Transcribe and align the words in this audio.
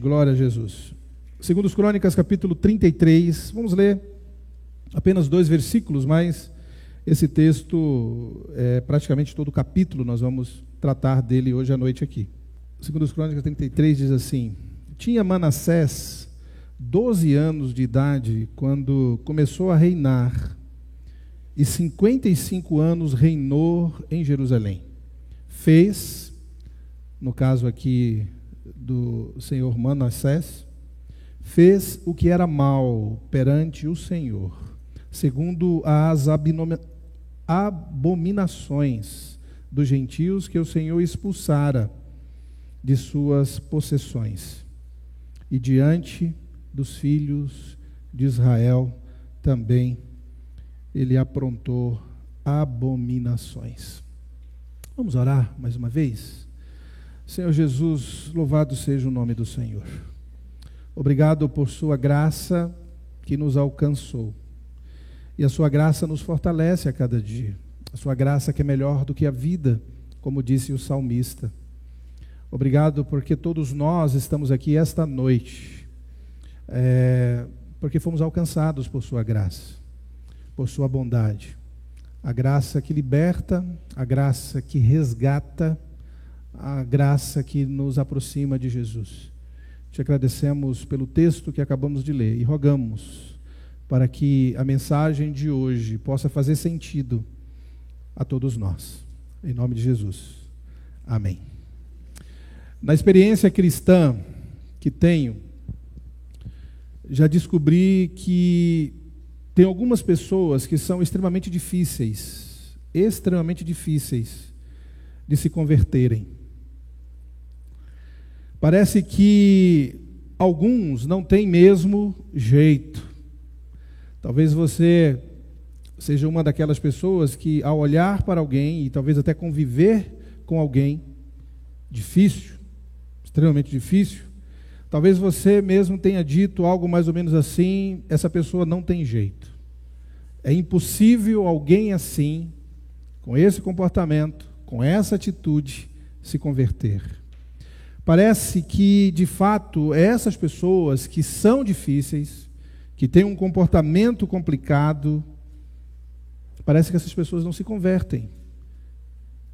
Glória 0.00 0.32
a 0.32 0.36
Jesus. 0.36 0.94
Segundo 1.40 1.64
os 1.64 1.74
Crônicas, 1.74 2.14
capítulo 2.14 2.54
33, 2.54 3.50
vamos 3.50 3.72
ler 3.72 3.98
apenas 4.92 5.26
dois 5.26 5.48
versículos, 5.48 6.04
mas 6.04 6.52
esse 7.06 7.26
texto 7.26 8.46
é 8.54 8.80
praticamente 8.80 9.34
todo 9.34 9.48
o 9.48 9.52
capítulo, 9.52 10.04
nós 10.04 10.20
vamos 10.20 10.62
tratar 10.80 11.22
dele 11.22 11.54
hoje 11.54 11.72
à 11.72 11.76
noite 11.78 12.04
aqui. 12.04 12.28
Segundo 12.78 13.02
os 13.02 13.12
Crônicas 13.12 13.42
33 13.42 13.96
diz 13.96 14.10
assim: 14.10 14.54
Tinha 14.98 15.24
Manassés 15.24 16.28
12 16.78 17.32
anos 17.34 17.72
de 17.72 17.82
idade 17.82 18.48
quando 18.54 19.18
começou 19.24 19.70
a 19.70 19.76
reinar, 19.76 20.56
e 21.56 21.64
55 21.64 22.78
anos 22.80 23.14
reinou 23.14 23.94
em 24.10 24.22
Jerusalém. 24.22 24.82
Fez, 25.48 26.34
no 27.18 27.32
caso 27.32 27.66
aqui 27.66 28.26
do 28.74 29.34
senhor 29.38 29.76
Manassés, 29.78 30.66
fez 31.40 32.00
o 32.04 32.12
que 32.14 32.28
era 32.28 32.46
mal 32.46 33.22
perante 33.30 33.86
o 33.86 33.94
Senhor, 33.94 34.76
segundo 35.10 35.82
as 35.84 36.26
abominações 37.46 39.38
dos 39.70 39.86
gentios 39.86 40.48
que 40.48 40.58
o 40.58 40.64
Senhor 40.64 41.00
expulsara 41.00 41.90
de 42.82 42.96
suas 42.96 43.58
possessões. 43.58 44.64
E 45.50 45.58
diante 45.58 46.34
dos 46.72 46.96
filhos 46.96 47.78
de 48.12 48.24
Israel 48.24 48.92
também 49.42 49.98
ele 50.94 51.16
aprontou 51.16 52.02
abominações. 52.44 54.02
Vamos 54.96 55.14
orar 55.14 55.54
mais 55.58 55.76
uma 55.76 55.88
vez? 55.88 56.45
Senhor 57.26 57.50
Jesus, 57.50 58.30
louvado 58.32 58.76
seja 58.76 59.08
o 59.08 59.10
nome 59.10 59.34
do 59.34 59.44
Senhor. 59.44 59.82
Obrigado 60.94 61.48
por 61.48 61.68
Sua 61.68 61.96
graça 61.96 62.72
que 63.22 63.36
nos 63.36 63.56
alcançou. 63.56 64.32
E 65.36 65.44
a 65.44 65.48
Sua 65.48 65.68
graça 65.68 66.06
nos 66.06 66.20
fortalece 66.20 66.88
a 66.88 66.92
cada 66.92 67.20
dia. 67.20 67.58
A 67.92 67.96
Sua 67.96 68.14
graça 68.14 68.52
que 68.52 68.62
é 68.62 68.64
melhor 68.64 69.04
do 69.04 69.12
que 69.12 69.26
a 69.26 69.32
vida, 69.32 69.82
como 70.20 70.40
disse 70.40 70.72
o 70.72 70.78
salmista. 70.78 71.52
Obrigado 72.48 73.04
porque 73.04 73.34
todos 73.34 73.72
nós 73.72 74.14
estamos 74.14 74.52
aqui 74.52 74.76
esta 74.76 75.04
noite, 75.04 75.88
é, 76.68 77.44
porque 77.80 77.98
fomos 77.98 78.22
alcançados 78.22 78.86
por 78.86 79.02
Sua 79.02 79.24
graça, 79.24 79.74
por 80.54 80.68
Sua 80.68 80.86
bondade. 80.86 81.58
A 82.22 82.32
graça 82.32 82.80
que 82.80 82.94
liberta, 82.94 83.66
a 83.96 84.04
graça 84.04 84.62
que 84.62 84.78
resgata, 84.78 85.76
a 86.58 86.82
graça 86.84 87.42
que 87.42 87.64
nos 87.64 87.98
aproxima 87.98 88.58
de 88.58 88.68
Jesus. 88.68 89.32
Te 89.90 90.00
agradecemos 90.00 90.84
pelo 90.84 91.06
texto 91.06 91.52
que 91.52 91.60
acabamos 91.60 92.04
de 92.04 92.12
ler 92.12 92.36
e 92.36 92.42
rogamos 92.42 93.38
para 93.88 94.08
que 94.08 94.54
a 94.56 94.64
mensagem 94.64 95.32
de 95.32 95.50
hoje 95.50 95.96
possa 95.98 96.28
fazer 96.28 96.56
sentido 96.56 97.24
a 98.14 98.24
todos 98.24 98.56
nós. 98.56 99.06
Em 99.42 99.54
nome 99.54 99.74
de 99.74 99.82
Jesus. 99.82 100.34
Amém. 101.06 101.40
Na 102.82 102.92
experiência 102.92 103.50
cristã 103.50 104.18
que 104.80 104.90
tenho, 104.90 105.36
já 107.08 107.26
descobri 107.26 108.12
que 108.14 108.92
tem 109.54 109.64
algumas 109.64 110.02
pessoas 110.02 110.66
que 110.66 110.76
são 110.76 111.00
extremamente 111.00 111.48
difíceis, 111.48 112.76
extremamente 112.92 113.64
difíceis 113.64 114.52
de 115.26 115.36
se 115.36 115.48
converterem. 115.48 116.26
Parece 118.60 119.02
que 119.02 120.00
alguns 120.38 121.06
não 121.06 121.22
têm 121.22 121.46
mesmo 121.46 122.14
jeito. 122.34 123.06
Talvez 124.20 124.52
você 124.52 125.20
seja 125.98 126.28
uma 126.28 126.42
daquelas 126.42 126.78
pessoas 126.78 127.36
que, 127.36 127.62
ao 127.62 127.78
olhar 127.78 128.22
para 128.22 128.40
alguém 128.40 128.84
e 128.84 128.90
talvez 128.90 129.18
até 129.18 129.32
conviver 129.32 130.42
com 130.44 130.58
alguém 130.58 131.02
difícil, 131.90 132.56
extremamente 133.24 133.70
difícil, 133.70 134.24
talvez 134.90 135.18
você 135.18 135.62
mesmo 135.62 135.98
tenha 135.98 136.24
dito 136.24 136.64
algo 136.64 136.88
mais 136.88 137.08
ou 137.08 137.14
menos 137.14 137.34
assim: 137.34 138.02
essa 138.08 138.28
pessoa 138.28 138.66
não 138.66 138.82
tem 138.82 139.04
jeito. 139.04 139.54
É 140.42 140.52
impossível 140.52 141.46
alguém 141.46 141.92
assim, 141.92 142.52
com 143.22 143.36
esse 143.36 143.60
comportamento, 143.60 144.48
com 144.64 144.82
essa 144.82 145.16
atitude, 145.16 145.90
se 146.22 146.38
converter. 146.38 147.02
Parece 148.06 148.62
que, 148.62 149.10
de 149.10 149.26
fato, 149.26 149.92
essas 149.92 150.36
pessoas 150.36 151.08
que 151.08 151.24
são 151.24 151.64
difíceis, 151.64 152.48
que 152.94 153.08
têm 153.08 153.24
um 153.24 153.34
comportamento 153.34 154.28
complicado, 154.28 155.24
parece 156.64 156.88
que 156.88 156.96
essas 156.96 157.12
pessoas 157.12 157.42
não 157.42 157.52
se 157.52 157.64
convertem. 157.64 158.30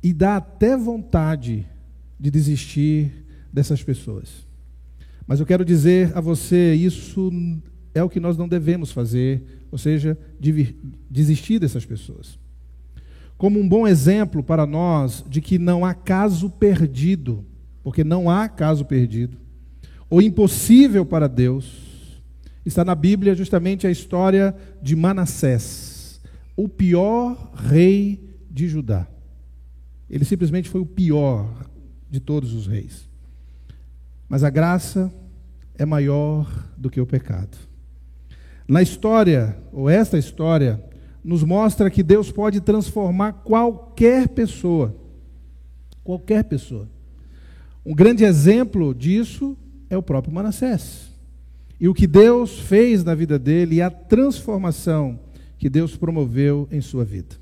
E 0.02 0.12
dá 0.12 0.36
até 0.36 0.76
vontade 0.76 1.66
de 2.20 2.30
desistir 2.30 3.24
dessas 3.50 3.82
pessoas. 3.82 4.46
Mas 5.26 5.40
eu 5.40 5.46
quero 5.46 5.64
dizer 5.64 6.14
a 6.14 6.20
você: 6.20 6.74
isso 6.74 7.32
é 7.94 8.02
o 8.02 8.10
que 8.10 8.20
nós 8.20 8.36
não 8.36 8.46
devemos 8.46 8.92
fazer, 8.92 9.64
ou 9.70 9.78
seja, 9.78 10.18
desistir 11.08 11.58
dessas 11.58 11.86
pessoas. 11.86 12.38
Como 13.38 13.58
um 13.58 13.66
bom 13.66 13.88
exemplo 13.88 14.42
para 14.42 14.66
nós 14.66 15.24
de 15.26 15.40
que 15.40 15.58
não 15.58 15.86
há 15.86 15.94
caso 15.94 16.50
perdido 16.50 17.46
porque 17.82 18.04
não 18.04 18.30
há 18.30 18.48
caso 18.48 18.84
perdido. 18.84 19.38
O 20.08 20.20
impossível 20.20 21.04
para 21.04 21.28
Deus 21.28 22.20
está 22.64 22.84
na 22.84 22.94
Bíblia 22.94 23.34
justamente 23.34 23.86
a 23.86 23.90
história 23.90 24.54
de 24.80 24.94
Manassés, 24.94 26.20
o 26.56 26.68
pior 26.68 27.52
rei 27.54 28.36
de 28.50 28.68
Judá. 28.68 29.06
Ele 30.08 30.24
simplesmente 30.24 30.68
foi 30.68 30.80
o 30.80 30.86
pior 30.86 31.48
de 32.10 32.20
todos 32.20 32.52
os 32.52 32.66
reis. 32.66 33.08
Mas 34.28 34.44
a 34.44 34.50
graça 34.50 35.12
é 35.74 35.86
maior 35.86 36.46
do 36.76 36.90
que 36.90 37.00
o 37.00 37.06
pecado. 37.06 37.56
Na 38.68 38.82
história, 38.82 39.58
ou 39.72 39.88
esta 39.88 40.18
história, 40.18 40.82
nos 41.24 41.42
mostra 41.42 41.90
que 41.90 42.02
Deus 42.02 42.30
pode 42.30 42.60
transformar 42.60 43.32
qualquer 43.32 44.28
pessoa. 44.28 44.94
Qualquer 46.04 46.44
pessoa. 46.44 46.88
Um 47.84 47.94
grande 47.94 48.24
exemplo 48.24 48.94
disso 48.94 49.56
é 49.90 49.96
o 49.96 50.02
próprio 50.02 50.32
Manassés. 50.32 51.10
E 51.80 51.88
o 51.88 51.94
que 51.94 52.06
Deus 52.06 52.60
fez 52.60 53.02
na 53.02 53.14
vida 53.14 53.38
dele 53.38 53.76
e 53.76 53.82
a 53.82 53.90
transformação 53.90 55.18
que 55.58 55.68
Deus 55.68 55.96
promoveu 55.96 56.68
em 56.70 56.80
sua 56.80 57.04
vida. 57.04 57.36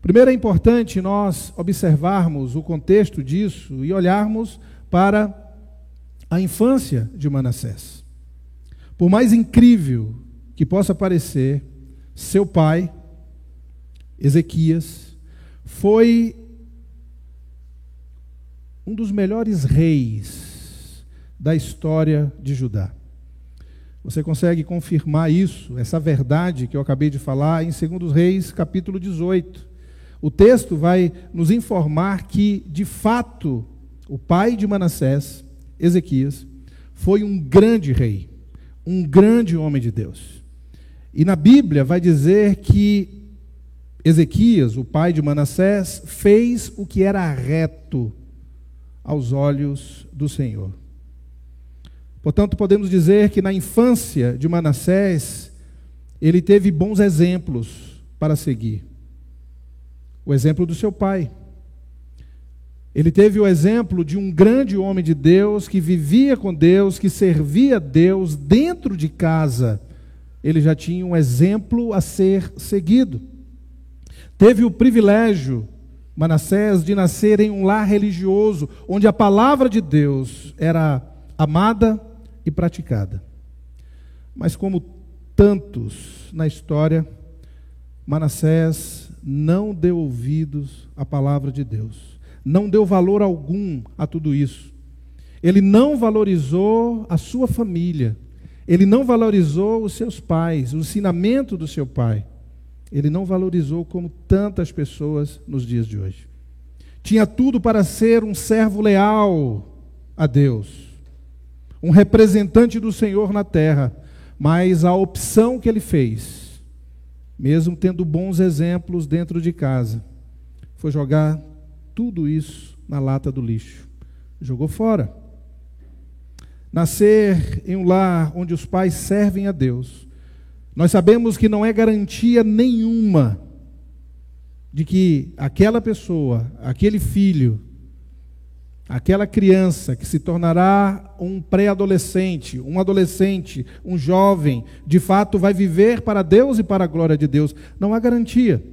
Primeiro 0.00 0.30
é 0.30 0.34
importante 0.34 1.00
nós 1.00 1.52
observarmos 1.56 2.54
o 2.54 2.62
contexto 2.62 3.22
disso 3.22 3.84
e 3.84 3.92
olharmos 3.92 4.60
para 4.88 5.34
a 6.30 6.40
infância 6.40 7.10
de 7.14 7.28
Manassés. 7.28 8.04
Por 8.96 9.10
mais 9.10 9.32
incrível 9.32 10.14
que 10.54 10.64
possa 10.64 10.94
parecer, 10.94 11.64
seu 12.14 12.46
pai, 12.46 12.92
Ezequias, 14.18 15.16
foi 15.64 16.34
um 18.88 18.94
dos 18.94 19.12
melhores 19.12 19.64
reis 19.64 21.04
da 21.38 21.54
história 21.54 22.32
de 22.42 22.54
Judá. 22.54 22.90
Você 24.02 24.22
consegue 24.22 24.64
confirmar 24.64 25.30
isso, 25.30 25.78
essa 25.78 26.00
verdade 26.00 26.66
que 26.66 26.74
eu 26.74 26.80
acabei 26.80 27.10
de 27.10 27.18
falar, 27.18 27.62
em 27.62 27.68
2 27.68 28.10
Reis, 28.10 28.50
capítulo 28.50 28.98
18. 28.98 29.68
O 30.22 30.30
texto 30.30 30.74
vai 30.74 31.12
nos 31.34 31.50
informar 31.50 32.28
que, 32.28 32.64
de 32.66 32.86
fato, 32.86 33.62
o 34.08 34.18
pai 34.18 34.56
de 34.56 34.66
Manassés, 34.66 35.44
Ezequias, 35.78 36.46
foi 36.94 37.22
um 37.22 37.38
grande 37.38 37.92
rei, 37.92 38.30
um 38.86 39.06
grande 39.06 39.54
homem 39.54 39.82
de 39.82 39.90
Deus. 39.90 40.42
E 41.12 41.26
na 41.26 41.36
Bíblia 41.36 41.84
vai 41.84 42.00
dizer 42.00 42.56
que 42.56 43.28
Ezequias, 44.02 44.78
o 44.78 44.84
pai 44.84 45.12
de 45.12 45.20
Manassés, 45.20 46.00
fez 46.06 46.72
o 46.74 46.86
que 46.86 47.02
era 47.02 47.30
reto 47.34 48.14
aos 49.08 49.32
olhos 49.32 50.06
do 50.12 50.28
Senhor. 50.28 50.70
Portanto, 52.22 52.58
podemos 52.58 52.90
dizer 52.90 53.30
que 53.30 53.40
na 53.40 53.50
infância 53.50 54.36
de 54.36 54.46
Manassés, 54.46 55.50
ele 56.20 56.42
teve 56.42 56.70
bons 56.70 57.00
exemplos 57.00 58.04
para 58.18 58.36
seguir. 58.36 58.84
O 60.26 60.34
exemplo 60.34 60.66
do 60.66 60.74
seu 60.74 60.92
pai. 60.92 61.30
Ele 62.94 63.10
teve 63.10 63.40
o 63.40 63.46
exemplo 63.46 64.04
de 64.04 64.18
um 64.18 64.30
grande 64.30 64.76
homem 64.76 65.02
de 65.02 65.14
Deus 65.14 65.66
que 65.66 65.80
vivia 65.80 66.36
com 66.36 66.52
Deus, 66.52 66.98
que 66.98 67.08
servia 67.08 67.76
a 67.76 67.78
Deus 67.78 68.36
dentro 68.36 68.94
de 68.94 69.08
casa. 69.08 69.80
Ele 70.44 70.60
já 70.60 70.74
tinha 70.74 71.06
um 71.06 71.16
exemplo 71.16 71.94
a 71.94 72.02
ser 72.02 72.52
seguido. 72.58 73.22
Teve 74.36 74.64
o 74.64 74.70
privilégio 74.70 75.66
Manassés 76.18 76.82
de 76.82 76.96
nascer 76.96 77.38
em 77.38 77.48
um 77.48 77.64
lar 77.64 77.86
religioso, 77.86 78.68
onde 78.88 79.06
a 79.06 79.12
palavra 79.12 79.68
de 79.68 79.80
Deus 79.80 80.52
era 80.58 81.00
amada, 81.38 82.04
e 82.44 82.50
praticada. 82.50 83.22
Mas 84.34 84.56
como 84.56 84.82
tantos 85.36 86.28
na 86.32 86.44
história, 86.44 87.06
Manassés 88.04 89.10
não 89.22 89.72
deu 89.72 89.96
ouvidos 89.96 90.88
à 90.96 91.06
palavra 91.06 91.52
de 91.52 91.62
Deus, 91.62 92.18
não 92.44 92.68
deu 92.68 92.84
valor 92.84 93.22
algum 93.22 93.82
a 93.96 94.04
tudo 94.04 94.34
isso. 94.34 94.72
Ele 95.40 95.60
não 95.60 95.96
valorizou 95.96 97.06
a 97.08 97.16
sua 97.16 97.46
família, 97.46 98.16
ele 98.66 98.84
não 98.84 99.04
valorizou 99.04 99.84
os 99.84 99.92
seus 99.92 100.18
pais, 100.18 100.74
o 100.74 100.78
ensinamento 100.78 101.56
do 101.56 101.68
seu 101.68 101.86
pai. 101.86 102.26
Ele 102.90 103.10
não 103.10 103.24
valorizou 103.24 103.84
como 103.84 104.08
tantas 104.26 104.72
pessoas 104.72 105.40
nos 105.46 105.66
dias 105.66 105.86
de 105.86 105.98
hoje. 105.98 106.28
Tinha 107.02 107.26
tudo 107.26 107.60
para 107.60 107.84
ser 107.84 108.24
um 108.24 108.34
servo 108.34 108.80
leal 108.80 109.66
a 110.16 110.26
Deus, 110.26 110.88
um 111.82 111.90
representante 111.90 112.80
do 112.80 112.92
Senhor 112.92 113.32
na 113.32 113.44
terra, 113.44 113.94
mas 114.38 114.84
a 114.84 114.94
opção 114.94 115.58
que 115.58 115.68
ele 115.68 115.80
fez, 115.80 116.62
mesmo 117.38 117.76
tendo 117.76 118.04
bons 118.04 118.40
exemplos 118.40 119.06
dentro 119.06 119.40
de 119.40 119.52
casa, 119.52 120.04
foi 120.76 120.90
jogar 120.90 121.40
tudo 121.94 122.28
isso 122.28 122.78
na 122.88 122.98
lata 122.98 123.30
do 123.30 123.40
lixo. 123.40 123.88
Jogou 124.40 124.68
fora. 124.68 125.14
Nascer 126.72 127.62
em 127.66 127.76
um 127.76 127.84
lar 127.84 128.32
onde 128.34 128.54
os 128.54 128.64
pais 128.64 128.94
servem 128.94 129.46
a 129.46 129.52
Deus, 129.52 130.07
nós 130.78 130.92
sabemos 130.92 131.36
que 131.36 131.48
não 131.48 131.66
é 131.66 131.72
garantia 131.72 132.44
nenhuma 132.44 133.38
de 134.72 134.84
que 134.84 135.34
aquela 135.36 135.80
pessoa, 135.80 136.50
aquele 136.62 136.98
filho, 136.98 137.60
Aquela 138.88 139.26
criança 139.26 139.94
que 139.94 140.06
se 140.06 140.18
tornará 140.18 141.14
um 141.20 141.42
pré-adolescente, 141.42 142.58
um 142.58 142.80
adolescente, 142.80 143.66
um 143.84 143.98
jovem, 143.98 144.64
de 144.86 144.98
fato 144.98 145.38
vai 145.38 145.52
viver 145.52 146.00
para 146.00 146.22
Deus 146.22 146.58
e 146.58 146.62
para 146.62 146.84
a 146.84 146.86
glória 146.86 147.16
de 147.16 147.26
Deus. 147.26 147.54
Não 147.78 147.92
há 147.92 148.00
garantia. 148.00 148.64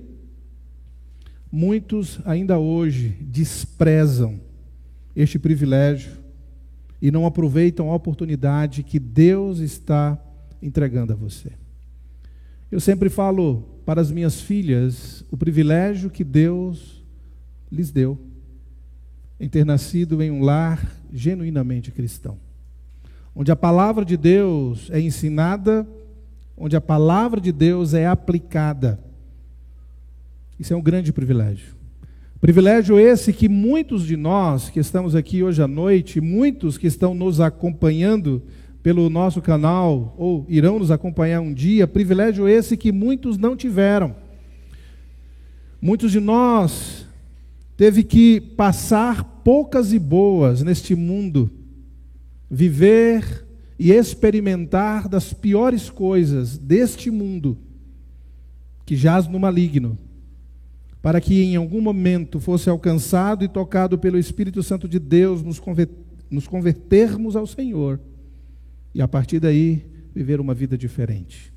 Muitos 1.52 2.22
ainda 2.24 2.58
hoje 2.58 3.10
desprezam 3.20 4.40
este 5.14 5.38
privilégio 5.38 6.14
e 7.02 7.12
não 7.12 7.26
aproveitam 7.26 7.92
a 7.92 7.96
oportunidade 7.96 8.84
que 8.84 9.00
Deus 9.00 9.60
está 9.60 10.18
entregando 10.62 11.12
a 11.12 11.16
você. 11.16 11.52
Eu 12.72 12.80
sempre 12.80 13.10
falo 13.10 13.64
para 13.86 14.02
as 14.02 14.12
minhas 14.12 14.42
filhas 14.42 15.24
o 15.32 15.38
privilégio 15.38 16.10
que 16.10 16.24
Deus 16.24 17.04
lhes 17.72 17.92
deu 17.92 18.20
em 19.40 19.48
ter 19.48 19.66
nascido 19.66 20.22
em 20.22 20.32
um 20.32 20.42
lar 20.42 20.92
genuinamente 21.14 21.92
cristão, 21.92 22.40
onde 23.36 23.52
a 23.52 23.56
palavra 23.56 24.04
de 24.04 24.18
Deus 24.18 24.90
é 24.90 25.00
ensinada, 25.00 25.88
onde 26.58 26.76
a 26.76 26.82
palavra 26.82 27.40
de 27.40 27.52
Deus 27.52 27.94
é 27.94 28.08
aplicada. 28.08 29.00
Isso 30.60 30.74
é 30.74 30.76
um 30.76 30.82
grande 30.82 31.14
privilégio. 31.14 31.76
Privilégio 32.42 33.00
esse 33.00 33.32
que 33.32 33.48
muitos 33.48 34.06
de 34.06 34.18
nós 34.18 34.70
que 34.70 34.80
estamos 34.80 35.16
aqui 35.16 35.44
hoje 35.44 35.62
à 35.62 35.68
noite, 35.68 36.22
muitos 36.22 36.78
que 36.78 36.88
estão 36.88 37.14
nos 37.14 37.40
acompanhando 37.40 38.42
pelo 38.86 39.10
nosso 39.10 39.42
canal 39.42 40.14
ou 40.16 40.46
irão 40.48 40.78
nos 40.78 40.92
acompanhar 40.92 41.42
um 41.42 41.52
dia, 41.52 41.88
privilégio 41.88 42.48
esse 42.48 42.78
que 42.78 42.92
muitos 42.92 43.36
não 43.36 43.58
tiveram. 43.58 44.16
Muitos 45.82 46.12
de 46.12 46.20
nós 46.20 47.08
teve 47.76 48.04
que 48.04 48.40
passar 48.40 49.24
poucas 49.44 49.92
e 49.92 49.98
boas 49.98 50.62
neste 50.62 50.94
mundo, 50.94 51.50
viver 52.48 53.48
e 53.80 53.92
experimentar 53.92 55.10
das 55.10 55.34
piores 55.34 55.90
coisas 55.90 56.56
deste 56.56 57.10
mundo 57.10 57.58
que 58.86 58.96
jaz 58.96 59.28
no 59.28 59.40
maligno, 59.40 59.98
para 61.02 61.20
que 61.20 61.42
em 61.42 61.56
algum 61.56 61.82
momento 61.82 62.40
fosse 62.40 62.70
alcançado 62.70 63.44
e 63.44 63.48
tocado 63.48 63.98
pelo 63.98 64.20
Espírito 64.20 64.62
Santo 64.62 64.88
de 64.88 65.00
Deus, 65.00 65.42
nos, 65.42 66.48
convertermos 66.48 67.36
ao 67.36 67.48
Senhor 67.48 68.00
e 68.96 69.02
a 69.02 69.08
partir 69.10 69.42
daí 69.42 69.86
viver 70.16 70.40
uma 70.40 70.54
vida 70.54 70.78
diferente. 70.78 71.54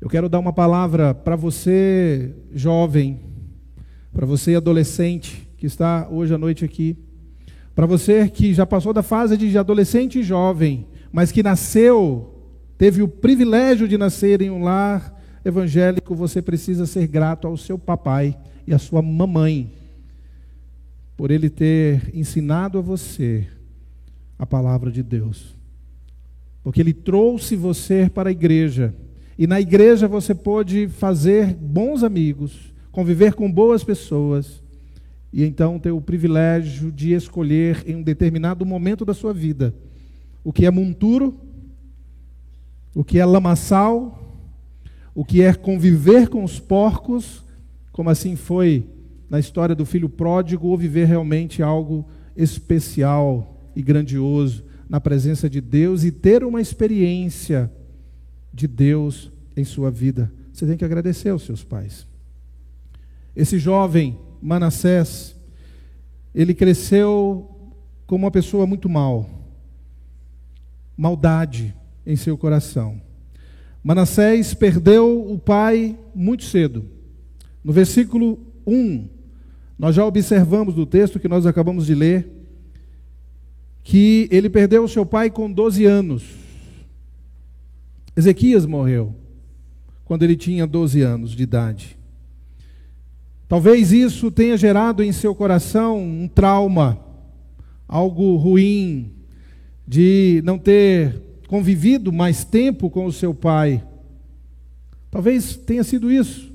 Eu 0.00 0.08
quero 0.08 0.28
dar 0.28 0.40
uma 0.40 0.52
palavra 0.52 1.14
para 1.14 1.36
você, 1.36 2.34
jovem, 2.52 3.20
para 4.12 4.26
você 4.26 4.56
adolescente 4.56 5.48
que 5.56 5.66
está 5.66 6.08
hoje 6.10 6.34
à 6.34 6.38
noite 6.38 6.64
aqui, 6.64 6.96
para 7.76 7.86
você 7.86 8.28
que 8.28 8.52
já 8.52 8.66
passou 8.66 8.92
da 8.92 9.04
fase 9.04 9.36
de 9.36 9.56
adolescente 9.56 10.18
e 10.18 10.22
jovem, 10.24 10.84
mas 11.12 11.30
que 11.30 11.44
nasceu, 11.44 12.42
teve 12.76 13.00
o 13.00 13.08
privilégio 13.08 13.86
de 13.86 13.96
nascer 13.96 14.42
em 14.42 14.50
um 14.50 14.64
lar 14.64 15.22
evangélico, 15.44 16.12
você 16.12 16.42
precisa 16.42 16.86
ser 16.86 17.06
grato 17.06 17.46
ao 17.46 17.56
seu 17.56 17.78
papai 17.78 18.36
e 18.66 18.74
à 18.74 18.78
sua 18.80 19.00
mamãe 19.00 19.72
por 21.16 21.30
ele 21.30 21.48
ter 21.48 22.10
ensinado 22.12 22.78
a 22.78 22.82
você 22.82 23.46
a 24.36 24.44
palavra 24.44 24.90
de 24.90 25.04
Deus. 25.04 25.54
Porque 26.64 26.80
ele 26.80 26.92
trouxe 26.92 27.54
você 27.54 28.10
para 28.12 28.30
a 28.30 28.32
igreja, 28.32 28.92
e 29.38 29.46
na 29.46 29.60
igreja 29.60 30.08
você 30.08 30.34
pôde 30.34 30.88
fazer 30.88 31.54
bons 31.54 32.02
amigos 32.02 32.74
conviver 32.94 33.34
com 33.34 33.50
boas 33.50 33.82
pessoas 33.82 34.62
e 35.32 35.42
então 35.42 35.80
ter 35.80 35.90
o 35.90 36.00
privilégio 36.00 36.92
de 36.92 37.12
escolher 37.12 37.82
em 37.88 37.96
um 37.96 38.02
determinado 38.04 38.64
momento 38.64 39.04
da 39.04 39.12
sua 39.12 39.34
vida 39.34 39.74
o 40.44 40.52
que 40.52 40.66
é 40.66 40.70
monturo, 40.70 41.34
o 42.94 43.02
que 43.02 43.18
é 43.18 43.24
lamaçal, 43.24 44.46
o 45.14 45.24
que 45.24 45.40
é 45.40 45.54
conviver 45.54 46.28
com 46.28 46.44
os 46.44 46.60
porcos, 46.60 47.42
como 47.90 48.10
assim 48.10 48.36
foi 48.36 48.86
na 49.30 49.40
história 49.40 49.74
do 49.74 49.86
filho 49.86 50.08
pródigo, 50.08 50.68
ou 50.68 50.76
viver 50.76 51.06
realmente 51.06 51.62
algo 51.62 52.06
especial 52.36 53.58
e 53.74 53.80
grandioso 53.80 54.62
na 54.88 55.00
presença 55.00 55.48
de 55.48 55.60
Deus 55.60 56.04
e 56.04 56.10
ter 56.10 56.44
uma 56.44 56.60
experiência 56.60 57.70
de 58.52 58.66
Deus 58.66 59.30
em 59.56 59.64
sua 59.64 59.90
vida. 59.90 60.32
Você 60.52 60.66
tem 60.66 60.76
que 60.76 60.84
agradecer 60.84 61.30
aos 61.30 61.42
seus 61.42 61.64
pais. 61.64 62.06
Esse 63.34 63.58
jovem 63.58 64.18
Manassés, 64.40 65.34
ele 66.34 66.54
cresceu 66.54 67.50
como 68.06 68.24
uma 68.24 68.30
pessoa 68.30 68.66
muito 68.66 68.88
mal, 68.88 69.28
maldade 70.96 71.74
em 72.06 72.14
seu 72.14 72.36
coração. 72.36 73.00
Manassés 73.82 74.54
perdeu 74.54 75.30
o 75.30 75.38
pai 75.38 75.98
muito 76.14 76.44
cedo. 76.44 76.84
No 77.62 77.72
versículo 77.72 78.38
1, 78.66 79.08
nós 79.78 79.94
já 79.94 80.04
observamos 80.04 80.74
do 80.74 80.86
texto 80.86 81.18
que 81.18 81.28
nós 81.28 81.46
acabamos 81.46 81.86
de 81.86 81.94
ler, 81.94 82.43
que 83.84 84.26
ele 84.32 84.48
perdeu 84.48 84.82
o 84.82 84.88
seu 84.88 85.04
pai 85.04 85.30
com 85.30 85.52
12 85.52 85.84
anos. 85.84 86.24
Ezequias 88.16 88.64
morreu 88.64 89.14
quando 90.06 90.22
ele 90.22 90.36
tinha 90.36 90.66
12 90.66 91.02
anos 91.02 91.32
de 91.32 91.42
idade. 91.42 91.96
Talvez 93.46 93.92
isso 93.92 94.30
tenha 94.30 94.56
gerado 94.56 95.02
em 95.02 95.12
seu 95.12 95.34
coração 95.34 95.98
um 96.02 96.26
trauma, 96.26 96.98
algo 97.86 98.36
ruim, 98.36 99.12
de 99.86 100.40
não 100.44 100.58
ter 100.58 101.20
convivido 101.46 102.10
mais 102.10 102.42
tempo 102.42 102.88
com 102.88 103.04
o 103.04 103.12
seu 103.12 103.34
pai. 103.34 103.84
Talvez 105.10 105.56
tenha 105.56 105.84
sido 105.84 106.10
isso. 106.10 106.53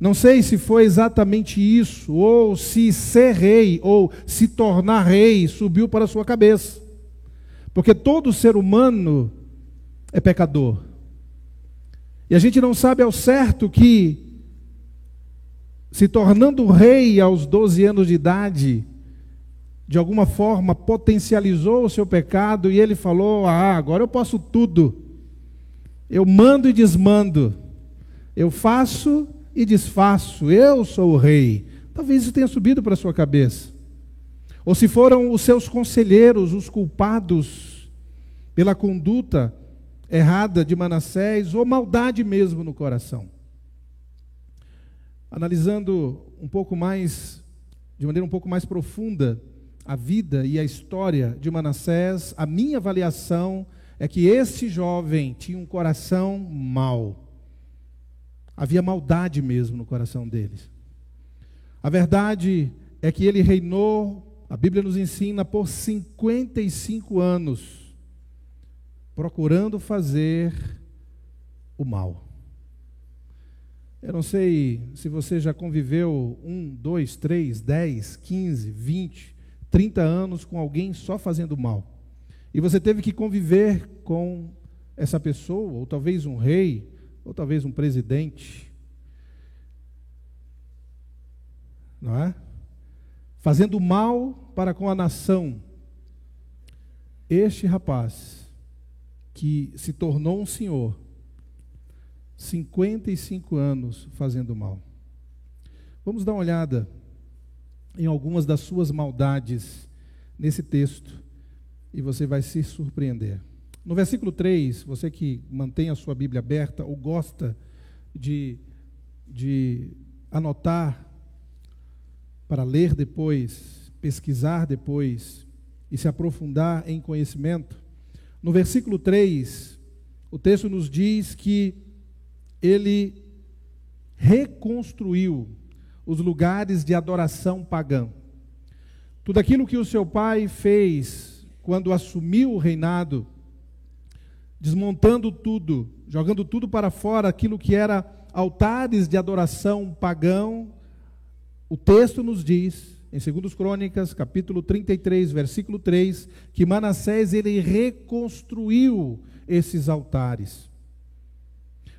Não 0.00 0.14
sei 0.14 0.42
se 0.42 0.56
foi 0.56 0.84
exatamente 0.84 1.60
isso, 1.60 2.14
ou 2.14 2.56
se 2.56 2.92
ser 2.92 3.34
rei, 3.34 3.80
ou 3.82 4.12
se 4.26 4.46
tornar 4.46 5.02
rei, 5.02 5.48
subiu 5.48 5.88
para 5.88 6.04
a 6.04 6.08
sua 6.08 6.24
cabeça. 6.24 6.80
Porque 7.74 7.94
todo 7.94 8.32
ser 8.32 8.56
humano 8.56 9.30
é 10.12 10.20
pecador. 10.20 10.78
E 12.30 12.34
a 12.34 12.38
gente 12.38 12.60
não 12.60 12.74
sabe 12.74 13.02
ao 13.02 13.10
certo 13.10 13.68
que 13.68 14.28
se 15.90 16.06
tornando 16.06 16.66
rei 16.66 17.20
aos 17.20 17.46
12 17.46 17.84
anos 17.84 18.06
de 18.06 18.14
idade, 18.14 18.84
de 19.86 19.96
alguma 19.96 20.26
forma 20.26 20.74
potencializou 20.74 21.84
o 21.84 21.90
seu 21.90 22.06
pecado 22.06 22.70
e 22.70 22.78
ele 22.78 22.94
falou: 22.94 23.46
Ah, 23.46 23.74
agora 23.76 24.02
eu 24.02 24.08
posso 24.08 24.38
tudo. 24.38 24.94
Eu 26.08 26.24
mando 26.24 26.68
e 26.68 26.72
desmando. 26.72 27.54
Eu 28.36 28.50
faço 28.50 29.26
e 29.60 29.66
desfaço. 29.66 30.50
Eu 30.50 30.84
sou 30.84 31.12
o 31.12 31.16
rei. 31.16 31.66
Talvez 31.92 32.22
isso 32.22 32.32
tenha 32.32 32.46
subido 32.46 32.82
para 32.82 32.96
sua 32.96 33.12
cabeça. 33.12 33.72
Ou 34.64 34.74
se 34.74 34.88
foram 34.88 35.30
os 35.30 35.42
seus 35.42 35.68
conselheiros 35.68 36.52
os 36.52 36.68
culpados 36.68 37.90
pela 38.54 38.74
conduta 38.74 39.54
errada 40.10 40.64
de 40.64 40.74
Manassés 40.74 41.54
ou 41.54 41.64
maldade 41.64 42.24
mesmo 42.24 42.62
no 42.64 42.72
coração 42.72 43.28
analisando 45.30 46.20
um 46.40 46.48
pouco 46.48 46.74
mais, 46.74 47.44
de 47.98 48.06
maneira 48.06 48.24
um 48.24 48.28
pouco 48.28 48.48
mais 48.48 48.64
profunda, 48.64 49.40
a 49.84 49.96
vida 49.96 50.44
e 50.44 50.58
a 50.58 50.64
história 50.64 51.36
de 51.40 51.50
Manassés, 51.50 52.34
a 52.36 52.46
minha 52.46 52.78
avaliação 52.78 53.66
é 53.98 54.06
que 54.06 54.26
este 54.26 54.68
jovem 54.68 55.34
tinha 55.38 55.58
um 55.58 55.66
coração 55.66 56.38
mau. 56.38 57.27
Havia 58.58 58.82
maldade 58.82 59.40
mesmo 59.40 59.76
no 59.76 59.86
coração 59.86 60.26
deles. 60.26 60.68
A 61.80 61.88
verdade 61.88 62.72
é 63.00 63.12
que 63.12 63.24
ele 63.24 63.40
reinou, 63.40 64.44
a 64.50 64.56
Bíblia 64.56 64.82
nos 64.82 64.96
ensina, 64.96 65.44
por 65.44 65.68
55 65.68 67.20
anos, 67.20 67.94
procurando 69.14 69.78
fazer 69.78 70.52
o 71.76 71.84
mal. 71.84 72.26
Eu 74.02 74.12
não 74.12 74.22
sei 74.22 74.90
se 74.92 75.08
você 75.08 75.38
já 75.38 75.54
conviveu 75.54 76.36
um, 76.42 76.74
dois, 76.74 77.14
três, 77.14 77.60
dez, 77.60 78.16
quinze, 78.16 78.72
vinte, 78.72 79.36
30 79.70 80.00
anos 80.00 80.44
com 80.44 80.58
alguém 80.58 80.92
só 80.92 81.16
fazendo 81.16 81.56
mal. 81.56 81.86
E 82.52 82.60
você 82.60 82.80
teve 82.80 83.02
que 83.02 83.12
conviver 83.12 83.86
com 84.02 84.50
essa 84.96 85.20
pessoa, 85.20 85.70
ou 85.74 85.86
talvez 85.86 86.26
um 86.26 86.36
rei, 86.36 86.97
ou 87.28 87.34
talvez 87.34 87.62
um 87.62 87.70
presidente. 87.70 88.72
Não 92.00 92.16
é? 92.16 92.34
Fazendo 93.36 93.78
mal 93.78 94.32
para 94.56 94.72
com 94.72 94.88
a 94.88 94.94
nação. 94.94 95.62
Este 97.28 97.66
rapaz, 97.66 98.50
que 99.34 99.74
se 99.76 99.92
tornou 99.92 100.40
um 100.40 100.46
senhor, 100.46 100.98
55 102.34 103.56
anos 103.56 104.08
fazendo 104.12 104.56
mal. 104.56 104.82
Vamos 106.06 106.24
dar 106.24 106.32
uma 106.32 106.40
olhada 106.40 106.88
em 107.98 108.06
algumas 108.06 108.46
das 108.46 108.60
suas 108.60 108.90
maldades 108.90 109.86
nesse 110.38 110.62
texto 110.62 111.22
e 111.92 112.00
você 112.00 112.26
vai 112.26 112.40
se 112.40 112.62
surpreender. 112.62 113.38
No 113.88 113.94
versículo 113.94 114.30
3, 114.30 114.82
você 114.82 115.10
que 115.10 115.40
mantém 115.50 115.88
a 115.88 115.94
sua 115.94 116.14
Bíblia 116.14 116.40
aberta 116.40 116.84
ou 116.84 116.94
gosta 116.94 117.56
de, 118.14 118.58
de 119.26 119.92
anotar 120.30 121.08
para 122.46 122.64
ler 122.64 122.94
depois, 122.94 123.90
pesquisar 123.98 124.66
depois 124.66 125.46
e 125.90 125.96
se 125.96 126.06
aprofundar 126.06 126.86
em 126.86 127.00
conhecimento, 127.00 127.82
no 128.42 128.52
versículo 128.52 128.98
3, 128.98 129.80
o 130.30 130.38
texto 130.38 130.68
nos 130.68 130.90
diz 130.90 131.34
que 131.34 131.74
ele 132.60 133.24
reconstruiu 134.16 135.48
os 136.04 136.20
lugares 136.20 136.84
de 136.84 136.94
adoração 136.94 137.64
pagã. 137.64 138.10
Tudo 139.24 139.40
aquilo 139.40 139.66
que 139.66 139.78
o 139.78 139.84
seu 139.84 140.04
pai 140.04 140.46
fez 140.46 141.46
quando 141.62 141.90
assumiu 141.90 142.52
o 142.52 142.58
reinado, 142.58 143.26
desmontando 144.60 145.30
tudo, 145.30 145.88
jogando 146.08 146.44
tudo 146.44 146.68
para 146.68 146.90
fora, 146.90 147.28
aquilo 147.28 147.58
que 147.58 147.74
era 147.74 148.04
altares 148.32 149.08
de 149.08 149.16
adoração 149.16 149.96
pagão, 149.98 150.72
o 151.68 151.76
texto 151.76 152.22
nos 152.22 152.42
diz, 152.42 153.00
em 153.12 153.18
2 153.18 153.54
Crônicas, 153.54 154.12
capítulo 154.12 154.62
33, 154.62 155.32
versículo 155.32 155.78
3, 155.78 156.28
que 156.52 156.66
Manassés 156.66 157.32
ele 157.32 157.60
reconstruiu 157.60 159.20
esses 159.46 159.88
altares. 159.88 160.70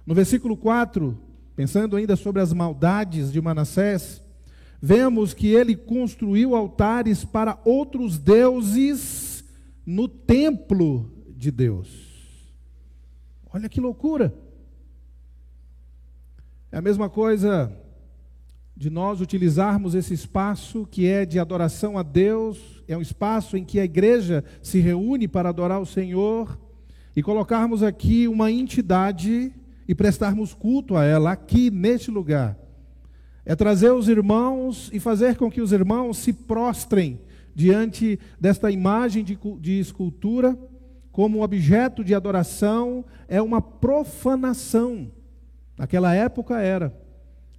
No 0.05 0.13
versículo 0.13 0.57
4, 0.57 1.29
Pensando 1.59 1.97
ainda 1.97 2.15
sobre 2.15 2.41
as 2.41 2.53
maldades 2.53 3.33
de 3.33 3.41
Manassés, 3.41 4.21
vemos 4.81 5.33
que 5.33 5.47
ele 5.47 5.75
construiu 5.75 6.55
altares 6.55 7.25
para 7.25 7.59
outros 7.65 8.17
deuses 8.17 9.43
no 9.85 10.07
templo 10.07 11.11
de 11.35 11.51
Deus. 11.51 12.08
Olha 13.51 13.67
que 13.67 13.81
loucura! 13.81 14.31
É 16.71 16.77
a 16.77 16.81
mesma 16.81 17.09
coisa 17.09 17.75
de 18.77 18.91
nós 18.91 19.21
utilizarmos 19.21 19.95
esse 19.95 20.13
espaço 20.13 20.85
que 20.85 21.07
é 21.07 21.25
de 21.25 21.39
adoração 21.39 21.97
a 21.97 22.03
Deus, 22.03 22.83
é 22.87 22.95
um 22.95 23.01
espaço 23.01 23.57
em 23.57 23.65
que 23.65 23.79
a 23.79 23.83
igreja 23.83 24.43
se 24.61 24.79
reúne 24.79 25.27
para 25.27 25.49
adorar 25.49 25.81
o 25.81 25.85
Senhor, 25.85 26.59
e 27.15 27.23
colocarmos 27.23 27.81
aqui 27.81 28.27
uma 28.27 28.51
entidade 28.51 29.51
e 29.87 29.95
prestarmos 29.95 30.53
culto 30.53 30.95
a 30.95 31.03
ela 31.03 31.31
aqui 31.31 31.71
neste 31.71 32.11
lugar. 32.11 32.55
É 33.43 33.55
trazer 33.55 33.91
os 33.91 34.07
irmãos 34.07 34.91
e 34.93 34.99
fazer 34.99 35.37
com 35.37 35.49
que 35.49 35.59
os 35.59 35.71
irmãos 35.71 36.19
se 36.19 36.31
prostrem 36.31 37.19
diante 37.55 38.19
desta 38.39 38.69
imagem 38.69 39.23
de, 39.23 39.37
de 39.59 39.79
escultura 39.79 40.55
como 41.19 41.43
objeto 41.43 42.01
de 42.01 42.15
adoração, 42.15 43.03
é 43.27 43.41
uma 43.41 43.61
profanação. 43.61 45.11
Naquela 45.77 46.15
época 46.15 46.61
era, 46.61 46.97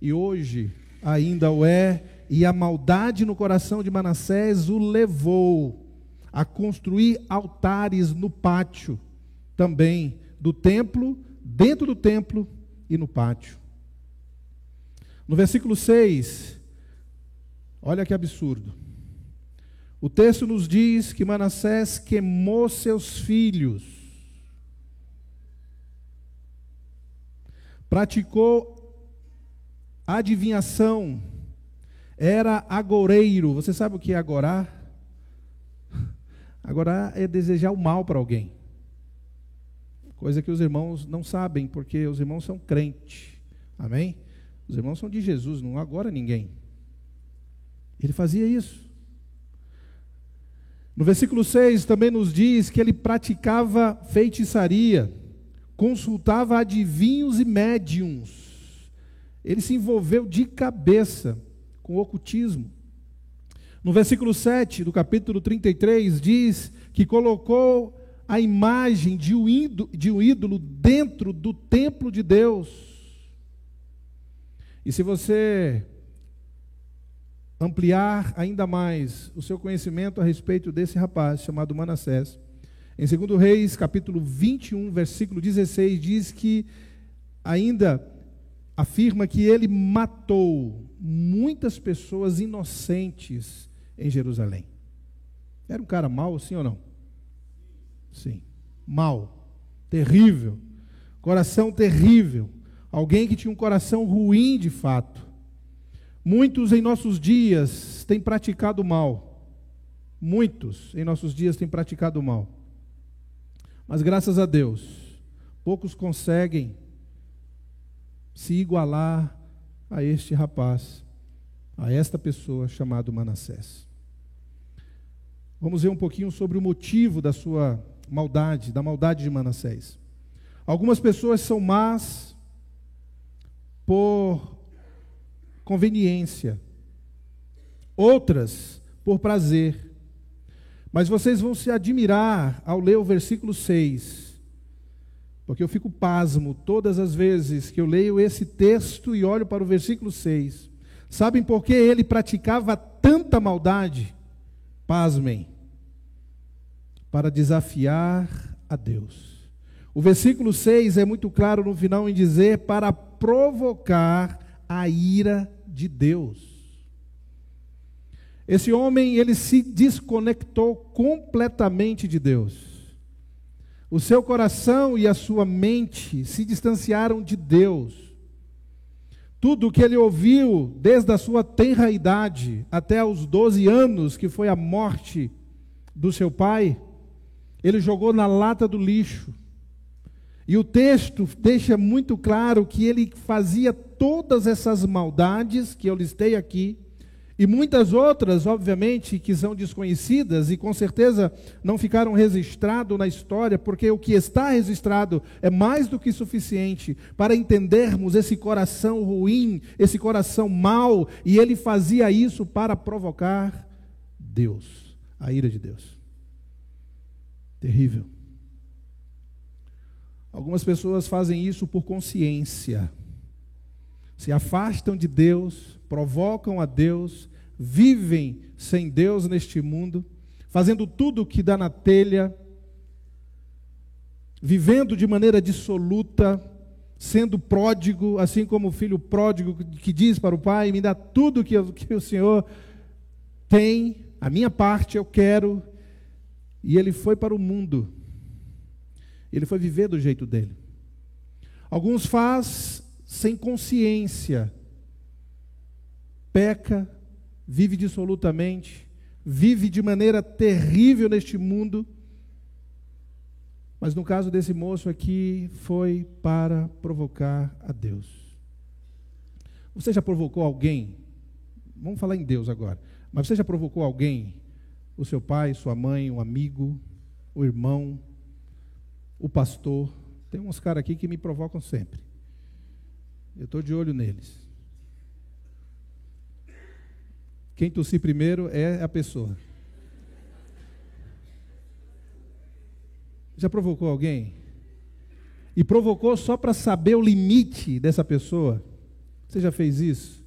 e 0.00 0.14
hoje 0.14 0.72
ainda 1.02 1.50
o 1.50 1.62
é, 1.62 2.02
e 2.30 2.46
a 2.46 2.54
maldade 2.54 3.26
no 3.26 3.36
coração 3.36 3.82
de 3.82 3.90
Manassés 3.90 4.70
o 4.70 4.78
levou 4.78 5.86
a 6.32 6.42
construir 6.42 7.20
altares 7.28 8.14
no 8.14 8.30
pátio 8.30 8.98
também 9.54 10.18
do 10.40 10.54
templo 10.54 11.18
dentro 11.44 11.88
do 11.88 11.94
templo 11.94 12.48
e 12.88 12.96
no 12.96 13.06
pátio. 13.06 13.58
No 15.28 15.36
versículo 15.36 15.76
6, 15.76 16.58
olha 17.82 18.06
que 18.06 18.14
absurdo. 18.14 18.79
O 20.00 20.08
texto 20.08 20.46
nos 20.46 20.66
diz 20.66 21.12
que 21.12 21.24
Manassés 21.24 21.98
queimou 21.98 22.68
seus 22.68 23.18
filhos, 23.18 23.82
praticou 27.88 28.80
adivinhação, 30.06 31.22
era 32.16 32.64
agoreiro. 32.68 33.52
Você 33.52 33.74
sabe 33.74 33.96
o 33.96 33.98
que 33.98 34.12
é 34.12 34.16
agorar? 34.16 34.76
Agorar 36.62 37.12
é 37.14 37.26
desejar 37.26 37.70
o 37.70 37.76
mal 37.76 38.04
para 38.04 38.18
alguém. 38.18 38.52
Coisa 40.16 40.42
que 40.42 40.50
os 40.50 40.60
irmãos 40.60 41.06
não 41.06 41.24
sabem, 41.24 41.66
porque 41.66 42.06
os 42.06 42.20
irmãos 42.20 42.44
são 42.44 42.58
crentes. 42.58 43.34
Amém? 43.78 44.16
Os 44.68 44.76
irmãos 44.76 44.98
são 44.98 45.08
de 45.10 45.20
Jesus, 45.20 45.62
não 45.62 45.78
agora 45.78 46.10
ninguém. 46.10 46.50
Ele 47.98 48.12
fazia 48.12 48.46
isso. 48.46 48.89
No 51.00 51.06
versículo 51.06 51.42
6 51.42 51.86
também 51.86 52.10
nos 52.10 52.30
diz 52.30 52.68
que 52.68 52.78
ele 52.78 52.92
praticava 52.92 53.98
feitiçaria, 54.10 55.10
consultava 55.74 56.58
adivinhos 56.58 57.40
e 57.40 57.44
médiums. 57.46 58.90
Ele 59.42 59.62
se 59.62 59.72
envolveu 59.72 60.26
de 60.26 60.44
cabeça 60.44 61.42
com 61.82 61.96
o 61.96 62.00
ocultismo. 62.00 62.70
No 63.82 63.94
versículo 63.94 64.34
7 64.34 64.84
do 64.84 64.92
capítulo 64.92 65.40
33 65.40 66.20
diz 66.20 66.70
que 66.92 67.06
colocou 67.06 67.98
a 68.28 68.38
imagem 68.38 69.16
de 69.16 69.34
um, 69.34 69.48
ídolo, 69.48 69.88
de 69.96 70.10
um 70.10 70.20
ídolo 70.20 70.58
dentro 70.58 71.32
do 71.32 71.54
templo 71.54 72.12
de 72.12 72.22
Deus. 72.22 72.68
E 74.84 74.92
se 74.92 75.02
você 75.02 75.82
ampliar 77.60 78.32
ainda 78.36 78.66
mais 78.66 79.30
o 79.36 79.42
seu 79.42 79.58
conhecimento 79.58 80.20
a 80.20 80.24
respeito 80.24 80.72
desse 80.72 80.98
rapaz 80.98 81.42
chamado 81.42 81.74
Manassés, 81.74 82.38
em 82.98 83.06
2 83.06 83.40
Reis, 83.40 83.76
capítulo 83.76 84.20
21, 84.20 84.90
versículo 84.90 85.40
16, 85.40 86.00
diz 86.00 86.32
que 86.32 86.66
ainda 87.44 88.06
afirma 88.76 89.26
que 89.26 89.42
ele 89.42 89.68
matou 89.68 90.86
muitas 90.98 91.78
pessoas 91.78 92.40
inocentes 92.40 93.70
em 93.96 94.10
Jerusalém. 94.10 94.66
Era 95.68 95.82
um 95.82 95.86
cara 95.86 96.08
mau, 96.08 96.38
sim 96.38 96.56
ou 96.56 96.64
não? 96.64 96.78
Sim. 98.10 98.42
Mal. 98.86 99.48
Terrível. 99.88 100.58
Coração 101.22 101.70
terrível. 101.70 102.50
Alguém 102.90 103.28
que 103.28 103.36
tinha 103.36 103.50
um 103.50 103.56
coração 103.56 104.04
ruim 104.04 104.58
de 104.58 104.68
fato. 104.68 105.29
Muitos 106.24 106.72
em 106.72 106.82
nossos 106.82 107.18
dias 107.18 108.04
têm 108.04 108.20
praticado 108.20 108.84
mal. 108.84 109.42
Muitos 110.20 110.94
em 110.94 111.04
nossos 111.04 111.34
dias 111.34 111.56
têm 111.56 111.66
praticado 111.66 112.22
mal. 112.22 112.48
Mas 113.86 114.02
graças 114.02 114.38
a 114.38 114.46
Deus, 114.46 115.18
poucos 115.64 115.94
conseguem 115.94 116.76
se 118.34 118.54
igualar 118.54 119.36
a 119.90 120.02
este 120.02 120.34
rapaz, 120.34 121.04
a 121.76 121.92
esta 121.92 122.18
pessoa 122.18 122.68
chamado 122.68 123.12
Manassés. 123.12 123.88
Vamos 125.60 125.82
ver 125.82 125.88
um 125.88 125.96
pouquinho 125.96 126.30
sobre 126.30 126.56
o 126.56 126.60
motivo 126.60 127.20
da 127.20 127.32
sua 127.32 127.84
maldade, 128.08 128.72
da 128.72 128.82
maldade 128.82 129.22
de 129.22 129.30
Manassés. 129.30 129.98
Algumas 130.66 131.00
pessoas 131.00 131.40
são 131.40 131.60
más 131.60 132.36
por 133.84 134.56
conveniência, 135.70 136.60
outras 137.96 138.82
por 139.04 139.20
prazer. 139.20 139.94
Mas 140.92 141.08
vocês 141.08 141.40
vão 141.40 141.54
se 141.54 141.70
admirar 141.70 142.60
ao 142.66 142.80
ler 142.80 142.98
o 142.98 143.04
versículo 143.04 143.54
6. 143.54 144.34
Porque 145.46 145.62
eu 145.62 145.68
fico 145.68 145.88
pasmo 145.88 146.54
todas 146.54 146.98
as 146.98 147.14
vezes 147.14 147.70
que 147.70 147.80
eu 147.80 147.86
leio 147.86 148.18
esse 148.18 148.44
texto 148.44 149.14
e 149.14 149.24
olho 149.24 149.46
para 149.46 149.62
o 149.62 149.66
versículo 149.66 150.10
6. 150.10 150.68
Sabem 151.08 151.40
por 151.40 151.62
que 151.62 151.72
ele 151.72 152.02
praticava 152.02 152.76
tanta 152.76 153.38
maldade? 153.38 154.12
Pasmem. 154.88 155.46
Para 157.12 157.30
desafiar 157.30 158.28
a 158.68 158.74
Deus. 158.74 159.48
O 159.94 160.02
versículo 160.02 160.52
6 160.52 160.98
é 160.98 161.04
muito 161.04 161.30
claro 161.30 161.62
no 161.64 161.76
final 161.76 162.08
em 162.08 162.12
dizer 162.12 162.58
para 162.58 162.92
provocar 162.92 164.50
a 164.68 164.88
ira 164.88 165.48
de 165.70 165.88
Deus. 165.88 166.38
Esse 168.46 168.72
homem, 168.72 169.16
ele 169.16 169.34
se 169.34 169.62
desconectou 169.62 170.74
completamente 170.74 172.08
de 172.08 172.18
Deus. 172.18 172.70
O 173.90 174.00
seu 174.00 174.22
coração 174.22 174.98
e 174.98 175.06
a 175.06 175.14
sua 175.14 175.44
mente 175.44 176.24
se 176.24 176.44
distanciaram 176.44 177.22
de 177.22 177.36
Deus. 177.36 177.94
Tudo 179.40 179.68
o 179.68 179.72
que 179.72 179.82
ele 179.82 179.96
ouviu 179.96 180.76
desde 180.76 181.12
a 181.12 181.18
sua 181.18 181.42
tenra 181.42 181.90
idade 181.90 182.66
até 182.70 183.04
os 183.04 183.24
12 183.24 183.66
anos, 183.66 184.16
que 184.16 184.28
foi 184.28 184.48
a 184.48 184.56
morte 184.56 185.30
do 185.94 186.12
seu 186.12 186.30
pai, 186.30 186.76
ele 187.62 187.80
jogou 187.80 188.12
na 188.12 188.26
lata 188.26 188.68
do 188.68 188.78
lixo. 188.78 189.32
E 190.50 190.58
o 190.58 190.64
texto 190.64 191.28
deixa 191.38 191.76
muito 191.76 192.18
claro 192.18 192.66
que 192.66 192.84
ele 192.84 193.12
fazia 193.24 193.72
todas 193.72 194.48
essas 194.48 194.84
maldades 194.84 195.76
que 195.76 195.88
eu 195.88 195.94
listei 195.94 196.34
aqui 196.34 196.76
e 197.38 197.46
muitas 197.46 197.92
outras, 197.92 198.46
obviamente, 198.46 199.20
que 199.20 199.32
são 199.32 199.54
desconhecidas 199.54 200.50
e 200.50 200.56
com 200.56 200.74
certeza 200.74 201.32
não 201.62 201.78
ficaram 201.78 202.14
registradas 202.14 202.98
na 202.98 203.06
história, 203.06 203.56
porque 203.56 203.88
o 203.92 203.96
que 203.96 204.12
está 204.12 204.50
registrado 204.50 205.22
é 205.40 205.48
mais 205.48 205.86
do 205.86 206.00
que 206.00 206.10
suficiente 206.10 206.96
para 207.16 207.32
entendermos 207.32 208.16
esse 208.16 208.36
coração 208.36 209.04
ruim, 209.04 209.62
esse 209.78 210.00
coração 210.00 210.48
mau, 210.48 211.06
e 211.24 211.38
ele 211.38 211.54
fazia 211.54 212.10
isso 212.10 212.44
para 212.44 212.74
provocar 212.74 213.68
Deus, 214.18 214.96
a 215.16 215.32
ira 215.32 215.48
de 215.48 215.60
Deus. 215.60 215.96
Terrível. 217.60 218.04
Algumas 220.32 220.62
pessoas 220.62 221.08
fazem 221.08 221.44
isso 221.46 221.66
por 221.66 221.82
consciência. 221.82 222.90
Se 224.16 224.30
afastam 224.30 224.96
de 224.96 225.08
Deus, 225.08 225.80
provocam 225.88 226.60
a 226.60 226.66
Deus, 226.66 227.28
vivem 227.58 228.40
sem 228.56 228.88
Deus 228.88 229.26
neste 229.26 229.60
mundo, 229.60 230.04
fazendo 230.48 230.86
tudo 230.86 231.22
o 231.22 231.26
que 231.26 231.42
dá 231.42 231.56
na 231.56 231.68
telha, 231.68 232.34
vivendo 234.40 234.96
de 234.96 235.06
maneira 235.06 235.40
dissoluta, 235.42 236.40
sendo 236.98 237.38
pródigo, 237.38 238.18
assim 238.18 238.44
como 238.44 238.68
o 238.68 238.72
filho 238.72 238.98
pródigo 238.98 239.54
que 239.54 239.92
diz 239.92 240.18
para 240.18 240.34
o 240.34 240.38
pai: 240.38 240.70
Me 240.70 240.80
dá 240.80 240.94
tudo 240.94 241.42
que, 241.42 241.60
que 241.72 241.94
o 241.94 242.00
Senhor 242.00 242.44
tem, 243.48 244.04
a 244.20 244.30
minha 244.30 244.50
parte 244.50 244.96
eu 244.96 245.04
quero. 245.04 245.62
E 246.62 246.76
ele 246.76 246.92
foi 246.92 247.16
para 247.16 247.34
o 247.34 247.38
mundo, 247.38 247.88
ele 249.36 249.46
foi 249.46 249.58
viver 249.58 249.88
do 249.88 249.98
jeito 249.98 250.26
dele. 250.26 250.56
Alguns 251.70 252.04
faz 252.06 252.82
sem 253.04 253.36
consciência, 253.36 254.52
peca, 256.32 256.88
vive 257.46 257.76
dissolutamente, 257.76 258.88
vive 259.24 259.68
de 259.68 259.82
maneira 259.82 260.22
terrível 260.22 261.08
neste 261.08 261.36
mundo. 261.36 261.86
Mas 263.80 263.94
no 263.94 264.04
caso 264.04 264.30
desse 264.30 264.52
moço 264.52 264.88
aqui, 264.88 265.50
foi 265.62 266.06
para 266.22 266.68
provocar 266.82 267.56
a 267.60 267.72
Deus. 267.72 268.36
Você 269.74 269.92
já 269.92 270.02
provocou 270.02 270.42
alguém? 270.42 270.96
Vamos 271.76 271.98
falar 271.98 272.16
em 272.16 272.24
Deus 272.24 272.48
agora. 272.48 272.78
Mas 273.12 273.26
você 273.26 273.34
já 273.34 273.44
provocou 273.44 273.82
alguém? 273.82 274.34
O 274.96 275.04
seu 275.04 275.20
pai, 275.20 275.54
sua 275.54 275.74
mãe, 275.74 276.10
um 276.10 276.20
amigo, 276.20 276.78
o 277.34 277.44
irmão, 277.44 277.98
o 279.20 279.28
pastor? 279.28 279.92
Tem 280.30 280.40
uns 280.40 280.58
caras 280.58 280.80
aqui 280.80 280.96
que 280.96 281.06
me 281.06 281.18
provocam 281.18 281.60
sempre. 281.60 282.00
Eu 283.36 283.44
estou 283.44 283.62
de 283.62 283.74
olho 283.74 283.92
neles. 283.92 284.40
Quem 287.54 287.70
tossir 287.70 288.00
primeiro 288.00 288.48
é 288.48 288.82
a 288.82 288.88
pessoa. 288.88 289.36
Já 293.36 293.50
provocou 293.50 293.88
alguém? 293.88 294.34
E 295.54 295.62
provocou 295.62 296.16
só 296.16 296.36
para 296.36 296.54
saber 296.54 296.94
o 296.94 297.02
limite 297.02 297.78
dessa 297.78 298.02
pessoa? 298.02 298.64
Você 299.28 299.40
já 299.40 299.52
fez 299.52 299.80
isso? 299.80 300.24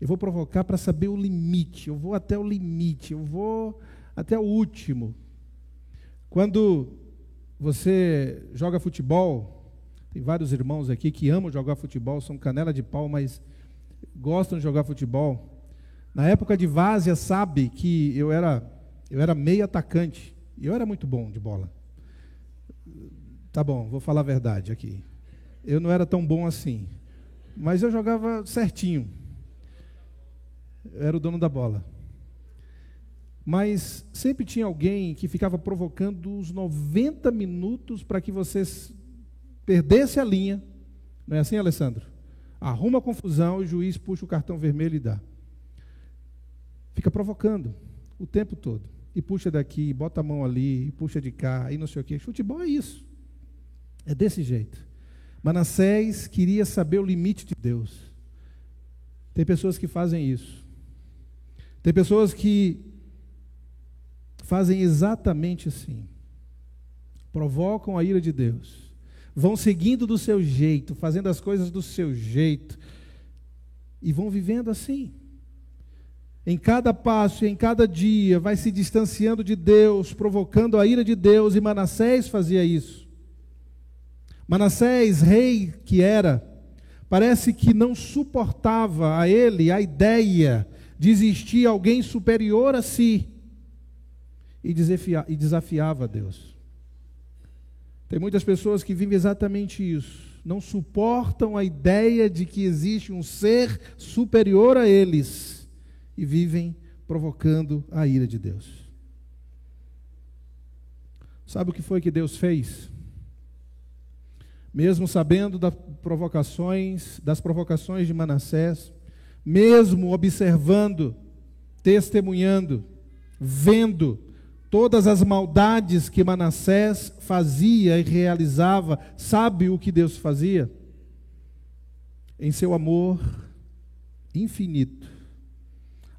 Eu 0.00 0.08
vou 0.08 0.18
provocar 0.18 0.64
para 0.64 0.76
saber 0.76 1.08
o 1.08 1.16
limite. 1.16 1.88
Eu 1.88 1.96
vou 1.96 2.14
até 2.14 2.36
o 2.36 2.46
limite. 2.46 3.12
Eu 3.12 3.24
vou 3.24 3.80
até 4.16 4.36
o 4.36 4.42
último. 4.42 5.14
Quando 6.28 7.01
você 7.62 8.42
joga 8.54 8.80
futebol, 8.80 9.72
tem 10.12 10.20
vários 10.20 10.52
irmãos 10.52 10.90
aqui 10.90 11.12
que 11.12 11.30
amam 11.30 11.48
jogar 11.48 11.76
futebol, 11.76 12.20
são 12.20 12.36
canela 12.36 12.72
de 12.72 12.82
pau, 12.82 13.08
mas 13.08 13.40
gostam 14.16 14.58
de 14.58 14.64
jogar 14.64 14.82
futebol. 14.82 15.48
Na 16.12 16.28
época 16.28 16.56
de 16.56 16.66
Várzea, 16.66 17.14
sabe 17.14 17.68
que 17.68 18.18
eu 18.18 18.32
era, 18.32 18.68
eu 19.08 19.20
era 19.20 19.32
meio 19.32 19.64
atacante. 19.64 20.34
E 20.58 20.66
eu 20.66 20.74
era 20.74 20.84
muito 20.84 21.06
bom 21.06 21.30
de 21.30 21.38
bola. 21.38 21.72
Tá 23.52 23.62
bom, 23.62 23.88
vou 23.88 24.00
falar 24.00 24.22
a 24.22 24.24
verdade 24.24 24.72
aqui. 24.72 25.04
Eu 25.64 25.78
não 25.78 25.90
era 25.90 26.04
tão 26.04 26.26
bom 26.26 26.44
assim. 26.44 26.88
Mas 27.56 27.80
eu 27.80 27.92
jogava 27.92 28.44
certinho. 28.44 29.08
Eu 30.92 31.06
era 31.06 31.16
o 31.16 31.20
dono 31.20 31.38
da 31.38 31.48
bola. 31.48 31.84
Mas 33.44 34.04
sempre 34.12 34.44
tinha 34.44 34.64
alguém 34.64 35.14
que 35.14 35.26
ficava 35.26 35.58
provocando 35.58 36.38
os 36.38 36.52
90 36.52 37.30
minutos 37.30 38.02
para 38.02 38.20
que 38.20 38.30
você 38.30 38.62
perdesse 39.66 40.20
a 40.20 40.24
linha. 40.24 40.62
Não 41.26 41.36
é 41.36 41.40
assim, 41.40 41.56
Alessandro? 41.56 42.06
Arruma 42.60 42.98
a 42.98 43.02
confusão, 43.02 43.56
o 43.58 43.66
juiz 43.66 43.96
puxa 43.96 44.24
o 44.24 44.28
cartão 44.28 44.58
vermelho 44.58 44.94
e 44.94 45.00
dá. 45.00 45.20
Fica 46.94 47.10
provocando 47.10 47.74
o 48.18 48.26
tempo 48.26 48.54
todo. 48.54 48.88
E 49.14 49.20
puxa 49.20 49.50
daqui, 49.50 49.92
bota 49.92 50.20
a 50.20 50.24
mão 50.24 50.44
ali, 50.44 50.92
puxa 50.92 51.20
de 51.20 51.32
cá, 51.32 51.72
e 51.72 51.76
não 51.76 51.86
sei 51.86 52.00
o 52.00 52.04
quê. 52.04 52.18
Futebol 52.18 52.62
é 52.62 52.66
isso. 52.66 53.04
É 54.06 54.14
desse 54.14 54.42
jeito. 54.42 54.78
Manassés 55.42 56.28
queria 56.28 56.64
saber 56.64 57.00
o 57.00 57.04
limite 57.04 57.44
de 57.44 57.54
Deus. 57.58 58.12
Tem 59.34 59.44
pessoas 59.44 59.76
que 59.76 59.88
fazem 59.88 60.30
isso. 60.30 60.64
Tem 61.82 61.92
pessoas 61.92 62.32
que 62.32 62.91
fazem 64.52 64.82
exatamente 64.82 65.68
assim. 65.68 66.06
Provocam 67.32 67.96
a 67.96 68.04
ira 68.04 68.20
de 68.20 68.30
Deus. 68.30 68.92
Vão 69.34 69.56
seguindo 69.56 70.06
do 70.06 70.18
seu 70.18 70.42
jeito, 70.42 70.94
fazendo 70.94 71.30
as 71.30 71.40
coisas 71.40 71.70
do 71.70 71.80
seu 71.80 72.14
jeito. 72.14 72.78
E 74.02 74.12
vão 74.12 74.28
vivendo 74.28 74.70
assim 74.70 75.10
em 76.44 76.58
cada 76.58 76.92
passo, 76.92 77.46
em 77.46 77.56
cada 77.56 77.88
dia, 77.88 78.38
vai 78.38 78.54
se 78.54 78.70
distanciando 78.70 79.42
de 79.42 79.56
Deus, 79.56 80.12
provocando 80.12 80.78
a 80.78 80.86
ira 80.86 81.02
de 81.02 81.14
Deus, 81.14 81.54
e 81.54 81.60
Manassés 81.60 82.28
fazia 82.28 82.62
isso. 82.62 83.08
Manassés, 84.46 85.22
rei 85.22 85.72
que 85.82 86.02
era, 86.02 86.46
parece 87.08 87.54
que 87.54 87.72
não 87.72 87.94
suportava 87.94 89.18
a 89.18 89.26
ele 89.26 89.70
a 89.70 89.80
ideia 89.80 90.68
de 90.98 91.08
existir 91.08 91.64
alguém 91.64 92.02
superior 92.02 92.74
a 92.74 92.82
si 92.82 93.31
e 94.62 94.72
desafiava 95.36 96.04
a 96.04 96.06
Deus. 96.06 96.56
Tem 98.08 98.18
muitas 98.18 98.44
pessoas 98.44 98.84
que 98.84 98.94
vivem 98.94 99.16
exatamente 99.16 99.82
isso. 99.82 100.40
Não 100.44 100.60
suportam 100.60 101.56
a 101.56 101.64
ideia 101.64 102.28
de 102.28 102.44
que 102.44 102.64
existe 102.64 103.12
um 103.12 103.22
ser 103.22 103.80
superior 103.96 104.76
a 104.76 104.86
eles 104.86 105.68
e 106.16 106.26
vivem 106.26 106.76
provocando 107.06 107.84
a 107.90 108.06
ira 108.06 108.26
de 108.26 108.38
Deus. 108.38 108.88
Sabe 111.46 111.70
o 111.70 111.72
que 111.72 111.82
foi 111.82 112.00
que 112.00 112.10
Deus 112.10 112.36
fez? 112.36 112.90
Mesmo 114.72 115.06
sabendo 115.08 115.58
das 115.58 115.74
provocações, 116.02 117.20
das 117.22 117.40
provocações 117.40 118.06
de 118.06 118.14
Manassés, 118.14 118.92
mesmo 119.44 120.12
observando, 120.12 121.14
testemunhando, 121.82 122.84
vendo 123.40 124.31
todas 124.72 125.06
as 125.06 125.22
maldades 125.22 126.08
que 126.08 126.24
Manassés 126.24 127.12
fazia 127.20 127.98
e 127.98 128.02
realizava, 128.02 128.98
sabe 129.18 129.68
o 129.68 129.78
que 129.78 129.92
Deus 129.92 130.16
fazia? 130.16 130.72
Em 132.40 132.50
seu 132.50 132.72
amor 132.72 133.20
infinito, 134.34 135.06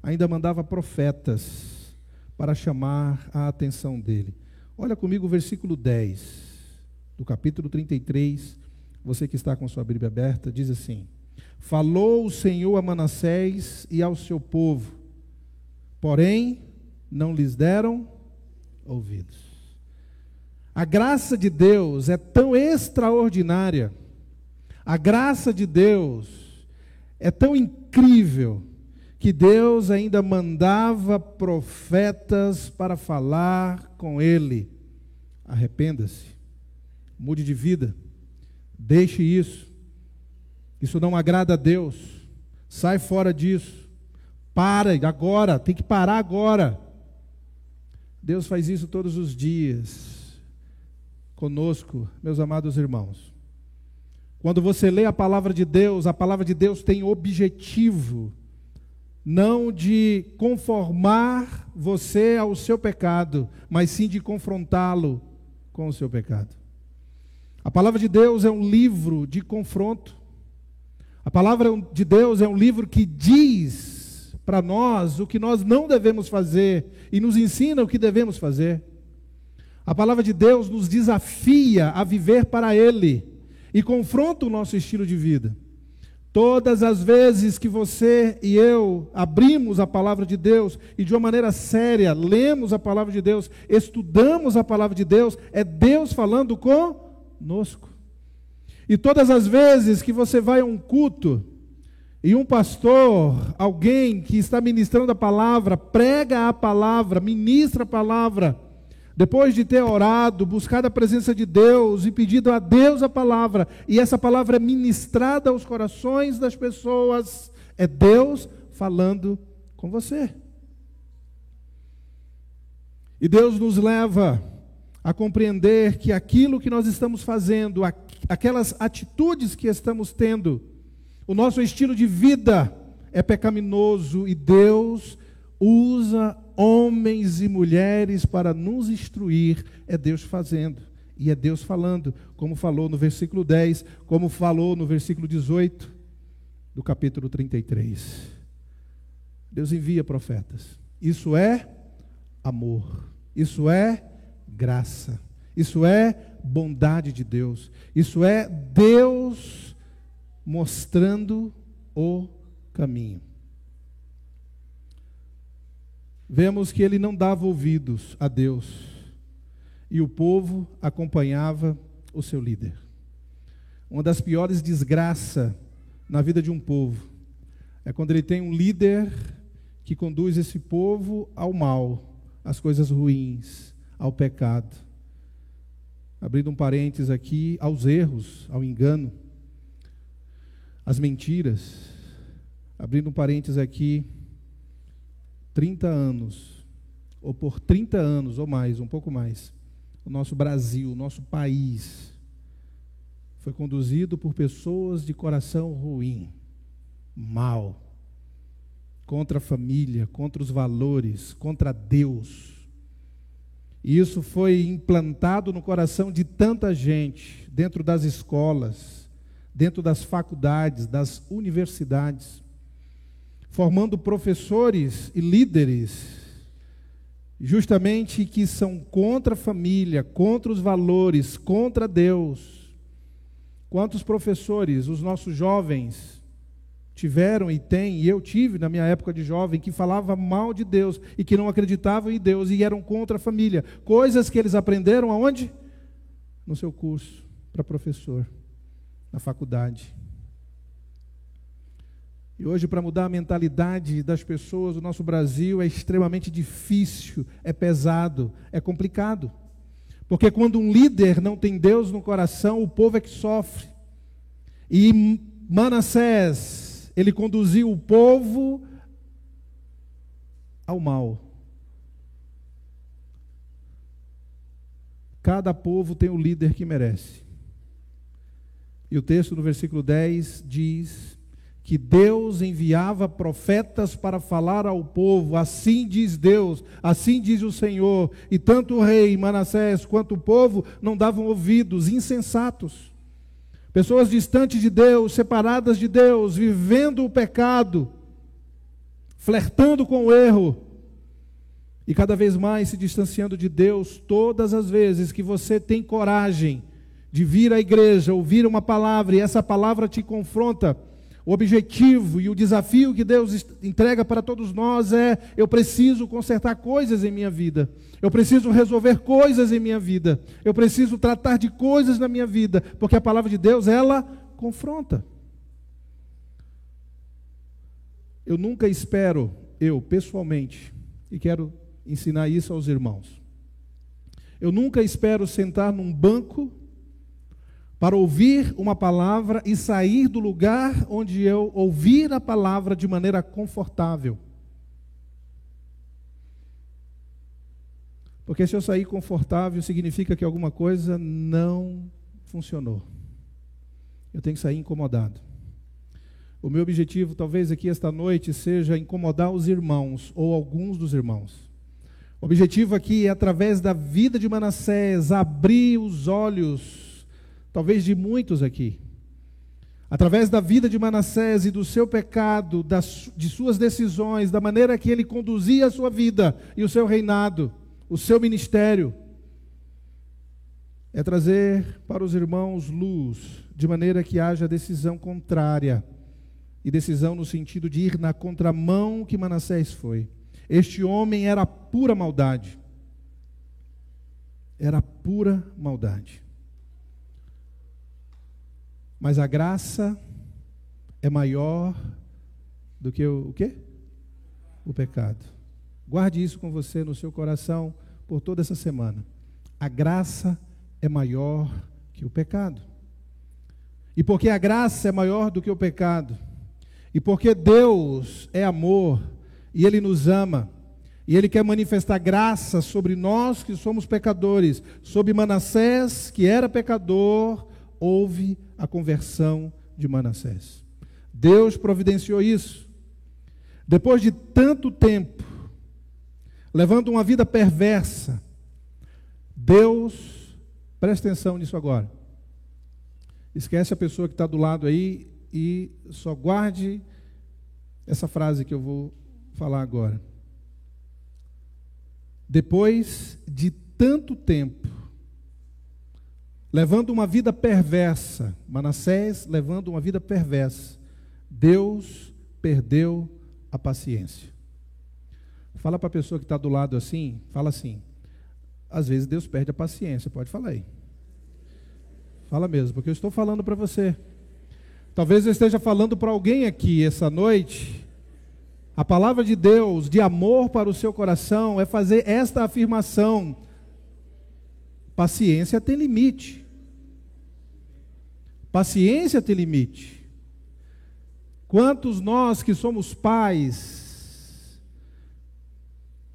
ainda 0.00 0.28
mandava 0.28 0.62
profetas 0.62 1.96
para 2.36 2.54
chamar 2.54 3.28
a 3.34 3.48
atenção 3.48 3.98
dele. 3.98 4.32
Olha 4.78 4.94
comigo 4.94 5.26
o 5.26 5.28
versículo 5.28 5.76
10 5.76 6.22
do 7.18 7.24
capítulo 7.24 7.68
33. 7.68 8.56
Você 9.04 9.26
que 9.26 9.34
está 9.34 9.56
com 9.56 9.66
sua 9.66 9.82
Bíblia 9.82 10.06
aberta, 10.06 10.52
diz 10.52 10.70
assim: 10.70 11.08
Falou 11.58 12.24
o 12.24 12.30
Senhor 12.30 12.76
a 12.76 12.82
Manassés 12.82 13.84
e 13.90 14.00
ao 14.00 14.14
seu 14.14 14.38
povo, 14.38 14.94
porém 16.00 16.60
não 17.10 17.34
lhes 17.34 17.56
deram 17.56 18.13
ouvidos. 18.84 19.54
A 20.74 20.84
graça 20.84 21.38
de 21.38 21.48
Deus 21.48 22.08
é 22.08 22.16
tão 22.16 22.56
extraordinária, 22.56 23.92
a 24.84 24.96
graça 24.96 25.54
de 25.54 25.66
Deus 25.66 26.66
é 27.18 27.30
tão 27.30 27.54
incrível, 27.54 28.62
que 29.18 29.32
Deus 29.32 29.90
ainda 29.90 30.20
mandava 30.20 31.18
profetas 31.18 32.68
para 32.68 32.94
falar 32.94 33.94
com 33.96 34.20
ele. 34.20 34.70
Arrependa-se, 35.46 36.26
mude 37.18 37.42
de 37.42 37.54
vida, 37.54 37.94
deixe 38.78 39.22
isso. 39.22 39.72
Isso 40.78 41.00
não 41.00 41.16
agrada 41.16 41.54
a 41.54 41.56
Deus. 41.56 41.96
Sai 42.68 42.98
fora 42.98 43.32
disso. 43.32 43.88
Para 44.52 44.92
agora, 45.08 45.58
tem 45.58 45.74
que 45.74 45.82
parar 45.82 46.18
agora. 46.18 46.78
Deus 48.24 48.46
faz 48.46 48.70
isso 48.70 48.88
todos 48.88 49.18
os 49.18 49.36
dias 49.36 50.40
conosco, 51.36 52.08
meus 52.22 52.40
amados 52.40 52.78
irmãos. 52.78 53.34
Quando 54.38 54.62
você 54.62 54.90
lê 54.90 55.04
a 55.04 55.12
palavra 55.12 55.52
de 55.52 55.62
Deus, 55.62 56.06
a 56.06 56.14
palavra 56.14 56.42
de 56.42 56.54
Deus 56.54 56.82
tem 56.82 57.02
objetivo 57.02 58.32
não 59.22 59.70
de 59.70 60.24
conformar 60.38 61.70
você 61.76 62.38
ao 62.40 62.56
seu 62.56 62.78
pecado, 62.78 63.46
mas 63.68 63.90
sim 63.90 64.08
de 64.08 64.20
confrontá-lo 64.20 65.20
com 65.70 65.88
o 65.88 65.92
seu 65.92 66.08
pecado. 66.08 66.56
A 67.62 67.70
palavra 67.70 68.00
de 68.00 68.08
Deus 68.08 68.46
é 68.46 68.50
um 68.50 68.66
livro 68.66 69.26
de 69.26 69.42
confronto. 69.42 70.16
A 71.22 71.30
palavra 71.30 71.68
de 71.92 72.06
Deus 72.06 72.40
é 72.40 72.48
um 72.48 72.56
livro 72.56 72.86
que 72.86 73.04
diz 73.04 73.93
para 74.44 74.60
nós 74.60 75.20
o 75.20 75.26
que 75.26 75.38
nós 75.38 75.64
não 75.64 75.88
devemos 75.88 76.28
fazer 76.28 76.86
e 77.10 77.20
nos 77.20 77.36
ensina 77.36 77.82
o 77.82 77.88
que 77.88 77.98
devemos 77.98 78.36
fazer. 78.36 78.82
A 79.86 79.94
palavra 79.94 80.22
de 80.22 80.32
Deus 80.32 80.68
nos 80.68 80.88
desafia 80.88 81.90
a 81.90 82.04
viver 82.04 82.46
para 82.46 82.74
Ele 82.74 83.26
e 83.72 83.82
confronta 83.82 84.46
o 84.46 84.50
nosso 84.50 84.76
estilo 84.76 85.06
de 85.06 85.16
vida. 85.16 85.56
Todas 86.32 86.82
as 86.82 87.02
vezes 87.02 87.58
que 87.58 87.68
você 87.68 88.38
e 88.42 88.56
eu 88.56 89.08
abrimos 89.14 89.78
a 89.78 89.86
palavra 89.86 90.26
de 90.26 90.36
Deus 90.36 90.78
e 90.98 91.04
de 91.04 91.14
uma 91.14 91.20
maneira 91.20 91.52
séria 91.52 92.12
lemos 92.12 92.72
a 92.72 92.78
palavra 92.78 93.12
de 93.12 93.22
Deus, 93.22 93.48
estudamos 93.68 94.56
a 94.56 94.64
palavra 94.64 94.96
de 94.96 95.04
Deus, 95.04 95.38
é 95.52 95.62
Deus 95.62 96.12
falando 96.12 96.56
conosco. 96.56 97.88
E 98.88 98.98
todas 98.98 99.30
as 99.30 99.46
vezes 99.46 100.02
que 100.02 100.12
você 100.12 100.40
vai 100.40 100.60
a 100.60 100.64
um 100.64 100.76
culto 100.76 101.44
e 102.24 102.34
um 102.34 102.42
pastor, 102.42 103.54
alguém 103.58 104.22
que 104.22 104.38
está 104.38 104.58
ministrando 104.58 105.12
a 105.12 105.14
palavra, 105.14 105.76
prega 105.76 106.48
a 106.48 106.54
palavra, 106.54 107.20
ministra 107.20 107.82
a 107.82 107.86
palavra, 107.86 108.58
depois 109.14 109.54
de 109.54 109.62
ter 109.62 109.82
orado, 109.82 110.46
buscado 110.46 110.86
a 110.86 110.90
presença 110.90 111.34
de 111.34 111.44
Deus 111.44 112.06
e 112.06 112.10
pedido 112.10 112.50
a 112.50 112.58
Deus 112.58 113.02
a 113.02 113.10
palavra, 113.10 113.68
e 113.86 114.00
essa 114.00 114.16
palavra 114.16 114.56
é 114.56 114.58
ministrada 114.58 115.50
aos 115.50 115.66
corações 115.66 116.38
das 116.38 116.56
pessoas, 116.56 117.52
é 117.76 117.86
Deus 117.86 118.48
falando 118.72 119.38
com 119.76 119.90
você. 119.90 120.34
E 123.20 123.28
Deus 123.28 123.60
nos 123.60 123.76
leva 123.76 124.42
a 125.04 125.12
compreender 125.12 125.98
que 125.98 126.10
aquilo 126.10 126.58
que 126.58 126.70
nós 126.70 126.86
estamos 126.86 127.22
fazendo, 127.22 127.82
aquelas 128.26 128.74
atitudes 128.80 129.54
que 129.54 129.68
estamos 129.68 130.10
tendo, 130.10 130.72
o 131.26 131.34
nosso 131.34 131.60
estilo 131.60 131.94
de 131.94 132.06
vida 132.06 132.74
é 133.12 133.22
pecaminoso 133.22 134.26
e 134.26 134.34
Deus 134.34 135.16
usa 135.58 136.36
homens 136.56 137.40
e 137.40 137.48
mulheres 137.48 138.26
para 138.26 138.52
nos 138.52 138.88
instruir, 138.90 139.64
é 139.86 139.96
Deus 139.96 140.22
fazendo. 140.22 140.82
E 141.16 141.30
é 141.30 141.34
Deus 141.34 141.62
falando, 141.62 142.12
como 142.36 142.56
falou 142.56 142.88
no 142.88 142.98
versículo 142.98 143.44
10, 143.44 143.84
como 144.04 144.28
falou 144.28 144.74
no 144.74 144.84
versículo 144.84 145.28
18 145.28 145.92
do 146.74 146.82
capítulo 146.82 147.28
33. 147.28 148.32
Deus 149.50 149.72
envia 149.72 150.02
profetas. 150.02 150.78
Isso 151.00 151.36
é 151.36 151.68
amor. 152.42 153.08
Isso 153.34 153.70
é 153.70 154.02
graça. 154.48 155.20
Isso 155.56 155.84
é 155.84 156.16
bondade 156.42 157.12
de 157.12 157.22
Deus. 157.22 157.70
Isso 157.94 158.24
é 158.24 158.48
Deus 158.48 159.73
mostrando 160.44 161.52
o 161.94 162.28
caminho 162.72 163.20
vemos 166.28 166.72
que 166.72 166.82
ele 166.82 166.98
não 166.98 167.14
dava 167.14 167.46
ouvidos 167.46 168.16
a 168.18 168.28
Deus 168.28 168.88
e 169.90 170.00
o 170.00 170.08
povo 170.08 170.66
acompanhava 170.82 171.78
o 172.12 172.22
seu 172.22 172.40
líder. 172.40 172.74
Uma 173.88 174.02
das 174.02 174.20
piores 174.20 174.60
desgraças 174.60 175.52
na 176.08 176.20
vida 176.22 176.42
de 176.42 176.50
um 176.50 176.58
povo 176.58 177.08
é 177.84 177.92
quando 177.92 178.10
ele 178.10 178.22
tem 178.22 178.40
um 178.40 178.52
líder 178.52 179.12
que 179.84 179.94
conduz 179.94 180.36
esse 180.36 180.58
povo 180.58 181.28
ao 181.36 181.52
mal, 181.52 182.16
às 182.42 182.58
coisas 182.58 182.90
ruins, 182.90 183.74
ao 183.96 184.10
pecado. 184.10 184.74
Abrindo 186.20 186.50
um 186.50 186.54
parênteses 186.54 187.10
aqui, 187.10 187.58
aos 187.60 187.84
erros, 187.84 188.48
ao 188.50 188.64
engano, 188.64 189.12
às 190.84 190.98
mentiras. 190.98 191.90
Abrindo 192.78 193.08
um 193.08 193.12
parênteses 193.12 193.58
aqui, 193.58 194.04
30 195.54 195.86
anos, 195.86 196.66
ou 197.22 197.32
por 197.32 197.60
30 197.60 197.96
anos 197.98 198.38
ou 198.38 198.46
mais, 198.46 198.80
um 198.80 198.86
pouco 198.86 199.10
mais, 199.10 199.52
o 200.04 200.10
nosso 200.10 200.34
Brasil, 200.34 200.92
o 200.92 200.96
nosso 200.96 201.22
país, 201.22 202.12
foi 203.38 203.52
conduzido 203.52 204.18
por 204.18 204.34
pessoas 204.34 205.04
de 205.04 205.14
coração 205.14 205.72
ruim, 205.72 206.30
mal, 207.14 207.80
contra 209.06 209.38
a 209.38 209.40
família, 209.40 210.06
contra 210.06 210.42
os 210.42 210.50
valores, 210.50 211.32
contra 211.34 211.72
Deus. 211.72 212.54
E 213.82 213.98
isso 213.98 214.22
foi 214.22 214.64
implantado 214.64 215.52
no 215.52 215.62
coração 215.62 216.10
de 216.10 216.24
tanta 216.24 216.74
gente, 216.74 217.48
dentro 217.50 217.84
das 217.84 218.02
escolas, 218.02 219.03
dentro 219.54 219.82
das 219.82 220.02
faculdades, 220.02 220.86
das 220.86 221.22
universidades 221.30 222.44
formando 223.54 223.96
professores 223.96 225.12
e 225.14 225.20
líderes, 225.20 226.24
justamente 227.40 228.26
que 228.26 228.48
são 228.48 228.80
contra 228.80 229.34
a 229.34 229.36
família, 229.36 230.02
contra 230.02 230.50
os 230.50 230.58
valores, 230.58 231.36
contra 231.36 231.86
Deus. 231.86 232.74
Quantos 233.70 234.02
professores 234.02 234.88
os 234.88 235.00
nossos 235.00 235.36
jovens 235.36 236.20
tiveram 236.96 237.48
e 237.48 237.60
têm, 237.60 238.00
e 238.00 238.08
eu 238.08 238.20
tive 238.20 238.58
na 238.58 238.68
minha 238.68 238.86
época 238.86 239.12
de 239.12 239.22
jovem, 239.22 239.60
que 239.60 239.70
falava 239.70 240.16
mal 240.16 240.52
de 240.52 240.64
Deus 240.64 241.00
e 241.16 241.22
que 241.22 241.36
não 241.36 241.48
acreditavam 241.48 242.10
em 242.10 242.18
Deus 242.18 242.50
e 242.50 242.64
eram 242.64 242.82
contra 242.82 243.18
a 243.18 243.20
família. 243.20 243.64
Coisas 243.84 244.28
que 244.28 244.36
eles 244.36 244.56
aprenderam 244.56 245.12
aonde? 245.12 245.52
No 246.44 246.56
seu 246.56 246.72
curso 246.72 247.24
para 247.52 247.62
professor, 247.62 248.26
na 249.14 249.20
faculdade. 249.20 249.94
E 252.36 252.44
hoje, 252.44 252.66
para 252.66 252.82
mudar 252.82 253.04
a 253.04 253.08
mentalidade 253.08 254.02
das 254.02 254.24
pessoas, 254.24 254.76
o 254.76 254.80
nosso 254.80 255.04
Brasil 255.04 255.62
é 255.62 255.66
extremamente 255.66 256.32
difícil, 256.32 257.24
é 257.44 257.52
pesado, 257.52 258.32
é 258.50 258.60
complicado. 258.60 259.30
Porque 260.08 260.32
quando 260.32 260.58
um 260.58 260.72
líder 260.72 261.20
não 261.20 261.36
tem 261.36 261.56
Deus 261.56 261.92
no 261.92 262.02
coração, 262.02 262.60
o 262.60 262.66
povo 262.66 262.96
é 262.96 263.00
que 263.00 263.08
sofre. 263.08 263.68
E 264.68 265.20
Manassés, 265.48 266.90
ele 266.96 267.12
conduziu 267.12 267.70
o 267.70 267.78
povo 267.78 268.66
ao 270.66 270.80
mal. 270.80 271.20
Cada 275.22 275.54
povo 275.54 275.94
tem 275.94 276.08
o 276.08 276.18
líder 276.18 276.52
que 276.52 276.64
merece. 276.64 277.23
E 278.90 278.98
o 278.98 279.02
texto 279.02 279.34
no 279.34 279.42
versículo 279.42 279.82
10 279.82 280.44
diz 280.46 281.18
que 281.64 281.78
Deus 281.78 282.42
enviava 282.42 283.08
profetas 283.08 283.96
para 283.96 284.20
falar 284.20 284.66
ao 284.66 284.84
povo, 284.84 285.34
assim 285.34 285.88
diz 285.88 286.18
Deus, 286.18 286.62
assim 286.82 287.22
diz 287.22 287.40
o 287.42 287.50
Senhor, 287.50 288.10
e 288.30 288.38
tanto 288.38 288.74
o 288.74 288.82
rei 288.82 289.16
Manassés 289.16 289.86
quanto 289.86 290.14
o 290.14 290.20
povo 290.20 290.62
não 290.82 290.94
davam 290.94 291.24
ouvidos, 291.24 291.88
insensatos. 291.88 292.92
Pessoas 293.72 294.10
distantes 294.10 294.60
de 294.60 294.68
Deus, 294.68 295.14
separadas 295.14 295.78
de 295.78 295.88
Deus, 295.88 296.36
vivendo 296.36 297.02
o 297.02 297.10
pecado, 297.10 297.90
flertando 299.16 299.86
com 299.86 300.06
o 300.06 300.12
erro. 300.12 300.56
e 301.86 301.94
cada 301.94 302.16
vez 302.16 302.34
mais 302.34 302.70
se 302.70 302.78
distanciando 302.78 303.36
de 303.36 303.48
Deus, 303.48 303.98
todas 304.06 304.54
as 304.54 304.70
vezes 304.70 305.12
que 305.12 305.22
você 305.22 305.60
tem 305.60 305.82
coragem 305.82 306.62
de 307.14 307.24
vir 307.24 307.52
à 307.52 307.60
igreja, 307.60 308.12
ouvir 308.12 308.44
uma 308.44 308.60
palavra 308.60 309.14
e 309.14 309.20
essa 309.20 309.40
palavra 309.40 309.86
te 309.86 310.02
confronta, 310.02 310.76
o 311.24 311.32
objetivo 311.32 312.20
e 312.20 312.28
o 312.28 312.34
desafio 312.34 312.92
que 312.92 313.04
Deus 313.04 313.46
entrega 313.62 314.04
para 314.04 314.20
todos 314.20 314.52
nós 314.52 314.92
é: 314.92 315.16
eu 315.36 315.46
preciso 315.46 316.08
consertar 316.08 316.56
coisas 316.56 317.04
em 317.04 317.12
minha 317.12 317.30
vida, 317.30 317.70
eu 318.02 318.10
preciso 318.10 318.50
resolver 318.50 318.98
coisas 318.98 319.52
em 319.52 319.60
minha 319.60 319.78
vida, 319.78 320.20
eu 320.44 320.52
preciso 320.52 320.98
tratar 320.98 321.36
de 321.36 321.48
coisas 321.48 322.00
na 322.00 322.08
minha 322.08 322.26
vida, 322.26 322.60
porque 322.80 322.96
a 322.96 323.00
palavra 323.00 323.30
de 323.30 323.38
Deus, 323.38 323.68
ela 323.68 324.02
confronta. 324.36 325.06
Eu 328.26 328.36
nunca 328.36 328.66
espero, 328.66 329.30
eu 329.60 329.80
pessoalmente, 329.80 330.74
e 331.12 331.20
quero 331.20 331.52
ensinar 331.86 332.28
isso 332.28 332.52
aos 332.52 332.66
irmãos. 332.66 333.22
Eu 334.40 334.50
nunca 334.50 334.82
espero 334.82 335.28
sentar 335.28 335.72
num 335.72 335.92
banco 335.92 336.50
para 337.84 337.98
ouvir 337.98 338.54
uma 338.56 338.74
palavra 338.74 339.42
e 339.44 339.54
sair 339.54 340.08
do 340.08 340.18
lugar 340.18 340.86
onde 340.88 341.20
eu 341.20 341.50
ouvir 341.52 342.10
a 342.14 342.18
palavra 342.18 342.74
de 342.74 342.88
maneira 342.88 343.22
confortável. 343.22 344.16
Porque 348.24 348.46
se 348.46 348.56
eu 348.56 348.62
sair 348.62 348.86
confortável, 348.86 349.60
significa 349.60 350.16
que 350.16 350.24
alguma 350.24 350.50
coisa 350.50 350.96
não 350.96 351.84
funcionou. 352.22 352.80
Eu 354.14 354.22
tenho 354.22 354.32
que 354.34 354.40
sair 354.40 354.56
incomodado. 354.56 355.20
O 356.40 356.48
meu 356.48 356.62
objetivo, 356.62 357.14
talvez 357.14 357.52
aqui 357.52 357.68
esta 357.68 357.92
noite, 357.92 358.32
seja 358.32 358.78
incomodar 358.78 359.30
os 359.30 359.46
irmãos 359.46 360.10
ou 360.14 360.32
alguns 360.32 360.78
dos 360.78 360.94
irmãos. 360.94 361.50
O 362.18 362.24
objetivo 362.24 362.74
aqui 362.74 363.06
é, 363.06 363.10
através 363.10 363.60
da 363.60 363.74
vida 363.74 364.18
de 364.18 364.26
Manassés, 364.26 365.12
abrir 365.12 365.76
os 365.76 366.08
olhos, 366.08 366.83
talvez 367.54 367.84
de 367.84 367.94
muitos 367.94 368.42
aqui. 368.42 368.80
Através 369.88 370.28
da 370.28 370.40
vida 370.40 370.68
de 370.68 370.76
Manassés 370.76 371.46
e 371.46 371.52
do 371.52 371.64
seu 371.64 371.86
pecado, 371.86 372.64
das, 372.64 373.12
de 373.16 373.28
suas 373.28 373.56
decisões, 373.56 374.28
da 374.28 374.40
maneira 374.40 374.76
que 374.76 374.90
ele 374.90 375.04
conduzia 375.04 375.66
a 375.66 375.70
sua 375.70 375.88
vida 375.88 376.36
e 376.56 376.64
o 376.64 376.68
seu 376.68 376.84
reinado, 376.84 377.52
o 377.88 377.96
seu 377.96 378.18
ministério, 378.18 378.92
é 380.92 381.00
trazer 381.04 381.80
para 381.86 382.02
os 382.02 382.12
irmãos 382.12 382.68
luz, 382.68 383.44
de 383.54 383.68
maneira 383.68 384.02
que 384.02 384.18
haja 384.18 384.48
decisão 384.48 384.98
contrária 384.98 385.84
e 386.64 386.72
decisão 386.72 387.14
no 387.14 387.24
sentido 387.24 387.70
de 387.70 387.82
ir 387.82 388.00
na 388.00 388.12
contramão 388.12 389.04
que 389.04 389.16
Manassés 389.16 389.72
foi. 389.72 390.08
Este 390.48 390.82
homem 390.82 391.28
era 391.28 391.46
pura 391.46 391.94
maldade. 391.94 392.58
Era 394.58 394.82
pura 394.82 395.46
maldade. 395.56 396.23
Mas 399.04 399.18
a 399.18 399.26
graça 399.26 400.00
é 401.02 401.10
maior 401.10 401.76
do 402.80 402.90
que 402.90 403.04
o, 403.06 403.28
o 403.28 403.32
quê? 403.34 403.54
O 404.64 404.72
pecado. 404.72 405.22
Guarde 405.86 406.22
isso 406.22 406.38
com 406.38 406.50
você 406.50 406.82
no 406.82 406.94
seu 406.94 407.12
coração 407.12 407.74
por 408.08 408.22
toda 408.22 408.40
essa 408.40 408.54
semana. 408.54 409.04
A 409.60 409.68
graça 409.68 410.40
é 410.80 410.88
maior 410.88 411.54
que 411.92 412.06
o 412.06 412.08
pecado. 412.08 412.62
E 413.94 414.02
porque 414.02 414.30
a 414.30 414.38
graça 414.38 414.88
é 414.88 414.92
maior 414.92 415.30
do 415.30 415.42
que 415.42 415.50
o 415.50 415.56
pecado, 415.56 416.16
e 416.94 416.98
porque 416.98 417.34
Deus 417.34 418.30
é 418.32 418.42
amor 418.42 419.02
e 419.52 419.66
Ele 419.66 419.82
nos 419.82 420.08
ama, 420.08 420.48
e 421.06 421.14
Ele 421.14 421.28
quer 421.28 421.44
manifestar 421.44 421.98
graça 421.98 422.62
sobre 422.62 422.96
nós 422.96 423.42
que 423.42 423.54
somos 423.54 423.84
pecadores, 423.84 424.62
sobre 424.82 425.12
Manassés, 425.12 426.10
que 426.10 426.26
era 426.26 426.48
pecador, 426.48 427.46
houve 427.78 428.38
a 428.58 428.66
conversão 428.66 429.52
de 429.76 429.88
Manassés. 429.88 430.64
Deus 431.12 431.56
providenciou 431.56 432.20
isso. 432.20 432.68
Depois 433.66 434.02
de 434.02 434.12
tanto 434.12 434.70
tempo, 434.70 435.22
levando 436.52 436.88
uma 436.88 437.02
vida 437.02 437.24
perversa, 437.24 438.22
Deus, 439.34 440.38
presta 440.78 441.08
atenção 441.08 441.38
nisso 441.38 441.56
agora. 441.56 441.90
Esquece 443.34 443.72
a 443.72 443.76
pessoa 443.76 444.06
que 444.06 444.14
está 444.14 444.26
do 444.26 444.36
lado 444.36 444.66
aí 444.66 445.10
e 445.32 445.70
só 445.90 446.14
guarde 446.14 446.80
essa 447.86 448.06
frase 448.06 448.44
que 448.44 448.54
eu 448.54 448.60
vou 448.60 448.94
falar 449.34 449.60
agora. 449.60 450.00
Depois 452.28 453.18
de 453.26 453.50
tanto 453.50 454.14
tempo, 454.14 454.68
levando 456.54 456.90
uma 456.90 457.04
vida 457.04 457.32
perversa, 457.32 458.32
Manassés 458.48 459.26
levando 459.26 459.66
uma 459.66 459.80
vida 459.80 460.00
perversa, 460.00 460.78
Deus 461.28 462.14
perdeu 462.40 463.10
a 463.50 463.58
paciência. 463.58 464.28
Fala 465.56 465.80
para 465.80 465.88
a 465.88 465.90
pessoa 465.90 466.16
que 466.16 466.24
está 466.24 466.36
do 466.36 466.48
lado 466.48 466.76
assim, 466.76 467.20
fala 467.32 467.48
assim. 467.48 467.82
Às 468.70 468.86
vezes 468.86 469.04
Deus 469.04 469.26
perde 469.26 469.50
a 469.50 469.54
paciência, 469.54 470.08
pode 470.08 470.30
falar 470.30 470.50
aí. 470.50 470.64
Fala 472.26 472.46
mesmo, 472.46 472.72
porque 472.72 472.88
eu 472.88 472.92
estou 472.92 473.10
falando 473.10 473.42
para 473.42 473.56
você. 473.56 473.96
Talvez 474.94 475.26
eu 475.26 475.32
esteja 475.32 475.58
falando 475.58 475.96
para 475.96 476.12
alguém 476.12 476.46
aqui 476.46 476.84
essa 476.84 477.10
noite. 477.10 477.84
A 478.76 478.84
palavra 478.84 479.24
de 479.24 479.34
Deus, 479.34 479.90
de 479.90 480.00
amor 480.00 480.50
para 480.50 480.68
o 480.68 480.74
seu 480.74 480.92
coração, 480.92 481.60
é 481.60 481.66
fazer 481.66 482.08
esta 482.08 482.44
afirmação: 482.44 483.34
paciência 484.94 485.60
tem 485.60 485.74
limite. 485.74 486.43
Paciência 488.54 489.20
tem 489.20 489.34
limite. 489.34 490.06
Quantos 491.48 492.00
nós 492.00 492.40
que 492.40 492.54
somos 492.54 492.94
pais, 492.94 494.60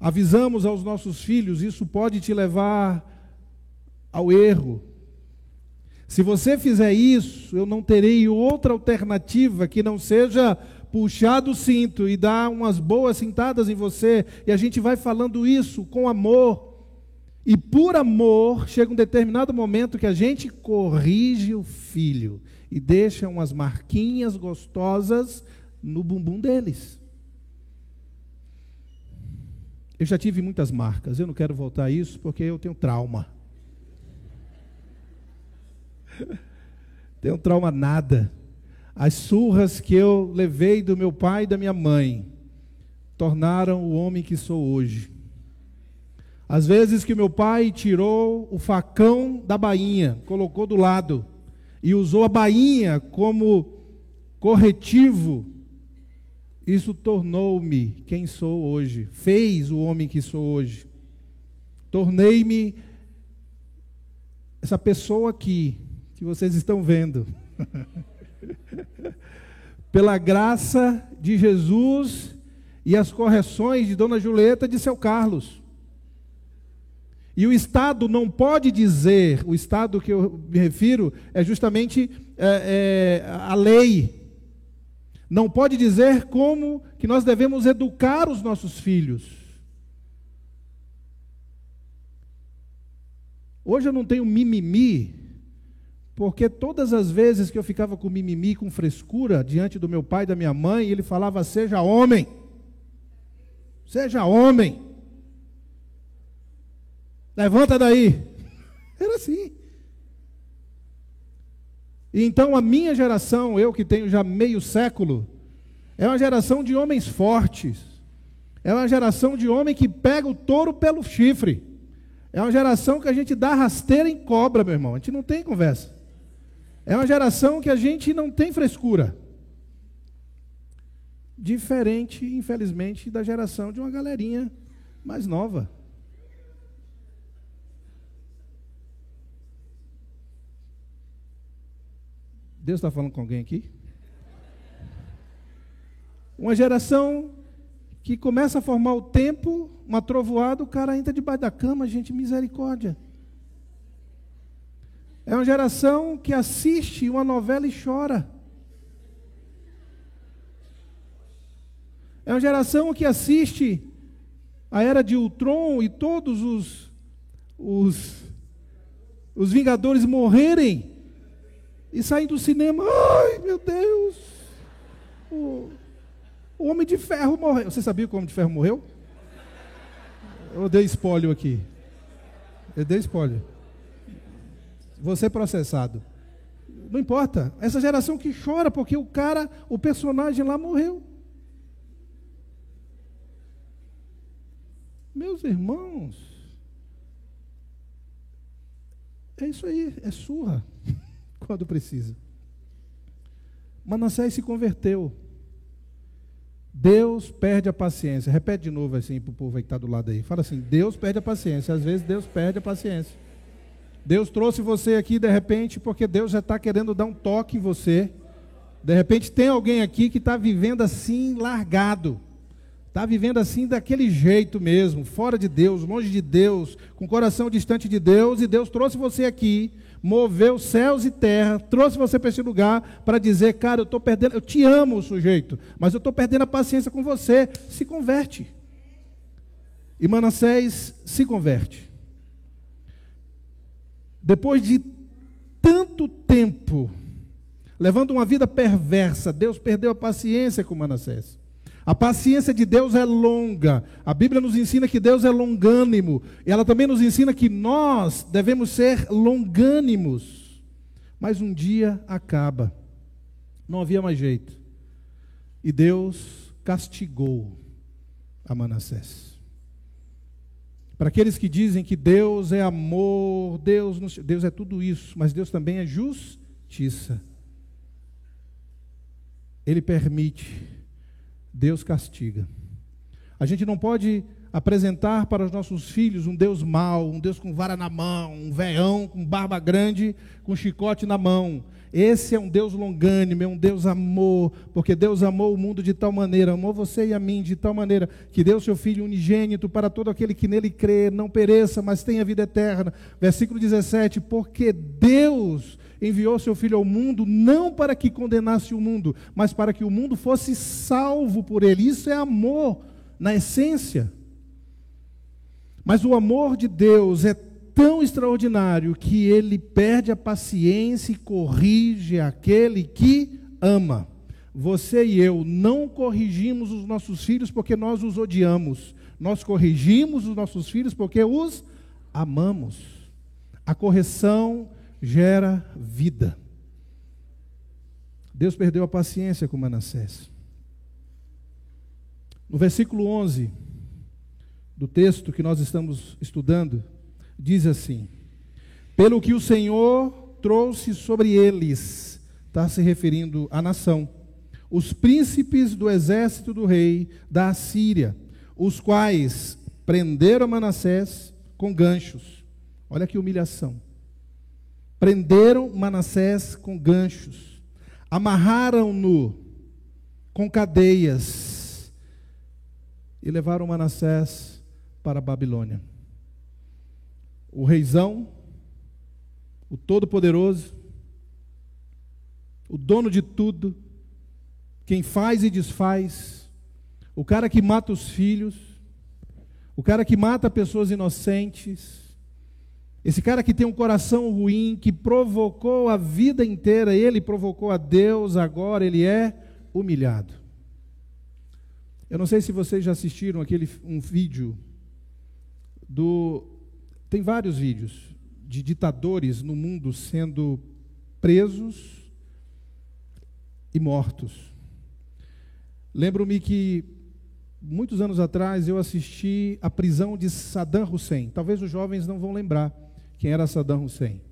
avisamos 0.00 0.64
aos 0.64 0.82
nossos 0.82 1.22
filhos, 1.22 1.60
isso 1.60 1.84
pode 1.84 2.18
te 2.18 2.32
levar 2.32 3.04
ao 4.10 4.32
erro, 4.32 4.82
se 6.08 6.22
você 6.22 6.56
fizer 6.56 6.94
isso, 6.94 7.54
eu 7.54 7.66
não 7.66 7.82
terei 7.82 8.26
outra 8.26 8.72
alternativa 8.72 9.68
que 9.68 9.82
não 9.82 9.98
seja 9.98 10.56
puxar 10.90 11.40
do 11.40 11.54
cinto 11.54 12.08
e 12.08 12.16
dar 12.16 12.48
umas 12.48 12.78
boas 12.78 13.18
cintadas 13.18 13.68
em 13.68 13.74
você, 13.74 14.24
e 14.46 14.50
a 14.50 14.56
gente 14.56 14.80
vai 14.80 14.96
falando 14.96 15.46
isso 15.46 15.84
com 15.84 16.08
amor. 16.08 16.69
E 17.44 17.56
por 17.56 17.96
amor, 17.96 18.68
chega 18.68 18.92
um 18.92 18.96
determinado 18.96 19.52
momento 19.52 19.98
que 19.98 20.06
a 20.06 20.12
gente 20.12 20.48
corrige 20.48 21.54
o 21.54 21.62
filho 21.62 22.40
e 22.70 22.78
deixa 22.78 23.28
umas 23.28 23.52
marquinhas 23.52 24.36
gostosas 24.36 25.44
no 25.82 26.04
bumbum 26.04 26.38
deles. 26.38 27.00
Eu 29.98 30.06
já 30.06 30.16
tive 30.16 30.40
muitas 30.40 30.70
marcas, 30.70 31.18
eu 31.18 31.26
não 31.26 31.34
quero 31.34 31.54
voltar 31.54 31.84
a 31.84 31.90
isso 31.90 32.18
porque 32.20 32.42
eu 32.42 32.58
tenho 32.58 32.74
trauma. 32.74 33.26
Tenho 37.20 37.36
trauma 37.36 37.70
nada. 37.70 38.32
As 38.94 39.14
surras 39.14 39.80
que 39.80 39.94
eu 39.94 40.32
levei 40.34 40.82
do 40.82 40.96
meu 40.96 41.12
pai 41.12 41.44
e 41.44 41.46
da 41.46 41.58
minha 41.58 41.72
mãe 41.72 42.26
tornaram 43.16 43.82
o 43.82 43.92
homem 43.92 44.22
que 44.22 44.36
sou 44.36 44.62
hoje. 44.72 45.10
Às 46.50 46.66
vezes 46.66 47.04
que 47.04 47.14
meu 47.14 47.30
pai 47.30 47.70
tirou 47.70 48.48
o 48.50 48.58
facão 48.58 49.40
da 49.46 49.56
bainha, 49.56 50.20
colocou 50.26 50.66
do 50.66 50.74
lado 50.74 51.24
e 51.80 51.94
usou 51.94 52.24
a 52.24 52.28
bainha 52.28 52.98
como 52.98 53.78
corretivo, 54.40 55.46
isso 56.66 56.92
tornou-me 56.92 58.02
quem 58.04 58.26
sou 58.26 58.64
hoje, 58.64 59.08
fez 59.12 59.70
o 59.70 59.78
homem 59.78 60.08
que 60.08 60.20
sou 60.20 60.42
hoje. 60.42 60.88
Tornei-me 61.88 62.74
essa 64.60 64.76
pessoa 64.76 65.30
aqui 65.30 65.78
que 66.16 66.24
vocês 66.24 66.56
estão 66.56 66.82
vendo. 66.82 67.28
Pela 69.92 70.18
graça 70.18 71.08
de 71.20 71.38
Jesus 71.38 72.36
e 72.84 72.96
as 72.96 73.12
correções 73.12 73.86
de 73.86 73.94
Dona 73.94 74.18
Julieta 74.18 74.66
de 74.66 74.80
seu 74.80 74.96
Carlos. 74.96 75.59
E 77.36 77.46
o 77.46 77.52
Estado 77.52 78.08
não 78.08 78.28
pode 78.28 78.70
dizer, 78.70 79.42
o 79.46 79.54
Estado 79.54 80.00
que 80.00 80.12
eu 80.12 80.40
me 80.48 80.58
refiro 80.58 81.12
é 81.32 81.42
justamente 81.44 82.10
é, 82.36 83.22
é, 83.24 83.30
a 83.30 83.54
lei. 83.54 84.20
Não 85.28 85.48
pode 85.48 85.76
dizer 85.76 86.24
como 86.24 86.82
que 86.98 87.06
nós 87.06 87.24
devemos 87.24 87.66
educar 87.66 88.28
os 88.28 88.42
nossos 88.42 88.80
filhos. 88.80 89.38
Hoje 93.64 93.88
eu 93.88 93.92
não 93.92 94.04
tenho 94.04 94.24
mimimi 94.24 95.20
porque 96.20 96.50
todas 96.50 96.92
as 96.92 97.10
vezes 97.10 97.50
que 97.50 97.56
eu 97.56 97.62
ficava 97.62 97.96
com 97.96 98.10
mimimi, 98.10 98.54
com 98.54 98.70
frescura, 98.70 99.42
diante 99.42 99.78
do 99.78 99.88
meu 99.88 100.02
pai 100.02 100.24
e 100.24 100.26
da 100.26 100.36
minha 100.36 100.52
mãe, 100.52 100.86
ele 100.86 101.02
falava: 101.02 101.42
seja 101.42 101.80
homem. 101.80 102.26
Seja 103.86 104.26
homem. 104.26 104.82
Levanta 107.40 107.78
daí. 107.78 108.22
Era 108.98 109.16
assim. 109.16 109.50
E 112.12 112.22
então 112.22 112.54
a 112.54 112.60
minha 112.60 112.94
geração, 112.94 113.58
eu 113.58 113.72
que 113.72 113.82
tenho 113.82 114.10
já 114.10 114.22
meio 114.22 114.60
século, 114.60 115.26
é 115.96 116.06
uma 116.06 116.18
geração 116.18 116.62
de 116.62 116.76
homens 116.76 117.08
fortes. 117.08 117.78
É 118.62 118.74
uma 118.74 118.86
geração 118.86 119.38
de 119.38 119.48
homem 119.48 119.74
que 119.74 119.88
pega 119.88 120.28
o 120.28 120.34
touro 120.34 120.74
pelo 120.74 121.02
chifre. 121.02 121.62
É 122.30 122.42
uma 122.42 122.52
geração 122.52 123.00
que 123.00 123.08
a 123.08 123.12
gente 123.14 123.34
dá 123.34 123.54
rasteira 123.54 124.06
em 124.06 124.18
cobra, 124.18 124.62
meu 124.62 124.74
irmão. 124.74 124.94
A 124.94 124.98
gente 124.98 125.10
não 125.10 125.22
tem 125.22 125.42
conversa. 125.42 125.96
É 126.84 126.94
uma 126.94 127.06
geração 127.06 127.58
que 127.62 127.70
a 127.70 127.76
gente 127.76 128.12
não 128.12 128.30
tem 128.30 128.52
frescura. 128.52 129.16
Diferente, 131.38 132.22
infelizmente, 132.26 133.10
da 133.10 133.22
geração 133.22 133.72
de 133.72 133.80
uma 133.80 133.90
galerinha 133.90 134.52
mais 135.02 135.26
nova. 135.26 135.79
Deus 142.62 142.78
está 142.78 142.90
falando 142.90 143.10
com 143.10 143.22
alguém 143.22 143.40
aqui? 143.40 143.64
Uma 146.38 146.54
geração 146.54 147.30
que 148.02 148.16
começa 148.16 148.58
a 148.58 148.62
formar 148.62 148.94
o 148.94 149.02
tempo, 149.02 149.70
uma 149.86 150.02
trovoada, 150.02 150.62
o 150.62 150.66
cara 150.66 150.96
entra 150.96 151.12
debaixo 151.12 151.40
da 151.40 151.50
cama, 151.50 151.86
gente, 151.86 152.12
misericórdia. 152.12 152.96
É 155.24 155.34
uma 155.34 155.44
geração 155.44 156.18
que 156.18 156.32
assiste 156.32 157.08
uma 157.08 157.24
novela 157.24 157.66
e 157.66 157.72
chora. 157.72 158.28
É 162.26 162.32
uma 162.32 162.40
geração 162.40 162.92
que 162.92 163.04
assiste 163.04 163.82
a 164.70 164.82
era 164.82 165.02
de 165.02 165.16
Ultron 165.16 165.82
e 165.82 165.88
todos 165.88 166.42
os, 166.42 166.92
os, 167.58 168.22
os 169.34 169.52
Vingadores 169.52 170.04
morrerem 170.04 170.89
e 171.92 172.02
saem 172.02 172.26
do 172.26 172.38
cinema. 172.38 172.84
Ai, 172.84 173.38
meu 173.38 173.58
Deus! 173.58 174.16
O, 175.30 175.70
o 176.58 176.68
Homem 176.68 176.86
de 176.86 176.96
Ferro 176.96 177.36
morreu. 177.36 177.70
Você 177.70 177.82
sabia 177.82 178.06
que 178.06 178.14
o 178.14 178.16
Homem 178.16 178.28
de 178.28 178.34
Ferro 178.34 178.50
morreu? 178.50 178.82
Eu 180.54 180.68
dei 180.68 180.84
espólio 180.84 181.30
aqui. 181.30 181.60
Eu 182.76 182.84
dei 182.84 182.98
espólio. 182.98 183.42
Você 184.98 185.26
é 185.26 185.28
processado. 185.28 186.02
Não 186.68 187.00
importa. 187.00 187.52
Essa 187.60 187.80
geração 187.80 188.18
que 188.18 188.32
chora 188.32 188.70
porque 188.70 188.96
o 188.96 189.04
cara, 189.04 189.48
o 189.68 189.78
personagem 189.78 190.44
lá 190.44 190.58
morreu. 190.58 191.02
Meus 195.14 195.42
irmãos, 195.42 196.30
é 199.38 199.46
isso 199.46 199.66
aí, 199.66 199.94
é 200.02 200.10
surra 200.10 200.64
quando 201.50 201.66
precisa. 201.66 202.14
Manassés 203.84 204.34
se 204.34 204.40
converteu. 204.40 205.12
Deus 206.72 207.28
perde 207.28 207.68
a 207.68 207.72
paciência. 207.72 208.30
Repete 208.30 208.62
de 208.62 208.70
novo 208.70 208.94
assim 208.94 209.20
para 209.20 209.32
o 209.32 209.34
povo 209.34 209.56
que 209.56 209.64
está 209.64 209.76
do 209.76 209.88
lado 209.88 210.12
aí. 210.12 210.22
Fala 210.22 210.42
assim: 210.42 210.60
Deus 210.60 210.94
perde 210.94 211.18
a 211.18 211.22
paciência. 211.22 211.74
Às 211.74 211.82
vezes 211.82 212.06
Deus 212.06 212.24
perde 212.24 212.60
a 212.60 212.62
paciência. 212.62 213.12
Deus 214.06 214.30
trouxe 214.30 214.62
você 214.62 214.94
aqui 214.94 215.18
de 215.18 215.28
repente 215.28 215.80
porque 215.80 216.06
Deus 216.06 216.30
já 216.30 216.38
está 216.38 216.56
querendo 216.56 216.94
dar 216.94 217.06
um 217.06 217.12
toque 217.12 217.56
em 217.56 217.60
você. 217.60 218.12
De 218.80 218.94
repente 218.94 219.32
tem 219.32 219.48
alguém 219.48 219.82
aqui 219.82 220.08
que 220.08 220.18
está 220.18 220.36
vivendo 220.36 220.82
assim, 220.82 221.34
largado. 221.34 222.20
Está 222.86 223.04
vivendo 223.04 223.38
assim 223.38 223.66
daquele 223.66 224.08
jeito 224.08 224.60
mesmo, 224.60 225.04
fora 225.04 225.36
de 225.36 225.48
Deus, 225.48 225.82
longe 225.82 226.10
de 226.10 226.20
Deus, 226.20 226.78
com 226.94 227.06
o 227.06 227.08
coração 227.08 227.50
distante 227.50 227.88
de 227.88 227.98
Deus, 227.98 228.40
e 228.40 228.46
Deus 228.46 228.68
trouxe 228.68 228.96
você 228.96 229.24
aqui, 229.24 229.72
moveu 230.02 230.58
céus 230.58 231.04
e 231.04 231.10
terra, 231.10 231.58
trouxe 231.58 231.98
você 231.98 232.18
para 232.18 232.30
esse 232.30 232.42
lugar 232.42 233.02
para 233.04 233.18
dizer, 233.18 233.54
cara, 233.54 233.80
eu 233.80 233.84
estou 233.84 234.00
perdendo, 234.00 234.34
eu 234.34 234.40
te 234.40 234.62
amo, 234.64 235.02
sujeito, 235.02 235.58
mas 235.78 235.92
eu 235.92 235.98
estou 235.98 236.12
perdendo 236.12 236.42
a 236.42 236.46
paciência 236.46 236.90
com 236.90 237.02
você. 237.02 237.48
Se 237.68 237.84
converte. 237.84 238.46
E 239.98 240.08
Manassés 240.08 240.94
se 241.04 241.26
converte. 241.26 241.90
Depois 244.22 244.62
de 244.62 244.80
tanto 245.60 246.08
tempo, 246.08 246.90
levando 247.78 248.10
uma 248.12 248.24
vida 248.24 248.46
perversa, 248.46 249.32
Deus 249.32 249.58
perdeu 249.58 249.90
a 249.90 249.94
paciência 249.94 250.62
com 250.62 250.74
Manassés. 250.74 251.39
A 251.90 251.94
paciência 251.94 252.54
de 252.54 252.64
Deus 252.64 252.94
é 252.94 253.04
longa. 253.04 253.82
A 254.06 254.14
Bíblia 254.14 254.40
nos 254.40 254.54
ensina 254.54 254.86
que 254.86 255.00
Deus 255.00 255.24
é 255.24 255.28
longânimo. 255.28 256.22
E 256.46 256.52
ela 256.52 256.64
também 256.64 256.86
nos 256.86 257.02
ensina 257.02 257.34
que 257.34 257.48
nós 257.48 258.22
devemos 258.22 258.70
ser 258.70 259.08
longânimos. 259.10 260.62
Mas 261.18 261.40
um 261.40 261.52
dia 261.52 262.00
acaba. 262.06 262.72
Não 263.68 263.80
havia 263.80 264.00
mais 264.00 264.16
jeito. 264.16 264.56
E 265.64 265.72
Deus 265.72 266.54
castigou 266.62 267.58
a 268.44 268.54
Manassés. 268.54 269.36
Para 270.96 271.08
aqueles 271.08 271.36
que 271.36 271.48
dizem 271.48 271.82
que 271.82 271.96
Deus 271.96 272.52
é 272.52 272.62
amor, 272.62 273.58
Deus, 273.58 274.16
Deus 274.18 274.44
é 274.44 274.50
tudo 274.52 274.80
isso, 274.80 275.18
mas 275.18 275.32
Deus 275.32 275.50
também 275.50 275.78
é 275.78 275.86
justiça. 275.86 277.20
Ele 279.66 279.82
permite 279.82 280.79
Deus 281.52 281.82
castiga. 281.82 282.48
A 283.38 283.46
gente 283.46 283.64
não 283.64 283.76
pode 283.76 284.24
apresentar 284.52 285.26
para 285.26 285.44
os 285.44 285.52
nossos 285.52 285.90
filhos 285.90 286.26
um 286.26 286.34
Deus 286.34 286.62
mau, 286.62 287.08
um 287.08 287.20
Deus 287.20 287.38
com 287.38 287.54
vara 287.54 287.76
na 287.76 287.88
mão, 287.88 288.34
um 288.34 288.52
veão 288.52 289.06
com 289.06 289.24
barba 289.24 289.58
grande, 289.58 290.14
com 290.42 290.56
chicote 290.56 291.06
na 291.06 291.16
mão. 291.16 291.62
Esse 291.92 292.36
é 292.36 292.38
um 292.38 292.48
Deus 292.48 292.72
longânimo, 292.72 293.42
é 293.42 293.46
um 293.46 293.56
Deus 293.56 293.84
amor, 293.84 294.52
porque 294.72 294.94
Deus 294.94 295.24
amou 295.24 295.52
o 295.52 295.58
mundo 295.58 295.82
de 295.82 295.92
tal 295.92 296.12
maneira, 296.12 296.52
amou 296.52 296.72
você 296.72 297.08
e 297.08 297.14
a 297.14 297.18
mim 297.18 297.42
de 297.42 297.56
tal 297.56 297.74
maneira, 297.74 298.08
que 298.30 298.44
deu 298.44 298.60
seu 298.60 298.76
Filho 298.76 299.04
unigênito 299.04 299.68
para 299.68 299.90
todo 299.90 300.08
aquele 300.08 300.32
que 300.32 300.46
nele 300.46 300.70
crê, 300.70 301.10
não 301.10 301.28
pereça, 301.28 301.82
mas 301.82 302.04
tenha 302.04 302.24
vida 302.24 302.42
eterna. 302.42 302.92
Versículo 303.20 303.58
17: 303.58 304.20
Porque 304.20 304.72
Deus 304.72 305.78
enviou 306.00 306.38
seu 306.38 306.54
Filho 306.54 306.76
ao 306.76 306.84
mundo 306.84 307.24
não 307.26 307.72
para 307.72 307.94
que 307.94 308.10
condenasse 308.10 308.74
o 308.74 308.80
mundo, 308.80 309.14
mas 309.34 309.52
para 309.52 309.72
que 309.72 309.84
o 309.84 309.90
mundo 309.90 310.16
fosse 310.16 310.54
salvo 310.54 311.42
por 311.42 311.62
ele. 311.62 311.86
Isso 311.86 312.08
é 312.08 312.14
amor 312.14 312.80
na 313.18 313.34
essência. 313.34 314.12
Mas 315.84 316.04
o 316.04 316.14
amor 316.14 316.56
de 316.56 316.68
Deus 316.68 317.24
é 317.24 317.34
tão 317.34 318.02
extraordinário 318.02 318.94
que 318.94 319.24
ele 319.24 319.58
perde 319.58 320.10
a 320.10 320.16
paciência 320.16 321.12
e 321.12 321.16
corrige 321.16 322.20
aquele 322.20 322.84
que 322.84 323.40
ama. 323.60 324.08
Você 324.54 325.04
e 325.04 325.20
eu 325.20 325.44
não 325.44 325.88
corrigimos 325.88 326.72
os 326.72 326.84
nossos 326.84 327.24
filhos 327.24 327.50
porque 327.50 327.76
nós 327.76 328.02
os 328.02 328.18
odiamos. 328.18 328.94
Nós 329.18 329.44
corrigimos 329.44 330.26
os 330.26 330.34
nossos 330.34 330.68
filhos 330.68 330.94
porque 330.94 331.22
os 331.22 331.62
amamos. 332.12 332.76
A 333.64 333.74
correção 333.74 334.68
gera 335.00 335.64
vida. 335.76 336.36
Deus 338.34 338.54
perdeu 338.54 338.82
a 338.82 338.88
paciência 338.88 339.48
com 339.48 339.56
Manassés. 339.56 340.30
No 342.48 342.58
versículo 342.58 343.06
11 343.06 343.50
do 344.76 344.88
texto 344.88 345.32
que 345.32 345.42
nós 345.42 345.60
estamos 345.60 346.16
estudando, 346.20 346.82
diz 347.38 347.66
assim: 347.66 348.08
Pelo 348.96 349.20
que 349.20 349.34
o 349.34 349.40
Senhor 349.40 350.10
trouxe 350.40 350.94
sobre 350.94 351.32
eles, 351.32 352.20
está 352.46 352.68
se 352.68 352.82
referindo 352.82 353.46
à 353.50 353.60
nação, 353.60 354.08
os 354.70 354.92
príncipes 354.92 355.74
do 355.74 355.90
exército 355.90 356.54
do 356.54 356.64
rei 356.64 357.08
da 357.30 357.48
Assíria, 357.48 358.16
os 358.56 358.80
quais 358.80 359.58
prenderam 359.84 360.48
Manassés 360.48 361.34
com 361.56 361.74
ganchos. 361.74 362.44
Olha 362.88 363.06
que 363.06 363.18
humilhação 363.18 363.80
Prenderam 365.00 365.70
Manassés 365.70 366.54
com 366.54 366.78
ganchos, 366.78 367.62
amarraram-no 368.10 369.34
com 370.34 370.48
cadeias 370.48 371.90
e 373.22 373.30
levaram 373.30 373.66
Manassés 373.66 374.62
para 375.02 375.18
a 375.18 375.22
Babilônia. 375.22 375.80
O 377.50 377.64
reizão, 377.64 378.28
o 379.70 379.76
todo-poderoso, 379.78 380.74
o 382.68 382.76
dono 382.76 383.10
de 383.10 383.22
tudo, 383.22 383.74
quem 384.84 385.02
faz 385.02 385.42
e 385.42 385.48
desfaz, 385.48 386.50
o 387.16 387.24
cara 387.24 387.48
que 387.48 387.62
mata 387.62 387.90
os 387.90 388.10
filhos, 388.10 388.54
o 389.74 389.82
cara 389.82 390.04
que 390.04 390.16
mata 390.16 390.50
pessoas 390.50 390.90
inocentes, 390.90 392.09
esse 393.02 393.22
cara 393.22 393.42
que 393.42 393.54
tem 393.54 393.66
um 393.66 393.72
coração 393.72 394.30
ruim, 394.30 394.76
que 394.78 394.92
provocou 394.92 395.88
a 395.88 395.96
vida 395.96 396.44
inteira, 396.44 396.94
ele 396.94 397.20
provocou 397.20 397.70
a 397.70 397.78
Deus, 397.78 398.36
agora 398.36 398.84
ele 398.84 399.04
é 399.04 399.34
humilhado. 399.72 400.34
Eu 402.10 402.18
não 402.18 402.26
sei 402.26 402.42
se 402.42 402.52
vocês 402.52 402.84
já 402.84 402.92
assistiram 402.92 403.40
aquele 403.40 403.68
um 403.84 404.00
vídeo 404.00 404.58
do 405.88 406.44
Tem 407.08 407.22
vários 407.22 407.56
vídeos 407.56 408.14
de 408.46 408.62
ditadores 408.62 409.42
no 409.42 409.56
mundo 409.56 409.92
sendo 409.92 410.60
presos 411.20 412.12
e 413.72 413.80
mortos. 413.80 414.52
Lembro-me 415.94 416.38
que 416.38 416.84
muitos 417.62 418.00
anos 418.00 418.20
atrás 418.20 418.68
eu 418.68 418.76
assisti 418.76 419.58
a 419.62 419.70
prisão 419.70 420.18
de 420.18 420.28
Saddam 420.28 420.88
Hussein. 420.92 421.30
Talvez 421.30 421.62
os 421.62 421.70
jovens 421.70 422.06
não 422.06 422.18
vão 422.18 422.32
lembrar 422.32 422.74
quem 423.20 423.32
era 423.32 423.46
Saddam 423.46 423.84
Hussein. 423.84 424.22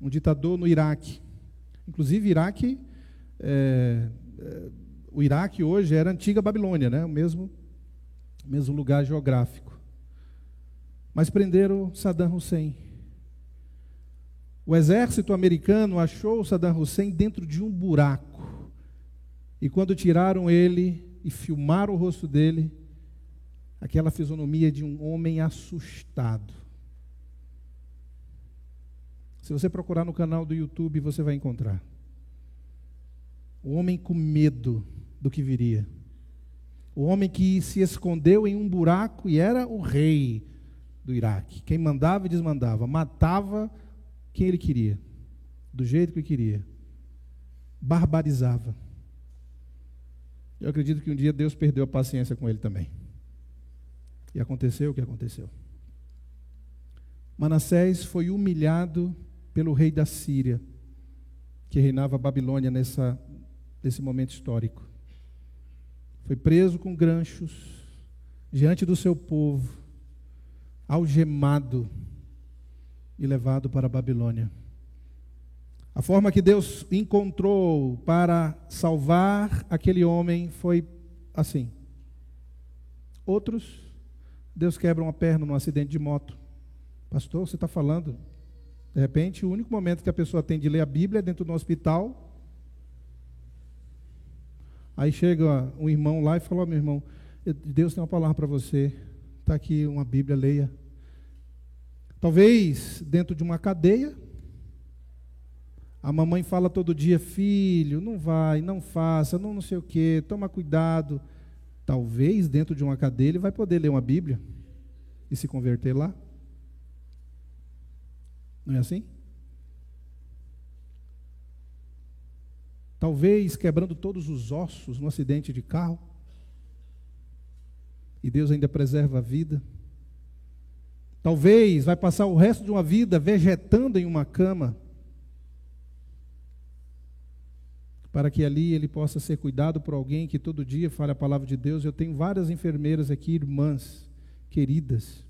Um 0.00 0.08
ditador 0.08 0.58
no 0.58 0.66
Iraque. 0.66 1.22
Inclusive, 1.86 2.28
Iraque, 2.28 2.80
é, 3.38 4.08
é, 4.36 4.68
o 5.12 5.22
Iraque 5.22 5.62
hoje 5.62 5.94
era 5.94 6.10
a 6.10 6.12
antiga 6.12 6.42
Babilônia, 6.42 6.90
né? 6.90 7.04
o 7.04 7.08
mesmo, 7.08 7.48
mesmo 8.44 8.74
lugar 8.74 9.04
geográfico. 9.04 9.80
Mas 11.14 11.30
prenderam 11.30 11.94
Saddam 11.94 12.34
Hussein. 12.34 12.76
O 14.66 14.74
exército 14.74 15.32
americano 15.32 16.00
achou 16.00 16.44
Saddam 16.44 16.76
Hussein 16.76 17.12
dentro 17.12 17.46
de 17.46 17.62
um 17.62 17.70
buraco. 17.70 18.72
E 19.60 19.70
quando 19.70 19.94
tiraram 19.94 20.50
ele 20.50 21.16
e 21.22 21.30
filmaram 21.30 21.94
o 21.94 21.96
rosto 21.96 22.26
dele, 22.26 22.72
aquela 23.80 24.10
fisionomia 24.10 24.72
de 24.72 24.82
um 24.82 25.00
homem 25.00 25.40
assustado. 25.40 26.63
Se 29.44 29.52
você 29.52 29.68
procurar 29.68 30.06
no 30.06 30.12
canal 30.14 30.46
do 30.46 30.54
YouTube, 30.54 31.00
você 31.00 31.22
vai 31.22 31.34
encontrar. 31.34 31.84
O 33.62 33.74
homem 33.74 33.98
com 33.98 34.14
medo 34.14 34.82
do 35.20 35.30
que 35.30 35.42
viria. 35.42 35.86
O 36.94 37.02
homem 37.02 37.28
que 37.28 37.60
se 37.60 37.80
escondeu 37.80 38.48
em 38.48 38.56
um 38.56 38.66
buraco 38.66 39.28
e 39.28 39.38
era 39.38 39.68
o 39.68 39.82
rei 39.82 40.46
do 41.04 41.12
Iraque. 41.12 41.60
Quem 41.60 41.76
mandava 41.76 42.24
e 42.24 42.30
desmandava, 42.30 42.86
matava 42.86 43.70
quem 44.32 44.46
ele 44.46 44.56
queria, 44.56 44.98
do 45.70 45.84
jeito 45.84 46.14
que 46.14 46.20
ele 46.20 46.26
queria, 46.26 46.66
barbarizava. 47.78 48.74
Eu 50.58 50.70
acredito 50.70 51.02
que 51.02 51.10
um 51.10 51.14
dia 51.14 51.34
Deus 51.34 51.54
perdeu 51.54 51.84
a 51.84 51.86
paciência 51.86 52.34
com 52.34 52.48
ele 52.48 52.58
também. 52.58 52.90
E 54.34 54.40
aconteceu 54.40 54.92
o 54.92 54.94
que 54.94 55.02
aconteceu. 55.02 55.50
Manassés 57.36 58.02
foi 58.02 58.30
humilhado 58.30 59.14
pelo 59.54 59.72
rei 59.72 59.92
da 59.92 60.04
Síria, 60.04 60.60
que 61.70 61.78
reinava 61.78 62.16
a 62.16 62.18
Babilônia 62.18 62.72
nessa, 62.72 63.18
nesse 63.80 64.02
momento 64.02 64.30
histórico. 64.30 64.86
Foi 66.24 66.34
preso 66.34 66.78
com 66.78 66.94
granchos 66.94 67.52
diante 68.52 68.84
do 68.84 68.96
seu 68.96 69.14
povo, 69.14 69.78
algemado 70.88 71.88
e 73.16 73.26
levado 73.26 73.70
para 73.70 73.86
a 73.86 73.88
Babilônia. 73.88 74.50
A 75.94 76.02
forma 76.02 76.32
que 76.32 76.42
Deus 76.42 76.84
encontrou 76.90 77.96
para 77.98 78.58
salvar 78.68 79.64
aquele 79.70 80.04
homem 80.04 80.50
foi 80.50 80.84
assim. 81.32 81.70
Outros, 83.24 83.80
Deus 84.54 84.76
quebra 84.76 85.04
uma 85.04 85.12
perna 85.12 85.46
num 85.46 85.54
acidente 85.54 85.92
de 85.92 85.98
moto. 85.98 86.36
Pastor, 87.08 87.46
você 87.46 87.54
está 87.54 87.68
falando? 87.68 88.18
De 88.94 89.00
repente, 89.00 89.44
o 89.44 89.50
único 89.50 89.72
momento 89.72 90.04
que 90.04 90.10
a 90.10 90.12
pessoa 90.12 90.42
tem 90.42 90.58
de 90.58 90.68
ler 90.68 90.80
a 90.80 90.86
Bíblia 90.86 91.18
é 91.18 91.22
dentro 91.22 91.44
do 91.44 91.52
hospital. 91.52 92.32
Aí 94.96 95.10
chega 95.10 95.72
um 95.78 95.90
irmão 95.90 96.22
lá 96.22 96.36
e 96.36 96.40
fala: 96.40 96.62
oh, 96.62 96.66
meu 96.66 96.78
irmão, 96.78 97.02
Deus 97.64 97.92
tem 97.92 98.00
uma 98.00 98.06
palavra 98.06 98.34
para 98.34 98.46
você. 98.46 98.92
Está 99.40 99.54
aqui 99.54 99.84
uma 99.84 100.04
Bíblia, 100.04 100.36
leia. 100.36 100.70
Talvez 102.20 103.02
dentro 103.04 103.34
de 103.34 103.42
uma 103.42 103.58
cadeia, 103.58 104.16
a 106.00 106.12
mamãe 106.12 106.44
fala 106.44 106.70
todo 106.70 106.94
dia: 106.94 107.18
filho, 107.18 108.00
não 108.00 108.16
vai, 108.16 108.62
não 108.62 108.80
faça, 108.80 109.38
não, 109.40 109.52
não 109.52 109.60
sei 109.60 109.76
o 109.76 109.82
que, 109.82 110.22
toma 110.28 110.48
cuidado. 110.48 111.20
Talvez 111.84 112.48
dentro 112.48 112.76
de 112.76 112.84
uma 112.84 112.96
cadeia 112.96 113.30
ele 113.30 113.38
vai 113.38 113.50
poder 113.50 113.80
ler 113.80 113.88
uma 113.88 114.00
Bíblia 114.00 114.40
e 115.28 115.34
se 115.34 115.48
converter 115.48 115.94
lá. 115.94 116.14
Não 118.64 118.76
é 118.76 118.78
assim? 118.78 119.04
Talvez 122.98 123.54
quebrando 123.54 123.94
todos 123.94 124.30
os 124.30 124.50
ossos 124.50 124.98
no 124.98 125.06
acidente 125.06 125.52
de 125.52 125.60
carro. 125.60 125.98
E 128.22 128.30
Deus 128.30 128.50
ainda 128.50 128.66
preserva 128.66 129.18
a 129.18 129.20
vida. 129.20 129.62
Talvez 131.22 131.84
vai 131.84 131.96
passar 131.96 132.24
o 132.24 132.34
resto 132.34 132.64
de 132.64 132.70
uma 132.70 132.82
vida 132.82 133.18
vegetando 133.18 133.98
em 133.98 134.06
uma 134.06 134.24
cama, 134.24 134.74
para 138.12 138.30
que 138.30 138.44
ali 138.44 138.72
ele 138.72 138.88
possa 138.88 139.20
ser 139.20 139.36
cuidado 139.36 139.80
por 139.80 139.92
alguém 139.92 140.26
que 140.26 140.38
todo 140.38 140.64
dia 140.64 140.88
fale 140.88 141.12
a 141.12 141.14
palavra 141.14 141.46
de 141.46 141.56
Deus. 141.56 141.84
Eu 141.84 141.92
tenho 141.92 142.14
várias 142.14 142.48
enfermeiras 142.48 143.10
aqui, 143.10 143.34
irmãs, 143.34 144.08
queridas, 144.48 145.24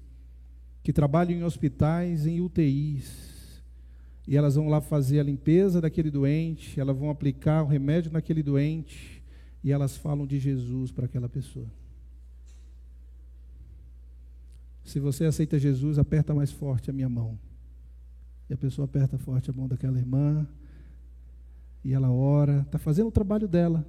que 0.84 0.92
trabalham 0.92 1.38
em 1.38 1.42
hospitais, 1.42 2.26
em 2.26 2.42
UTIs, 2.42 3.62
e 4.28 4.36
elas 4.36 4.54
vão 4.54 4.68
lá 4.68 4.82
fazer 4.82 5.18
a 5.18 5.22
limpeza 5.22 5.80
daquele 5.80 6.10
doente, 6.10 6.78
elas 6.78 6.94
vão 6.94 7.08
aplicar 7.08 7.62
o 7.62 7.66
remédio 7.66 8.12
naquele 8.12 8.42
doente, 8.42 9.22
e 9.64 9.72
elas 9.72 9.96
falam 9.96 10.26
de 10.26 10.38
Jesus 10.38 10.92
para 10.92 11.06
aquela 11.06 11.28
pessoa. 11.28 11.66
Se 14.84 15.00
você 15.00 15.24
aceita 15.24 15.58
Jesus, 15.58 15.98
aperta 15.98 16.34
mais 16.34 16.52
forte 16.52 16.90
a 16.90 16.92
minha 16.92 17.08
mão. 17.08 17.38
E 18.50 18.52
a 18.52 18.56
pessoa 18.56 18.84
aperta 18.84 19.16
forte 19.16 19.48
a 19.48 19.54
mão 19.54 19.66
daquela 19.66 19.98
irmã. 19.98 20.46
E 21.82 21.94
ela 21.94 22.12
ora, 22.12 22.60
está 22.60 22.78
fazendo 22.78 23.08
o 23.08 23.12
trabalho 23.12 23.48
dela. 23.48 23.86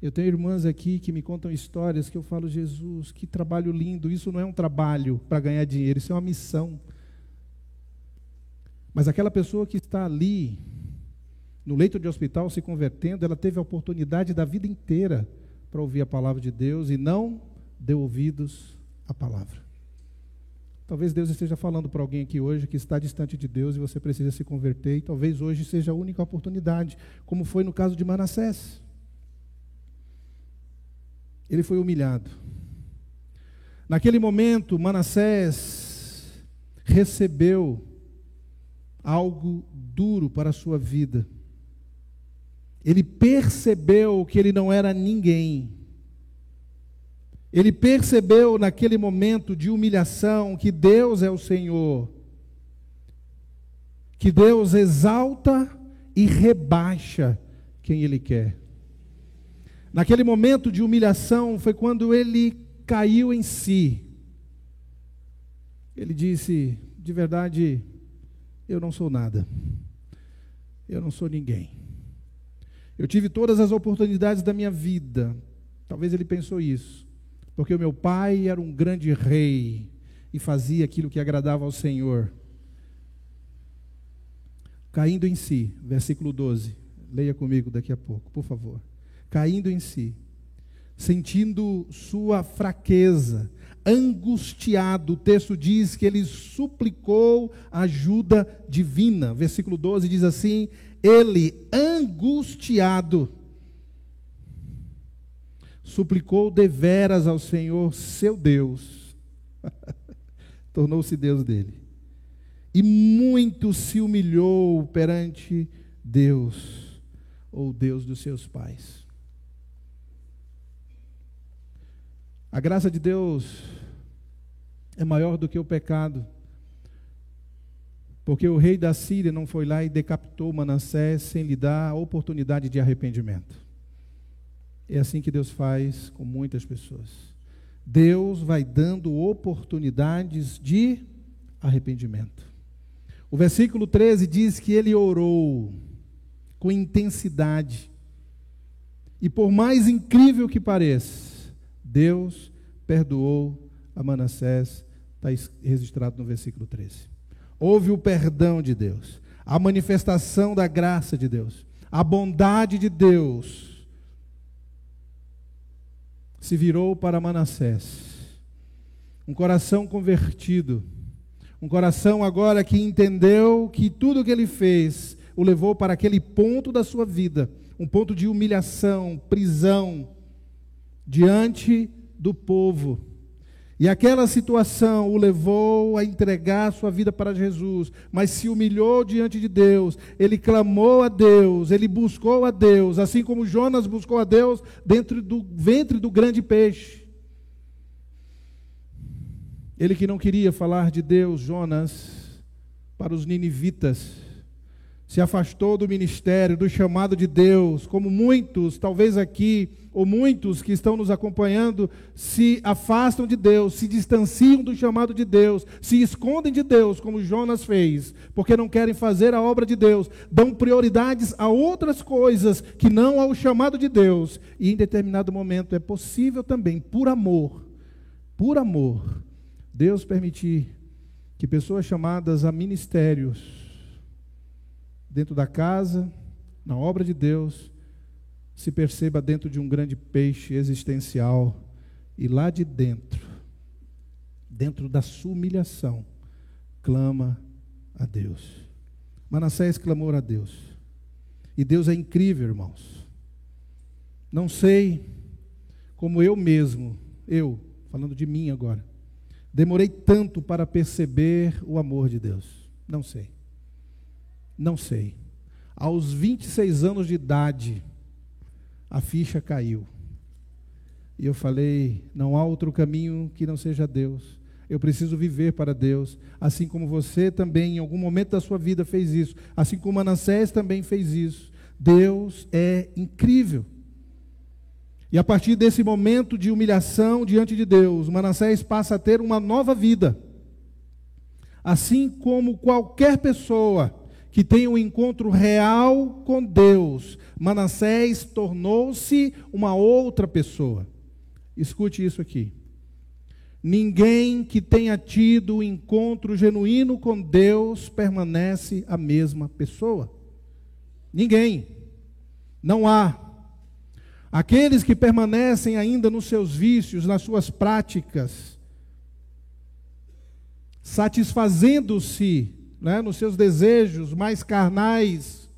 Eu 0.00 0.12
tenho 0.12 0.28
irmãs 0.28 0.64
aqui 0.64 1.00
que 1.00 1.10
me 1.10 1.20
contam 1.20 1.50
histórias 1.50 2.08
que 2.08 2.16
eu 2.16 2.22
falo, 2.22 2.48
Jesus, 2.48 3.10
que 3.10 3.26
trabalho 3.26 3.72
lindo. 3.72 4.10
Isso 4.10 4.30
não 4.30 4.38
é 4.38 4.44
um 4.44 4.52
trabalho 4.52 5.20
para 5.28 5.40
ganhar 5.40 5.64
dinheiro, 5.64 5.98
isso 5.98 6.12
é 6.12 6.14
uma 6.14 6.20
missão. 6.20 6.80
Mas 8.94 9.08
aquela 9.08 9.30
pessoa 9.30 9.66
que 9.66 9.78
está 9.78 10.04
ali, 10.04 10.58
no 11.66 11.74
leito 11.74 11.98
de 11.98 12.06
hospital, 12.06 12.48
se 12.48 12.62
convertendo, 12.62 13.24
ela 13.24 13.34
teve 13.34 13.58
a 13.58 13.62
oportunidade 13.62 14.32
da 14.32 14.44
vida 14.44 14.68
inteira 14.68 15.28
para 15.68 15.80
ouvir 15.80 16.00
a 16.00 16.06
palavra 16.06 16.40
de 16.40 16.52
Deus 16.52 16.90
e 16.90 16.96
não 16.96 17.42
deu 17.78 18.00
ouvidos 18.00 18.76
a 19.06 19.12
palavra. 19.12 19.66
Talvez 20.86 21.12
Deus 21.12 21.28
esteja 21.28 21.56
falando 21.56 21.88
para 21.88 22.00
alguém 22.00 22.22
aqui 22.22 22.40
hoje 22.40 22.66
que 22.66 22.76
está 22.76 22.98
distante 22.98 23.36
de 23.36 23.46
Deus 23.46 23.76
e 23.76 23.78
você 23.78 24.00
precisa 24.00 24.30
se 24.30 24.42
converter, 24.42 24.96
e 24.96 25.02
talvez 25.02 25.40
hoje 25.40 25.64
seja 25.64 25.90
a 25.90 25.94
única 25.94 26.22
oportunidade, 26.22 26.96
como 27.26 27.44
foi 27.44 27.62
no 27.62 27.72
caso 27.72 27.94
de 27.94 28.04
Manassés. 28.04 28.80
Ele 31.48 31.62
foi 31.62 31.78
humilhado. 31.78 32.30
Naquele 33.88 34.18
momento, 34.18 34.78
Manassés 34.78 36.44
recebeu 36.84 37.84
algo 39.02 39.64
duro 39.72 40.28
para 40.28 40.50
a 40.50 40.52
sua 40.52 40.78
vida. 40.78 41.26
Ele 42.84 43.02
percebeu 43.02 44.24
que 44.26 44.38
ele 44.38 44.52
não 44.52 44.72
era 44.72 44.92
ninguém. 44.92 45.70
Ele 47.52 47.72
percebeu 47.72 48.58
naquele 48.58 48.98
momento 48.98 49.56
de 49.56 49.70
humilhação 49.70 50.56
que 50.56 50.70
Deus 50.70 51.22
é 51.22 51.30
o 51.30 51.38
Senhor, 51.38 52.10
que 54.18 54.30
Deus 54.30 54.74
exalta 54.74 55.70
e 56.14 56.26
rebaixa 56.26 57.38
quem 57.82 58.02
Ele 58.02 58.18
quer. 58.18 58.58
Naquele 59.92 60.22
momento 60.22 60.70
de 60.70 60.82
humilhação 60.82 61.58
foi 61.58 61.72
quando 61.74 62.14
ele 62.14 62.56
caiu 62.86 63.32
em 63.32 63.42
si. 63.42 64.04
Ele 65.96 66.14
disse: 66.14 66.78
De 66.98 67.12
verdade, 67.12 67.82
eu 68.68 68.80
não 68.80 68.92
sou 68.92 69.10
nada, 69.10 69.46
eu 70.88 71.00
não 71.00 71.10
sou 71.10 71.28
ninguém. 71.28 71.70
Eu 72.98 73.06
tive 73.06 73.28
todas 73.28 73.60
as 73.60 73.70
oportunidades 73.70 74.42
da 74.42 74.52
minha 74.52 74.70
vida. 74.70 75.34
Talvez 75.86 76.12
ele 76.12 76.24
pensou 76.24 76.60
isso 76.60 77.08
porque 77.58 77.74
o 77.74 77.78
meu 77.78 77.92
pai 77.92 78.46
era 78.46 78.60
um 78.60 78.70
grande 78.70 79.12
rei 79.12 79.90
e 80.32 80.38
fazia 80.38 80.84
aquilo 80.84 81.10
que 81.10 81.18
agradava 81.18 81.64
ao 81.64 81.72
Senhor. 81.72 82.32
Caindo 84.92 85.26
em 85.26 85.34
si, 85.34 85.74
versículo 85.82 86.32
12, 86.32 86.76
leia 87.12 87.34
comigo 87.34 87.68
daqui 87.68 87.92
a 87.92 87.96
pouco, 87.96 88.30
por 88.30 88.44
favor. 88.44 88.80
Caindo 89.30 89.70
em 89.70 89.78
si, 89.78 90.14
sentindo 90.96 91.86
sua 91.90 92.42
fraqueza, 92.42 93.50
angustiado, 93.84 95.14
o 95.14 95.16
texto 95.16 95.56
diz 95.56 95.96
que 95.96 96.06
ele 96.06 96.24
suplicou 96.24 97.52
ajuda 97.70 98.46
divina. 98.68 99.34
Versículo 99.34 99.76
12 99.76 100.08
diz 100.08 100.22
assim: 100.22 100.68
ele 101.02 101.66
angustiado 101.72 103.28
suplicou 105.82 106.50
deveras 106.50 107.26
ao 107.26 107.38
Senhor 107.38 107.94
seu 107.94 108.36
Deus. 108.36 109.16
tornou-se 110.72 111.16
Deus 111.16 111.42
dele. 111.42 111.74
E 112.74 112.82
muito 112.82 113.72
se 113.72 114.00
humilhou 114.00 114.86
perante 114.86 115.68
Deus, 116.04 117.02
ou 117.50 117.72
Deus 117.72 118.04
dos 118.04 118.20
seus 118.20 118.46
pais. 118.46 118.97
A 122.50 122.60
graça 122.60 122.90
de 122.90 122.98
Deus 122.98 123.62
é 124.96 125.04
maior 125.04 125.36
do 125.36 125.48
que 125.48 125.58
o 125.58 125.64
pecado. 125.64 126.26
Porque 128.24 128.48
o 128.48 128.56
rei 128.56 128.76
da 128.76 128.92
Síria 128.94 129.30
não 129.30 129.46
foi 129.46 129.64
lá 129.64 129.84
e 129.84 129.88
decapitou 129.88 130.52
Manassés 130.52 131.22
sem 131.22 131.42
lhe 131.42 131.54
dar 131.54 131.90
a 131.90 131.94
oportunidade 131.94 132.68
de 132.68 132.80
arrependimento. 132.80 133.56
É 134.88 134.98
assim 134.98 135.20
que 135.20 135.30
Deus 135.30 135.50
faz 135.50 136.10
com 136.10 136.24
muitas 136.24 136.64
pessoas. 136.64 137.34
Deus 137.84 138.42
vai 138.42 138.64
dando 138.64 139.14
oportunidades 139.14 140.58
de 140.58 141.06
arrependimento. 141.60 142.50
O 143.30 143.36
versículo 143.36 143.86
13 143.86 144.26
diz 144.26 144.58
que 144.58 144.72
ele 144.72 144.94
orou 144.94 145.72
com 146.58 146.72
intensidade. 146.72 147.90
E 149.20 149.28
por 149.28 149.50
mais 149.50 149.86
incrível 149.86 150.48
que 150.48 150.60
pareça, 150.60 151.37
Deus 151.90 152.52
perdoou 152.86 153.70
a 153.96 154.02
Manassés, 154.02 154.84
está 155.16 155.28
registrado 155.62 156.18
no 156.18 156.24
versículo 156.24 156.66
13. 156.66 157.08
Houve 157.58 157.90
o 157.90 157.98
perdão 157.98 158.62
de 158.62 158.74
Deus, 158.74 159.20
a 159.44 159.58
manifestação 159.58 160.54
da 160.54 160.66
graça 160.66 161.16
de 161.16 161.28
Deus, 161.28 161.66
a 161.90 162.04
bondade 162.04 162.78
de 162.78 162.88
Deus 162.88 163.86
se 166.38 166.56
virou 166.56 166.94
para 166.94 167.20
Manassés. 167.20 168.38
Um 169.26 169.34
coração 169.34 169.86
convertido, 169.86 170.84
um 171.60 171.68
coração 171.68 172.22
agora 172.22 172.62
que 172.62 172.80
entendeu 172.80 173.68
que 173.68 173.90
tudo 173.90 174.20
o 174.20 174.24
que 174.24 174.30
ele 174.30 174.46
fez 174.46 175.16
o 175.34 175.42
levou 175.42 175.74
para 175.74 175.92
aquele 175.94 176.20
ponto 176.20 176.70
da 176.70 176.84
sua 176.84 177.04
vida, 177.04 177.50
um 177.78 177.86
ponto 177.86 178.14
de 178.14 178.26
humilhação, 178.26 179.20
prisão, 179.28 180.08
diante 181.08 181.88
do 182.18 182.34
povo. 182.34 183.00
E 183.80 183.88
aquela 183.88 184.26
situação 184.26 185.08
o 185.08 185.16
levou 185.16 185.96
a 185.96 186.04
entregar 186.04 186.72
sua 186.72 186.90
vida 186.90 187.10
para 187.10 187.32
Jesus, 187.32 187.90
mas 188.12 188.30
se 188.30 188.48
humilhou 188.48 189.04
diante 189.04 189.40
de 189.40 189.48
Deus, 189.48 189.96
ele 190.18 190.36
clamou 190.36 191.02
a 191.02 191.08
Deus, 191.08 191.70
ele 191.70 191.88
buscou 191.88 192.44
a 192.44 192.50
Deus, 192.50 192.98
assim 192.98 193.22
como 193.22 193.46
Jonas 193.46 193.86
buscou 193.86 194.18
a 194.18 194.24
Deus 194.24 194.62
dentro 194.84 195.22
do 195.22 195.46
ventre 195.50 195.98
do 195.98 196.10
grande 196.10 196.42
peixe. 196.42 197.06
Ele 199.78 199.94
que 199.94 200.08
não 200.08 200.18
queria 200.18 200.50
falar 200.50 200.90
de 200.90 201.00
Deus, 201.00 201.40
Jonas, 201.40 202.42
para 202.98 203.14
os 203.14 203.24
ninivitas, 203.24 204.28
se 205.06 205.20
afastou 205.20 205.78
do 205.78 205.88
ministério, 205.88 206.56
do 206.56 206.68
chamado 206.68 207.16
de 207.16 207.28
Deus, 207.28 207.86
como 207.86 208.10
muitos, 208.10 208.76
talvez 208.76 209.16
aqui, 209.16 209.70
ou 209.98 210.06
muitos 210.06 210.62
que 210.62 210.70
estão 210.70 210.96
nos 210.96 211.10
acompanhando, 211.10 211.90
se 212.14 212.60
afastam 212.62 213.26
de 213.26 213.34
Deus, 213.34 213.74
se 213.74 213.88
distanciam 213.88 214.62
do 214.62 214.72
chamado 214.72 215.12
de 215.12 215.24
Deus, 215.24 215.66
se 215.82 216.00
escondem 216.00 216.52
de 216.52 216.62
Deus, 216.62 217.00
como 217.00 217.20
Jonas 217.20 217.64
fez, 217.64 218.14
porque 218.32 218.56
não 218.56 218.68
querem 218.68 218.94
fazer 218.94 219.34
a 219.34 219.42
obra 219.42 219.66
de 219.66 219.74
Deus, 219.74 220.08
dão 220.30 220.54
prioridades 220.54 221.34
a 221.36 221.48
outras 221.48 222.00
coisas 222.00 222.60
que 222.60 222.88
não 222.88 223.20
ao 223.20 223.34
chamado 223.34 223.76
de 223.76 223.88
Deus, 223.88 224.40
e 224.60 224.70
em 224.70 224.76
determinado 224.76 225.32
momento 225.32 225.74
é 225.74 225.80
possível 225.80 226.44
também, 226.44 226.78
por 226.78 227.08
amor, 227.08 227.66
por 228.36 228.56
amor, 228.56 229.02
Deus 229.74 230.04
permitir 230.04 230.76
que 231.36 231.48
pessoas 231.48 231.84
chamadas 231.84 232.44
a 232.44 232.52
ministérios, 232.52 233.42
dentro 235.10 235.34
da 235.34 235.48
casa, 235.48 236.08
na 236.64 236.76
obra 236.76 237.02
de 237.02 237.12
Deus, 237.12 237.72
se 238.58 238.72
perceba 238.72 239.22
dentro 239.22 239.48
de 239.48 239.60
um 239.60 239.68
grande 239.68 239.94
peixe 239.94 240.54
existencial 240.54 241.64
e 242.18 242.26
lá 242.26 242.50
de 242.50 242.64
dentro, 242.64 243.24
dentro 244.50 244.88
da 244.88 245.00
sua 245.00 245.30
humilhação, 245.30 246.04
clama 246.82 247.40
a 247.94 248.04
Deus. 248.04 248.68
Manassés 249.30 249.78
clamou 249.78 250.10
a 250.10 250.18
Deus. 250.18 250.76
E 251.56 251.64
Deus 251.64 251.86
é 251.86 251.94
incrível, 251.94 252.48
irmãos. 252.48 253.06
Não 254.30 254.48
sei 254.48 255.08
como 255.96 256.20
eu 256.20 256.34
mesmo, 256.34 256.98
eu, 257.28 257.60
falando 257.92 258.12
de 258.12 258.26
mim 258.26 258.50
agora, 258.50 258.84
demorei 259.54 259.88
tanto 259.88 260.42
para 260.42 260.66
perceber 260.66 261.62
o 261.64 261.78
amor 261.78 262.08
de 262.08 262.18
Deus. 262.18 262.68
Não 262.88 263.04
sei. 263.04 263.30
Não 264.58 264.76
sei. 264.76 265.14
Aos 265.76 266.12
26 266.12 266.82
anos 266.82 267.06
de 267.06 267.14
idade, 267.14 267.84
a 268.90 269.00
ficha 269.00 269.40
caiu. 269.40 269.86
E 271.18 271.26
eu 271.26 271.34
falei: 271.34 272.04
não 272.14 272.36
há 272.36 272.44
outro 272.44 272.72
caminho 272.72 273.30
que 273.34 273.46
não 273.46 273.56
seja 273.56 273.86
Deus. 273.86 274.38
Eu 274.68 274.78
preciso 274.78 275.16
viver 275.16 275.54
para 275.54 275.74
Deus, 275.74 276.18
assim 276.38 276.68
como 276.68 276.86
você 276.86 277.30
também, 277.30 277.76
em 277.76 277.78
algum 277.78 277.96
momento 277.96 278.30
da 278.30 278.40
sua 278.40 278.58
vida, 278.58 278.84
fez 278.84 279.12
isso, 279.12 279.34
assim 279.56 279.78
como 279.78 279.94
Manassés 279.94 280.50
também 280.50 280.82
fez 280.82 281.14
isso. 281.14 281.50
Deus 281.80 282.46
é 282.52 282.88
incrível. 282.94 283.64
E 285.10 285.16
a 285.16 285.24
partir 285.24 285.56
desse 285.56 285.82
momento 285.82 286.36
de 286.36 286.50
humilhação 286.50 287.24
diante 287.24 287.56
de 287.56 287.64
Deus, 287.64 288.10
Manassés 288.10 288.62
passa 288.62 288.96
a 288.96 288.98
ter 288.98 289.22
uma 289.22 289.40
nova 289.40 289.74
vida. 289.74 290.18
Assim 291.64 292.10
como 292.10 292.58
qualquer 292.58 293.16
pessoa 293.16 293.94
que 294.30 294.44
tem 294.44 294.68
um 294.68 294.78
encontro 294.78 295.30
real 295.30 296.22
com 296.24 296.42
Deus. 296.42 297.18
Manassés 297.38 298.24
tornou-se 298.24 299.34
uma 299.52 299.74
outra 299.74 300.28
pessoa. 300.28 300.86
Escute 301.56 302.04
isso 302.04 302.20
aqui. 302.20 302.52
Ninguém 303.62 304.44
que 304.44 304.60
tenha 304.60 304.96
tido 304.96 305.56
um 305.56 305.62
encontro 305.62 306.36
genuíno 306.36 306.98
com 306.98 307.20
Deus 307.20 307.88
permanece 307.88 308.84
a 308.86 308.96
mesma 308.96 309.48
pessoa. 309.48 310.12
Ninguém. 311.12 311.66
Não 312.62 312.86
há. 312.86 313.18
Aqueles 314.30 314.82
que 314.84 314.94
permanecem 314.94 315.76
ainda 315.76 316.10
nos 316.10 316.26
seus 316.26 316.54
vícios, 316.54 317.06
nas 317.06 317.22
suas 317.22 317.48
práticas, 317.48 318.58
satisfazendo-se 320.82 322.57
né, 322.80 323.02
nos 323.02 323.16
seus 323.16 323.36
desejos 323.36 324.12
mais 324.12 324.42
carnais. 324.42 325.48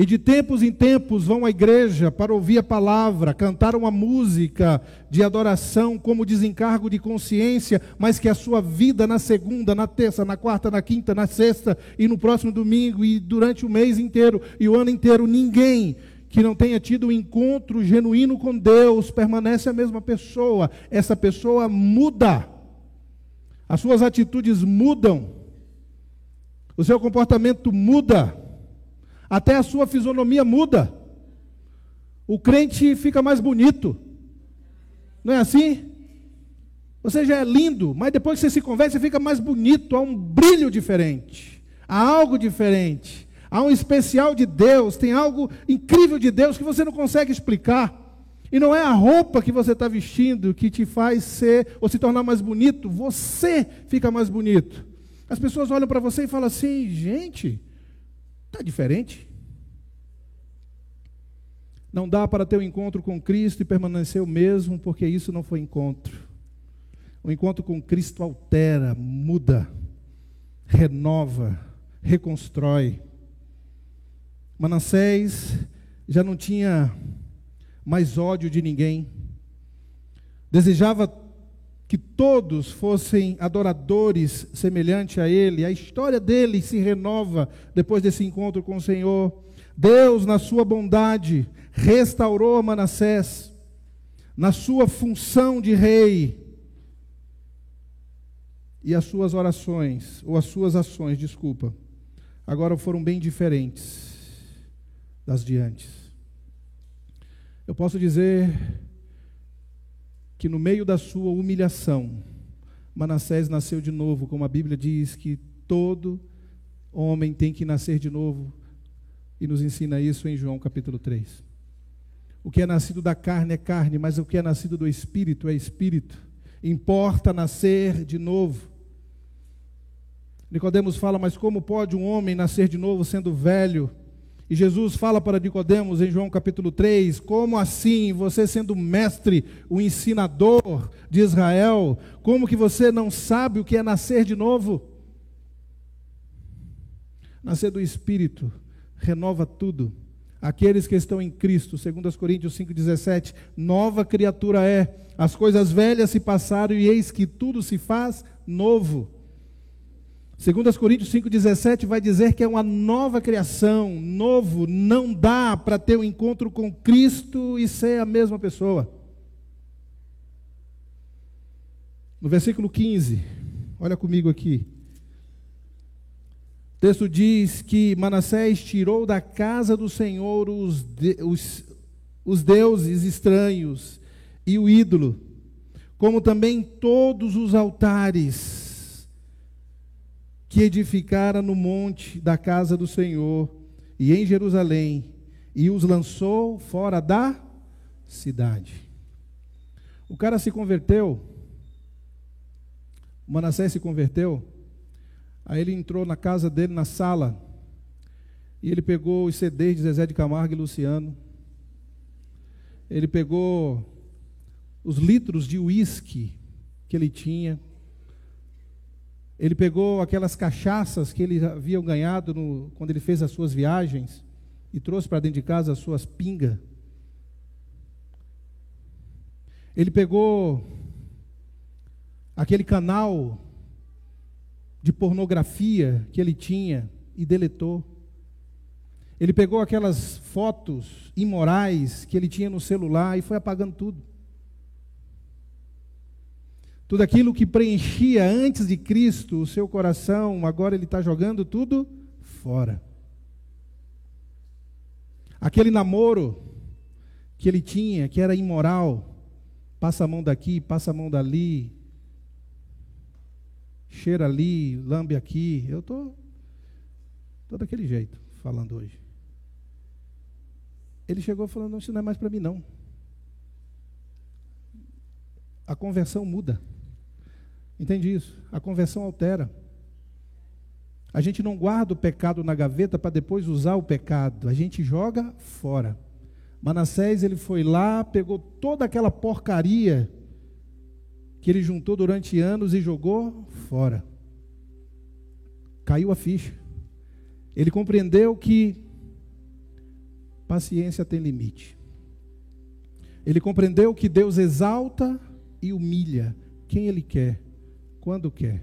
E 0.00 0.06
de 0.06 0.16
tempos 0.16 0.62
em 0.62 0.70
tempos 0.70 1.24
vão 1.24 1.44
à 1.44 1.50
igreja 1.50 2.08
para 2.08 2.32
ouvir 2.32 2.58
a 2.58 2.62
palavra, 2.62 3.34
cantar 3.34 3.74
uma 3.74 3.90
música 3.90 4.80
de 5.10 5.24
adoração 5.24 5.98
como 5.98 6.24
desencargo 6.24 6.88
de 6.88 7.00
consciência, 7.00 7.82
mas 7.98 8.16
que 8.16 8.28
a 8.28 8.34
sua 8.34 8.62
vida 8.62 9.08
na 9.08 9.18
segunda, 9.18 9.74
na 9.74 9.88
terça, 9.88 10.24
na 10.24 10.36
quarta, 10.36 10.70
na 10.70 10.80
quinta, 10.80 11.16
na 11.16 11.26
sexta 11.26 11.76
e 11.98 12.06
no 12.06 12.16
próximo 12.16 12.52
domingo 12.52 13.04
e 13.04 13.18
durante 13.18 13.66
o 13.66 13.68
mês 13.68 13.98
inteiro 13.98 14.40
e 14.60 14.68
o 14.68 14.76
ano 14.76 14.88
inteiro, 14.88 15.26
ninguém 15.26 15.96
que 16.28 16.44
não 16.44 16.54
tenha 16.54 16.78
tido 16.78 17.08
um 17.08 17.12
encontro 17.12 17.82
genuíno 17.82 18.38
com 18.38 18.56
Deus 18.56 19.10
permanece 19.10 19.68
a 19.68 19.72
mesma 19.72 20.00
pessoa. 20.00 20.70
Essa 20.92 21.16
pessoa 21.16 21.68
muda, 21.68 22.48
as 23.68 23.80
suas 23.80 24.00
atitudes 24.00 24.62
mudam 24.62 25.37
o 26.78 26.84
seu 26.84 27.00
comportamento 27.00 27.72
muda, 27.72 28.36
até 29.28 29.56
a 29.56 29.64
sua 29.64 29.84
fisionomia 29.84 30.44
muda. 30.44 30.94
O 32.24 32.38
crente 32.38 32.94
fica 32.94 33.20
mais 33.20 33.40
bonito. 33.40 33.96
Não 35.24 35.34
é 35.34 35.38
assim? 35.38 35.90
Você 37.02 37.26
já 37.26 37.38
é 37.38 37.44
lindo, 37.44 37.96
mas 37.96 38.12
depois 38.12 38.38
que 38.38 38.46
você 38.46 38.50
se 38.50 38.60
converte, 38.60 38.92
você 38.92 39.00
fica 39.00 39.18
mais 39.18 39.40
bonito, 39.40 39.96
há 39.96 40.00
um 40.00 40.16
brilho 40.16 40.70
diferente, 40.70 41.64
há 41.88 42.00
algo 42.00 42.38
diferente, 42.38 43.28
há 43.50 43.60
um 43.60 43.70
especial 43.70 44.32
de 44.32 44.46
Deus, 44.46 44.96
tem 44.96 45.12
algo 45.12 45.50
incrível 45.68 46.18
de 46.18 46.30
Deus 46.30 46.56
que 46.56 46.64
você 46.64 46.84
não 46.84 46.92
consegue 46.92 47.32
explicar. 47.32 48.06
E 48.52 48.60
não 48.60 48.74
é 48.74 48.82
a 48.82 48.92
roupa 48.92 49.42
que 49.42 49.50
você 49.50 49.72
está 49.72 49.88
vestindo 49.88 50.54
que 50.54 50.70
te 50.70 50.86
faz 50.86 51.24
ser 51.24 51.66
ou 51.80 51.88
se 51.88 51.98
tornar 51.98 52.22
mais 52.22 52.40
bonito, 52.40 52.88
você 52.88 53.66
fica 53.88 54.12
mais 54.12 54.28
bonito. 54.28 54.87
As 55.28 55.38
pessoas 55.38 55.70
olham 55.70 55.86
para 55.86 56.00
você 56.00 56.24
e 56.24 56.28
falam 56.28 56.46
assim: 56.46 56.88
gente, 56.88 57.60
está 58.46 58.62
diferente. 58.62 59.28
Não 61.92 62.08
dá 62.08 62.26
para 62.28 62.46
ter 62.46 62.58
um 62.58 62.62
encontro 62.62 63.02
com 63.02 63.20
Cristo 63.20 63.62
e 63.62 63.64
permanecer 63.64 64.22
o 64.22 64.26
mesmo, 64.26 64.78
porque 64.78 65.06
isso 65.06 65.32
não 65.32 65.42
foi 65.42 65.60
encontro. 65.60 66.28
O 67.22 67.30
encontro 67.30 67.64
com 67.64 67.80
Cristo 67.80 68.22
altera, 68.22 68.94
muda, 68.94 69.68
renova, 70.66 71.58
reconstrói. 72.02 73.02
Manassés 74.58 75.58
já 76.08 76.22
não 76.22 76.36
tinha 76.36 76.94
mais 77.84 78.18
ódio 78.18 78.50
de 78.50 78.60
ninguém, 78.60 79.08
desejava 80.50 81.06
que 81.88 81.96
todos 81.96 82.70
fossem 82.70 83.38
adoradores 83.40 84.46
semelhante 84.52 85.22
a 85.22 85.26
ele. 85.26 85.64
A 85.64 85.70
história 85.70 86.20
dele 86.20 86.60
se 86.60 86.78
renova 86.78 87.48
depois 87.74 88.02
desse 88.02 88.22
encontro 88.22 88.62
com 88.62 88.76
o 88.76 88.80
Senhor. 88.80 89.32
Deus, 89.74 90.26
na 90.26 90.38
sua 90.38 90.66
bondade, 90.66 91.48
restaurou 91.72 92.62
Manassés 92.62 93.50
na 94.36 94.52
sua 94.52 94.86
função 94.86 95.62
de 95.62 95.74
rei. 95.74 96.46
E 98.84 98.94
as 98.94 99.06
suas 99.06 99.32
orações, 99.32 100.22
ou 100.24 100.36
as 100.36 100.44
suas 100.44 100.76
ações, 100.76 101.16
desculpa, 101.16 101.74
agora 102.46 102.76
foram 102.76 103.02
bem 103.02 103.18
diferentes 103.18 104.14
das 105.26 105.42
de 105.42 105.56
antes. 105.56 106.12
Eu 107.66 107.74
posso 107.74 107.98
dizer 107.98 108.78
que 110.38 110.48
no 110.48 110.58
meio 110.58 110.84
da 110.84 110.96
sua 110.96 111.32
humilhação, 111.32 112.22
Manassés 112.94 113.48
nasceu 113.48 113.80
de 113.80 113.90
novo, 113.90 114.26
como 114.28 114.44
a 114.44 114.48
Bíblia 114.48 114.76
diz 114.76 115.16
que 115.16 115.36
todo 115.66 116.20
homem 116.92 117.34
tem 117.34 117.52
que 117.52 117.64
nascer 117.64 117.98
de 117.98 118.08
novo, 118.08 118.52
e 119.40 119.46
nos 119.46 119.60
ensina 119.60 120.00
isso 120.00 120.28
em 120.28 120.36
João 120.36 120.58
capítulo 120.58 120.98
3. 120.98 121.44
O 122.42 122.50
que 122.50 122.62
é 122.62 122.66
nascido 122.66 123.02
da 123.02 123.14
carne 123.14 123.54
é 123.54 123.56
carne, 123.56 123.98
mas 123.98 124.16
o 124.16 124.24
que 124.24 124.38
é 124.38 124.42
nascido 124.42 124.78
do 124.78 124.86
espírito 124.86 125.48
é 125.48 125.54
espírito. 125.54 126.16
Importa 126.62 127.32
nascer 127.32 128.04
de 128.04 128.18
novo. 128.18 128.68
Nicodemos 130.50 130.96
fala: 130.96 131.18
"Mas 131.18 131.36
como 131.36 131.60
pode 131.60 131.94
um 131.94 132.04
homem 132.04 132.34
nascer 132.34 132.68
de 132.68 132.78
novo 132.78 133.04
sendo 133.04 133.34
velho?" 133.34 133.90
E 134.50 134.54
Jesus 134.54 134.96
fala 134.96 135.20
para 135.20 135.38
Nicodemos 135.38 136.00
em 136.00 136.10
João 136.10 136.30
capítulo 136.30 136.72
3: 136.72 137.20
Como 137.20 137.58
assim, 137.58 138.12
você 138.12 138.46
sendo 138.46 138.74
mestre, 138.74 139.44
o 139.68 139.80
ensinador 139.80 140.90
de 141.10 141.20
Israel, 141.20 141.98
como 142.22 142.46
que 142.48 142.56
você 142.56 142.90
não 142.90 143.10
sabe 143.10 143.60
o 143.60 143.64
que 143.64 143.76
é 143.76 143.82
nascer 143.82 144.24
de 144.24 144.34
novo? 144.34 144.82
Nascer 147.42 147.70
do 147.70 147.80
Espírito 147.80 148.50
renova 148.96 149.44
tudo. 149.44 149.92
Aqueles 150.40 150.86
que 150.86 150.94
estão 150.94 151.20
em 151.20 151.30
Cristo, 151.30 151.76
segundo 151.76 152.10
Coríntios 152.16 152.56
5,17, 152.56 153.34
nova 153.56 154.04
criatura 154.04 154.64
é. 154.64 155.04
As 155.18 155.34
coisas 155.34 155.72
velhas 155.72 156.10
se 156.10 156.20
passaram 156.20 156.76
e 156.76 156.88
eis 156.88 157.10
que 157.10 157.26
tudo 157.26 157.60
se 157.60 157.76
faz 157.76 158.24
novo. 158.46 159.10
Segundo 160.38 160.68
as 160.68 160.76
Coríntios 160.76 161.12
5,17 161.12 161.84
vai 161.84 162.00
dizer 162.00 162.32
que 162.32 162.44
é 162.44 162.48
uma 162.48 162.62
nova 162.62 163.20
criação, 163.20 164.00
novo, 164.00 164.68
não 164.68 165.12
dá 165.12 165.56
para 165.56 165.80
ter 165.80 165.98
um 165.98 166.04
encontro 166.04 166.48
com 166.48 166.72
Cristo 166.72 167.58
e 167.58 167.66
ser 167.66 168.00
a 168.00 168.06
mesma 168.06 168.38
pessoa. 168.38 168.88
No 172.20 172.28
versículo 172.28 172.70
15, 172.70 173.20
olha 173.80 173.96
comigo 173.96 174.28
aqui. 174.28 174.64
O 176.76 176.80
texto 176.80 177.08
diz 177.08 177.60
que 177.60 177.96
Manassés 177.96 178.62
tirou 178.62 179.04
da 179.04 179.20
casa 179.20 179.76
do 179.76 179.88
Senhor 179.88 180.48
os, 180.48 180.84
de, 180.84 181.16
os, 181.20 181.64
os 182.24 182.44
deuses 182.44 183.02
estranhos 183.02 184.00
e 184.46 184.56
o 184.56 184.68
ídolo, 184.68 185.18
como 185.98 186.20
também 186.20 186.62
todos 186.62 187.34
os 187.34 187.56
altares 187.56 188.67
que 190.48 190.62
edificara 190.62 191.42
no 191.42 191.54
monte 191.54 192.20
da 192.20 192.38
casa 192.38 192.76
do 192.76 192.86
Senhor 192.86 193.54
e 193.98 194.14
em 194.14 194.24
Jerusalém, 194.24 195.12
e 195.54 195.70
os 195.70 195.82
lançou 195.82 196.58
fora 196.58 197.00
da 197.00 197.38
cidade. 198.06 198.88
O 200.08 200.16
cara 200.16 200.38
se 200.38 200.50
converteu, 200.50 201.20
Manassés 203.26 203.72
se 203.72 203.80
converteu, 203.80 204.42
aí 205.44 205.60
ele 205.60 205.72
entrou 205.72 206.06
na 206.06 206.16
casa 206.16 206.48
dele, 206.48 206.72
na 206.72 206.84
sala, 206.84 207.44
e 208.62 208.70
ele 208.70 208.80
pegou 208.80 209.26
os 209.26 209.36
CDs 209.36 209.76
de 209.76 209.82
Zezé 209.82 210.06
de 210.06 210.14
Camargo 210.14 210.54
e 210.54 210.56
Luciano, 210.56 211.14
ele 212.88 213.06
pegou 213.06 213.84
os 214.82 214.96
litros 214.96 215.46
de 215.46 215.58
uísque 215.58 216.34
que 216.88 216.96
ele 216.96 217.10
tinha, 217.10 217.60
ele 219.38 219.54
pegou 219.54 220.02
aquelas 220.02 220.34
cachaças 220.34 221.12
que 221.12 221.22
ele 221.22 221.44
havia 221.44 221.80
ganhado 221.80 222.34
no, 222.34 222.72
quando 222.74 222.90
ele 222.90 222.98
fez 222.98 223.22
as 223.22 223.30
suas 223.30 223.54
viagens 223.54 224.24
e 224.72 224.80
trouxe 224.80 225.08
para 225.08 225.20
dentro 225.20 225.34
de 225.34 225.42
casa 225.42 225.72
as 225.72 225.78
suas 225.78 226.04
pingas. 226.04 226.58
Ele 229.76 229.92
pegou 229.92 230.66
aquele 232.34 232.64
canal 232.64 233.38
de 234.82 234.92
pornografia 234.92 236.06
que 236.12 236.20
ele 236.20 236.34
tinha 236.34 236.90
e 237.16 237.24
deletou. 237.24 237.84
Ele 239.20 239.32
pegou 239.32 239.60
aquelas 239.60 240.18
fotos 240.18 241.12
imorais 241.16 242.04
que 242.04 242.16
ele 242.16 242.28
tinha 242.28 242.50
no 242.50 242.60
celular 242.60 243.16
e 243.16 243.22
foi 243.22 243.36
apagando 243.36 243.74
tudo. 243.74 244.02
Tudo 246.88 247.02
aquilo 247.02 247.34
que 247.34 247.44
preenchia 247.44 248.24
antes 248.24 248.66
de 248.66 248.76
Cristo 248.78 249.42
o 249.42 249.46
seu 249.46 249.68
coração, 249.68 250.46
agora 250.46 250.74
ele 250.74 250.84
está 250.84 251.02
jogando 251.02 251.44
tudo 251.44 251.86
fora. 252.22 252.82
Aquele 255.38 255.70
namoro 255.70 256.42
que 257.36 257.46
ele 257.46 257.60
tinha, 257.60 258.08
que 258.08 258.22
era 258.22 258.34
imoral, 258.34 259.14
passa 259.78 260.04
a 260.04 260.08
mão 260.08 260.22
daqui, 260.22 260.62
passa 260.62 260.90
a 260.90 260.94
mão 260.94 261.10
dali, 261.10 261.70
cheira 263.90 264.24
ali, 264.24 264.76
lambe 264.76 265.14
aqui. 265.14 265.66
Eu 265.68 265.80
estou 265.80 266.16
tô 267.50 267.58
daquele 267.58 267.86
jeito, 267.86 268.18
falando 268.42 268.76
hoje. 268.76 268.98
Ele 271.06 271.20
chegou 271.20 271.46
falando, 271.46 271.72
não, 271.72 271.78
isso 271.78 271.92
não 271.92 271.98
é 272.00 272.02
mais 272.02 272.16
para 272.16 272.30
mim 272.30 272.40
não. 272.40 272.64
A 275.66 275.76
conversão 275.76 276.24
muda. 276.24 276.58
Entende 277.78 278.12
isso? 278.12 278.36
A 278.50 278.58
conversão 278.58 279.02
altera. 279.02 279.50
A 281.12 281.20
gente 281.20 281.42
não 281.42 281.56
guarda 281.56 281.92
o 281.92 281.96
pecado 281.96 282.42
na 282.42 282.54
gaveta 282.54 282.98
para 282.98 283.10
depois 283.10 283.48
usar 283.48 283.76
o 283.76 283.82
pecado. 283.82 284.48
A 284.48 284.52
gente 284.52 284.82
joga 284.82 285.32
fora. 285.38 285.98
Manassés, 286.60 287.22
ele 287.22 287.36
foi 287.36 287.62
lá, 287.62 288.02
pegou 288.04 288.38
toda 288.38 288.84
aquela 288.84 289.10
porcaria 289.10 290.10
que 291.40 291.50
ele 291.50 291.62
juntou 291.62 291.96
durante 291.96 292.40
anos 292.40 292.74
e 292.74 292.80
jogou 292.80 293.46
fora. 293.68 294.04
Caiu 295.84 296.10
a 296.10 296.16
ficha. 296.16 296.52
Ele 297.54 297.70
compreendeu 297.70 298.36
que 298.36 298.76
paciência 300.46 301.04
tem 301.04 301.20
limite. 301.20 301.78
Ele 303.24 303.40
compreendeu 303.40 303.94
que 303.94 304.08
Deus 304.08 304.36
exalta 304.36 305.18
e 305.62 305.72
humilha 305.72 306.36
quem 306.66 306.86
Ele 306.88 307.02
quer 307.02 307.47
quando 308.00 308.30
quer. 308.30 308.62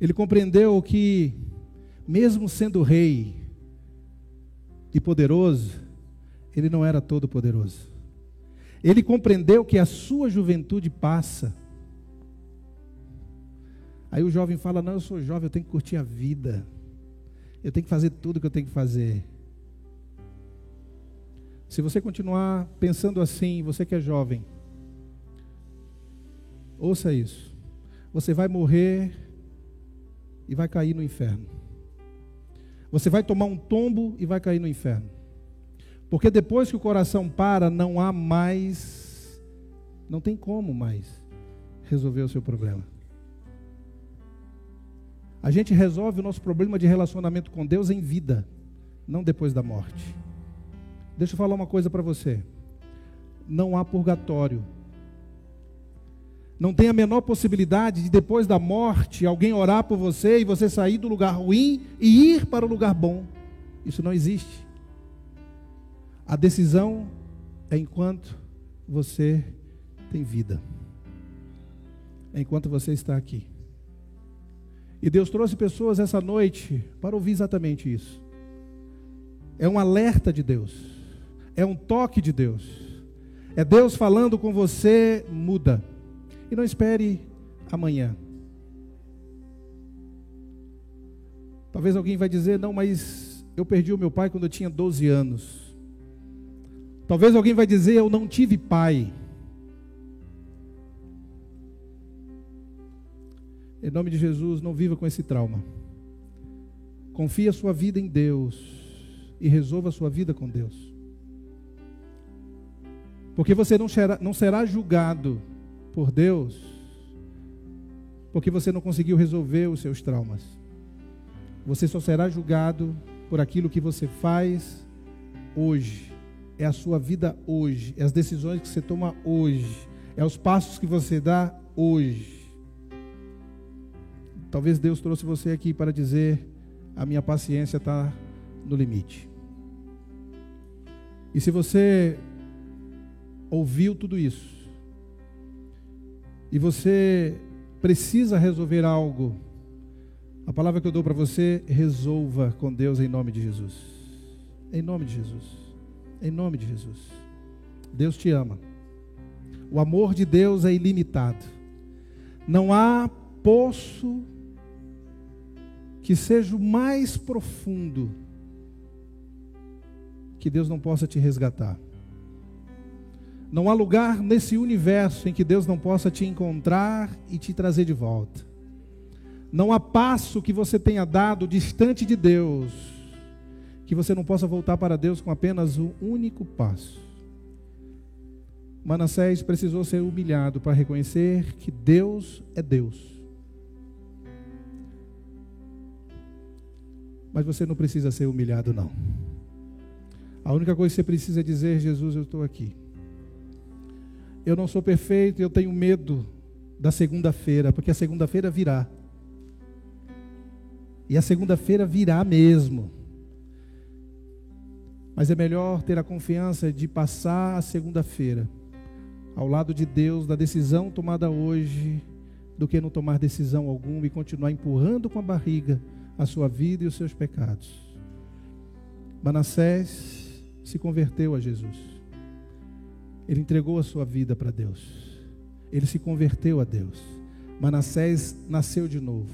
Ele 0.00 0.12
compreendeu 0.12 0.80
que, 0.80 1.34
mesmo 2.06 2.48
sendo 2.48 2.82
rei 2.82 3.34
e 4.94 5.00
poderoso, 5.00 5.80
ele 6.54 6.70
não 6.70 6.84
era 6.84 7.00
todo 7.00 7.28
poderoso. 7.28 7.90
Ele 8.82 9.02
compreendeu 9.02 9.64
que 9.64 9.78
a 9.78 9.84
sua 9.84 10.30
juventude 10.30 10.88
passa. 10.88 11.54
Aí 14.10 14.22
o 14.22 14.30
jovem 14.30 14.56
fala: 14.56 14.80
Não, 14.80 14.94
eu 14.94 15.00
sou 15.00 15.20
jovem, 15.20 15.44
eu 15.44 15.50
tenho 15.50 15.64
que 15.64 15.70
curtir 15.70 15.96
a 15.96 16.02
vida. 16.02 16.66
Eu 17.62 17.72
tenho 17.72 17.84
que 17.84 17.90
fazer 17.90 18.10
tudo 18.10 18.38
que 18.38 18.46
eu 18.46 18.50
tenho 18.50 18.66
que 18.66 18.72
fazer. 18.72 19.24
Se 21.68 21.82
você 21.82 22.00
continuar 22.00 22.66
pensando 22.78 23.20
assim, 23.20 23.62
você 23.62 23.84
que 23.84 23.94
é 23.94 24.00
jovem, 24.00 24.44
Ouça 26.78 27.12
isso. 27.12 27.54
Você 28.12 28.32
vai 28.32 28.48
morrer 28.48 29.12
e 30.48 30.54
vai 30.54 30.68
cair 30.68 30.94
no 30.94 31.02
inferno. 31.02 31.46
Você 32.90 33.10
vai 33.10 33.22
tomar 33.22 33.44
um 33.44 33.56
tombo 33.56 34.14
e 34.18 34.24
vai 34.24 34.40
cair 34.40 34.58
no 34.58 34.66
inferno. 34.66 35.10
Porque 36.08 36.30
depois 36.30 36.70
que 36.70 36.76
o 36.76 36.80
coração 36.80 37.28
para, 37.28 37.68
não 37.68 38.00
há 38.00 38.12
mais, 38.12 39.42
não 40.08 40.20
tem 40.20 40.36
como 40.36 40.72
mais 40.72 41.22
resolver 41.84 42.22
o 42.22 42.28
seu 42.28 42.40
problema. 42.40 42.82
A 45.42 45.50
gente 45.50 45.74
resolve 45.74 46.20
o 46.20 46.22
nosso 46.22 46.40
problema 46.40 46.78
de 46.78 46.86
relacionamento 46.86 47.50
com 47.50 47.66
Deus 47.66 47.90
em 47.90 48.00
vida, 48.00 48.46
não 49.06 49.22
depois 49.22 49.52
da 49.52 49.62
morte. 49.62 50.14
Deixa 51.16 51.34
eu 51.34 51.36
falar 51.36 51.54
uma 51.54 51.66
coisa 51.66 51.90
para 51.90 52.02
você. 52.02 52.42
Não 53.46 53.76
há 53.76 53.84
purgatório 53.84 54.64
não 56.58 56.74
tem 56.74 56.88
a 56.88 56.92
menor 56.92 57.20
possibilidade 57.20 58.02
de 58.02 58.10
depois 58.10 58.46
da 58.46 58.58
morte 58.58 59.24
alguém 59.24 59.52
orar 59.52 59.84
por 59.84 59.96
você 59.96 60.40
e 60.40 60.44
você 60.44 60.68
sair 60.68 60.98
do 60.98 61.08
lugar 61.08 61.36
ruim 61.36 61.82
e 62.00 62.32
ir 62.32 62.46
para 62.46 62.66
o 62.66 62.68
lugar 62.68 62.92
bom. 62.92 63.24
Isso 63.86 64.02
não 64.02 64.12
existe. 64.12 64.66
A 66.26 66.34
decisão 66.34 67.06
é 67.70 67.78
enquanto 67.78 68.36
você 68.88 69.44
tem 70.10 70.24
vida. 70.24 70.60
Enquanto 72.34 72.68
você 72.68 72.92
está 72.92 73.16
aqui. 73.16 73.46
E 75.00 75.08
Deus 75.08 75.30
trouxe 75.30 75.54
pessoas 75.54 76.00
essa 76.00 76.20
noite 76.20 76.84
para 77.00 77.14
ouvir 77.14 77.30
exatamente 77.30 77.92
isso. 77.92 78.20
É 79.58 79.68
um 79.68 79.78
alerta 79.78 80.32
de 80.32 80.42
Deus. 80.42 80.74
É 81.54 81.64
um 81.64 81.74
toque 81.74 82.20
de 82.20 82.32
Deus. 82.32 82.68
É 83.54 83.64
Deus 83.64 83.94
falando 83.94 84.36
com 84.36 84.52
você, 84.52 85.24
muda. 85.30 85.82
E 86.50 86.56
não 86.56 86.64
espere 86.64 87.20
amanhã. 87.70 88.16
Talvez 91.72 91.94
alguém 91.96 92.16
vai 92.16 92.28
dizer, 92.28 92.58
não, 92.58 92.72
mas 92.72 93.46
eu 93.56 93.64
perdi 93.64 93.92
o 93.92 93.98
meu 93.98 94.10
pai 94.10 94.30
quando 94.30 94.44
eu 94.44 94.48
tinha 94.48 94.70
12 94.70 95.06
anos. 95.06 95.76
Talvez 97.06 97.34
alguém 97.34 97.54
vai 97.54 97.66
dizer, 97.66 97.94
eu 97.94 98.10
não 98.10 98.26
tive 98.26 98.58
pai. 98.58 99.12
Em 103.82 103.90
nome 103.90 104.10
de 104.10 104.18
Jesus, 104.18 104.60
não 104.60 104.74
viva 104.74 104.96
com 104.96 105.06
esse 105.06 105.22
trauma. 105.22 105.62
Confie 107.12 107.48
a 107.48 107.52
sua 107.52 107.72
vida 107.72 108.00
em 108.00 108.06
Deus 108.06 108.78
e 109.40 109.48
resolva 109.48 109.88
a 109.88 109.92
sua 109.92 110.10
vida 110.10 110.34
com 110.34 110.48
Deus. 110.48 110.92
Porque 113.36 113.54
você 113.54 113.78
não 113.78 113.88
será, 113.88 114.18
não 114.20 114.34
será 114.34 114.66
julgado 114.66 115.40
por 115.98 116.12
Deus 116.12 116.56
porque 118.32 118.52
você 118.52 118.70
não 118.70 118.80
conseguiu 118.80 119.16
resolver 119.16 119.66
os 119.66 119.80
seus 119.80 120.00
traumas. 120.00 120.44
Você 121.66 121.88
só 121.88 121.98
será 121.98 122.30
julgado 122.30 122.96
por 123.28 123.40
aquilo 123.40 123.68
que 123.68 123.80
você 123.80 124.06
faz 124.06 124.86
hoje. 125.56 126.12
É 126.56 126.64
a 126.64 126.72
sua 126.72 127.00
vida 127.00 127.36
hoje, 127.48 127.94
é 127.96 128.04
as 128.04 128.12
decisões 128.12 128.60
que 128.60 128.68
você 128.68 128.80
toma 128.80 129.12
hoje, 129.24 129.88
é 130.16 130.24
os 130.24 130.36
passos 130.36 130.78
que 130.78 130.86
você 130.86 131.20
dá 131.20 131.52
hoje. 131.74 132.48
Talvez 134.52 134.78
Deus 134.78 135.00
trouxe 135.00 135.26
você 135.26 135.50
aqui 135.50 135.74
para 135.74 135.92
dizer: 135.92 136.46
a 136.94 137.04
minha 137.04 137.20
paciência 137.20 137.78
está 137.78 138.12
no 138.64 138.76
limite. 138.76 139.28
E 141.34 141.40
se 141.40 141.50
você 141.50 142.16
ouviu 143.50 143.96
tudo 143.96 144.16
isso, 144.16 144.57
e 146.50 146.58
você 146.58 147.36
precisa 147.80 148.38
resolver 148.38 148.84
algo, 148.84 149.34
a 150.46 150.52
palavra 150.52 150.80
que 150.80 150.86
eu 150.86 150.92
dou 150.92 151.04
para 151.04 151.14
você, 151.14 151.62
resolva 151.66 152.54
com 152.58 152.72
Deus 152.72 153.00
em 153.00 153.08
nome 153.08 153.30
de 153.30 153.42
Jesus. 153.42 153.74
Em 154.72 154.82
nome 154.82 155.04
de 155.04 155.14
Jesus. 155.14 155.44
Em 156.20 156.30
nome 156.30 156.56
de 156.58 156.66
Jesus. 156.66 156.98
Deus 157.92 158.16
te 158.16 158.30
ama. 158.30 158.58
O 159.70 159.78
amor 159.78 160.14
de 160.14 160.24
Deus 160.24 160.64
é 160.64 160.72
ilimitado. 160.72 161.44
Não 162.46 162.72
há 162.72 163.10
poço 163.42 164.22
que 166.02 166.16
seja 166.16 166.56
o 166.56 166.58
mais 166.58 167.18
profundo, 167.18 168.10
que 170.38 170.48
Deus 170.48 170.68
não 170.68 170.80
possa 170.80 171.06
te 171.06 171.18
resgatar. 171.18 171.78
Não 173.50 173.70
há 173.70 173.72
lugar 173.72 174.22
nesse 174.22 174.56
universo 174.56 175.28
em 175.28 175.32
que 175.32 175.44
Deus 175.44 175.66
não 175.66 175.78
possa 175.78 176.10
te 176.10 176.24
encontrar 176.24 177.10
e 177.30 177.38
te 177.38 177.54
trazer 177.54 177.84
de 177.84 177.92
volta. 177.92 178.46
Não 179.50 179.72
há 179.72 179.80
passo 179.80 180.42
que 180.42 180.52
você 180.52 180.78
tenha 180.78 181.04
dado 181.04 181.48
distante 181.48 182.04
de 182.04 182.16
Deus 182.16 182.72
que 183.86 183.94
você 183.94 184.14
não 184.14 184.22
possa 184.22 184.46
voltar 184.46 184.76
para 184.76 184.98
Deus 184.98 185.22
com 185.22 185.30
apenas 185.30 185.78
um 185.78 185.92
único 185.98 186.44
passo. 186.44 187.00
Manassés 188.84 189.42
precisou 189.42 189.82
ser 189.82 190.02
humilhado 190.02 190.60
para 190.60 190.74
reconhecer 190.74 191.54
que 191.54 191.70
Deus 191.70 192.42
é 192.54 192.62
Deus 192.62 193.18
Mas 197.32 197.46
você 197.46 197.66
não 197.66 197.76
precisa 197.76 198.10
ser 198.10 198.26
humilhado, 198.26 198.72
não. 198.72 198.90
A 200.44 200.52
única 200.52 200.74
coisa 200.74 200.92
que 200.92 200.96
você 200.96 201.04
precisa 201.04 201.38
é 201.38 201.42
dizer: 201.42 201.78
Jesus, 201.78 202.16
eu 202.16 202.22
estou 202.22 202.42
aqui. 202.42 202.74
Eu 204.48 204.56
não 204.56 204.66
sou 204.66 204.80
perfeito, 204.80 205.42
eu 205.42 205.50
tenho 205.50 205.70
medo 205.70 206.26
da 206.80 206.90
segunda-feira, 206.90 207.70
porque 207.70 207.90
a 207.90 207.94
segunda-feira 207.94 208.50
virá. 208.50 208.88
E 211.06 211.18
a 211.18 211.20
segunda-feira 211.20 211.84
virá 211.84 212.24
mesmo. 212.24 212.90
Mas 215.14 215.30
é 215.30 215.34
melhor 215.34 215.82
ter 215.82 215.98
a 215.98 216.02
confiança 216.02 216.72
de 216.72 216.88
passar 216.88 217.58
a 217.58 217.60
segunda-feira 217.60 218.48
ao 219.36 219.46
lado 219.46 219.74
de 219.74 219.84
Deus, 219.84 220.26
da 220.26 220.34
decisão 220.34 220.90
tomada 220.90 221.28
hoje, 221.28 222.02
do 222.56 222.66
que 222.66 222.80
não 222.80 222.88
tomar 222.88 223.18
decisão 223.18 223.68
alguma 223.68 224.06
e 224.06 224.10
continuar 224.10 224.50
empurrando 224.50 225.10
com 225.10 225.18
a 225.18 225.22
barriga 225.22 225.78
a 226.16 226.24
sua 226.24 226.48
vida 226.48 226.84
e 226.84 226.86
os 226.86 226.94
seus 226.94 227.12
pecados. 227.12 227.94
Manassés 229.22 230.42
se 230.64 230.78
converteu 230.78 231.34
a 231.34 231.40
Jesus. 231.40 231.87
Ele 233.28 233.40
entregou 233.40 233.78
a 233.78 233.82
sua 233.82 234.04
vida 234.04 234.34
para 234.34 234.50
Deus. 234.50 234.80
Ele 235.70 235.86
se 235.86 235.98
converteu 235.98 236.60
a 236.60 236.64
Deus. 236.64 237.00
Manassés 237.60 238.34
nasceu 238.48 238.88
de 238.88 238.98
novo. 238.98 239.28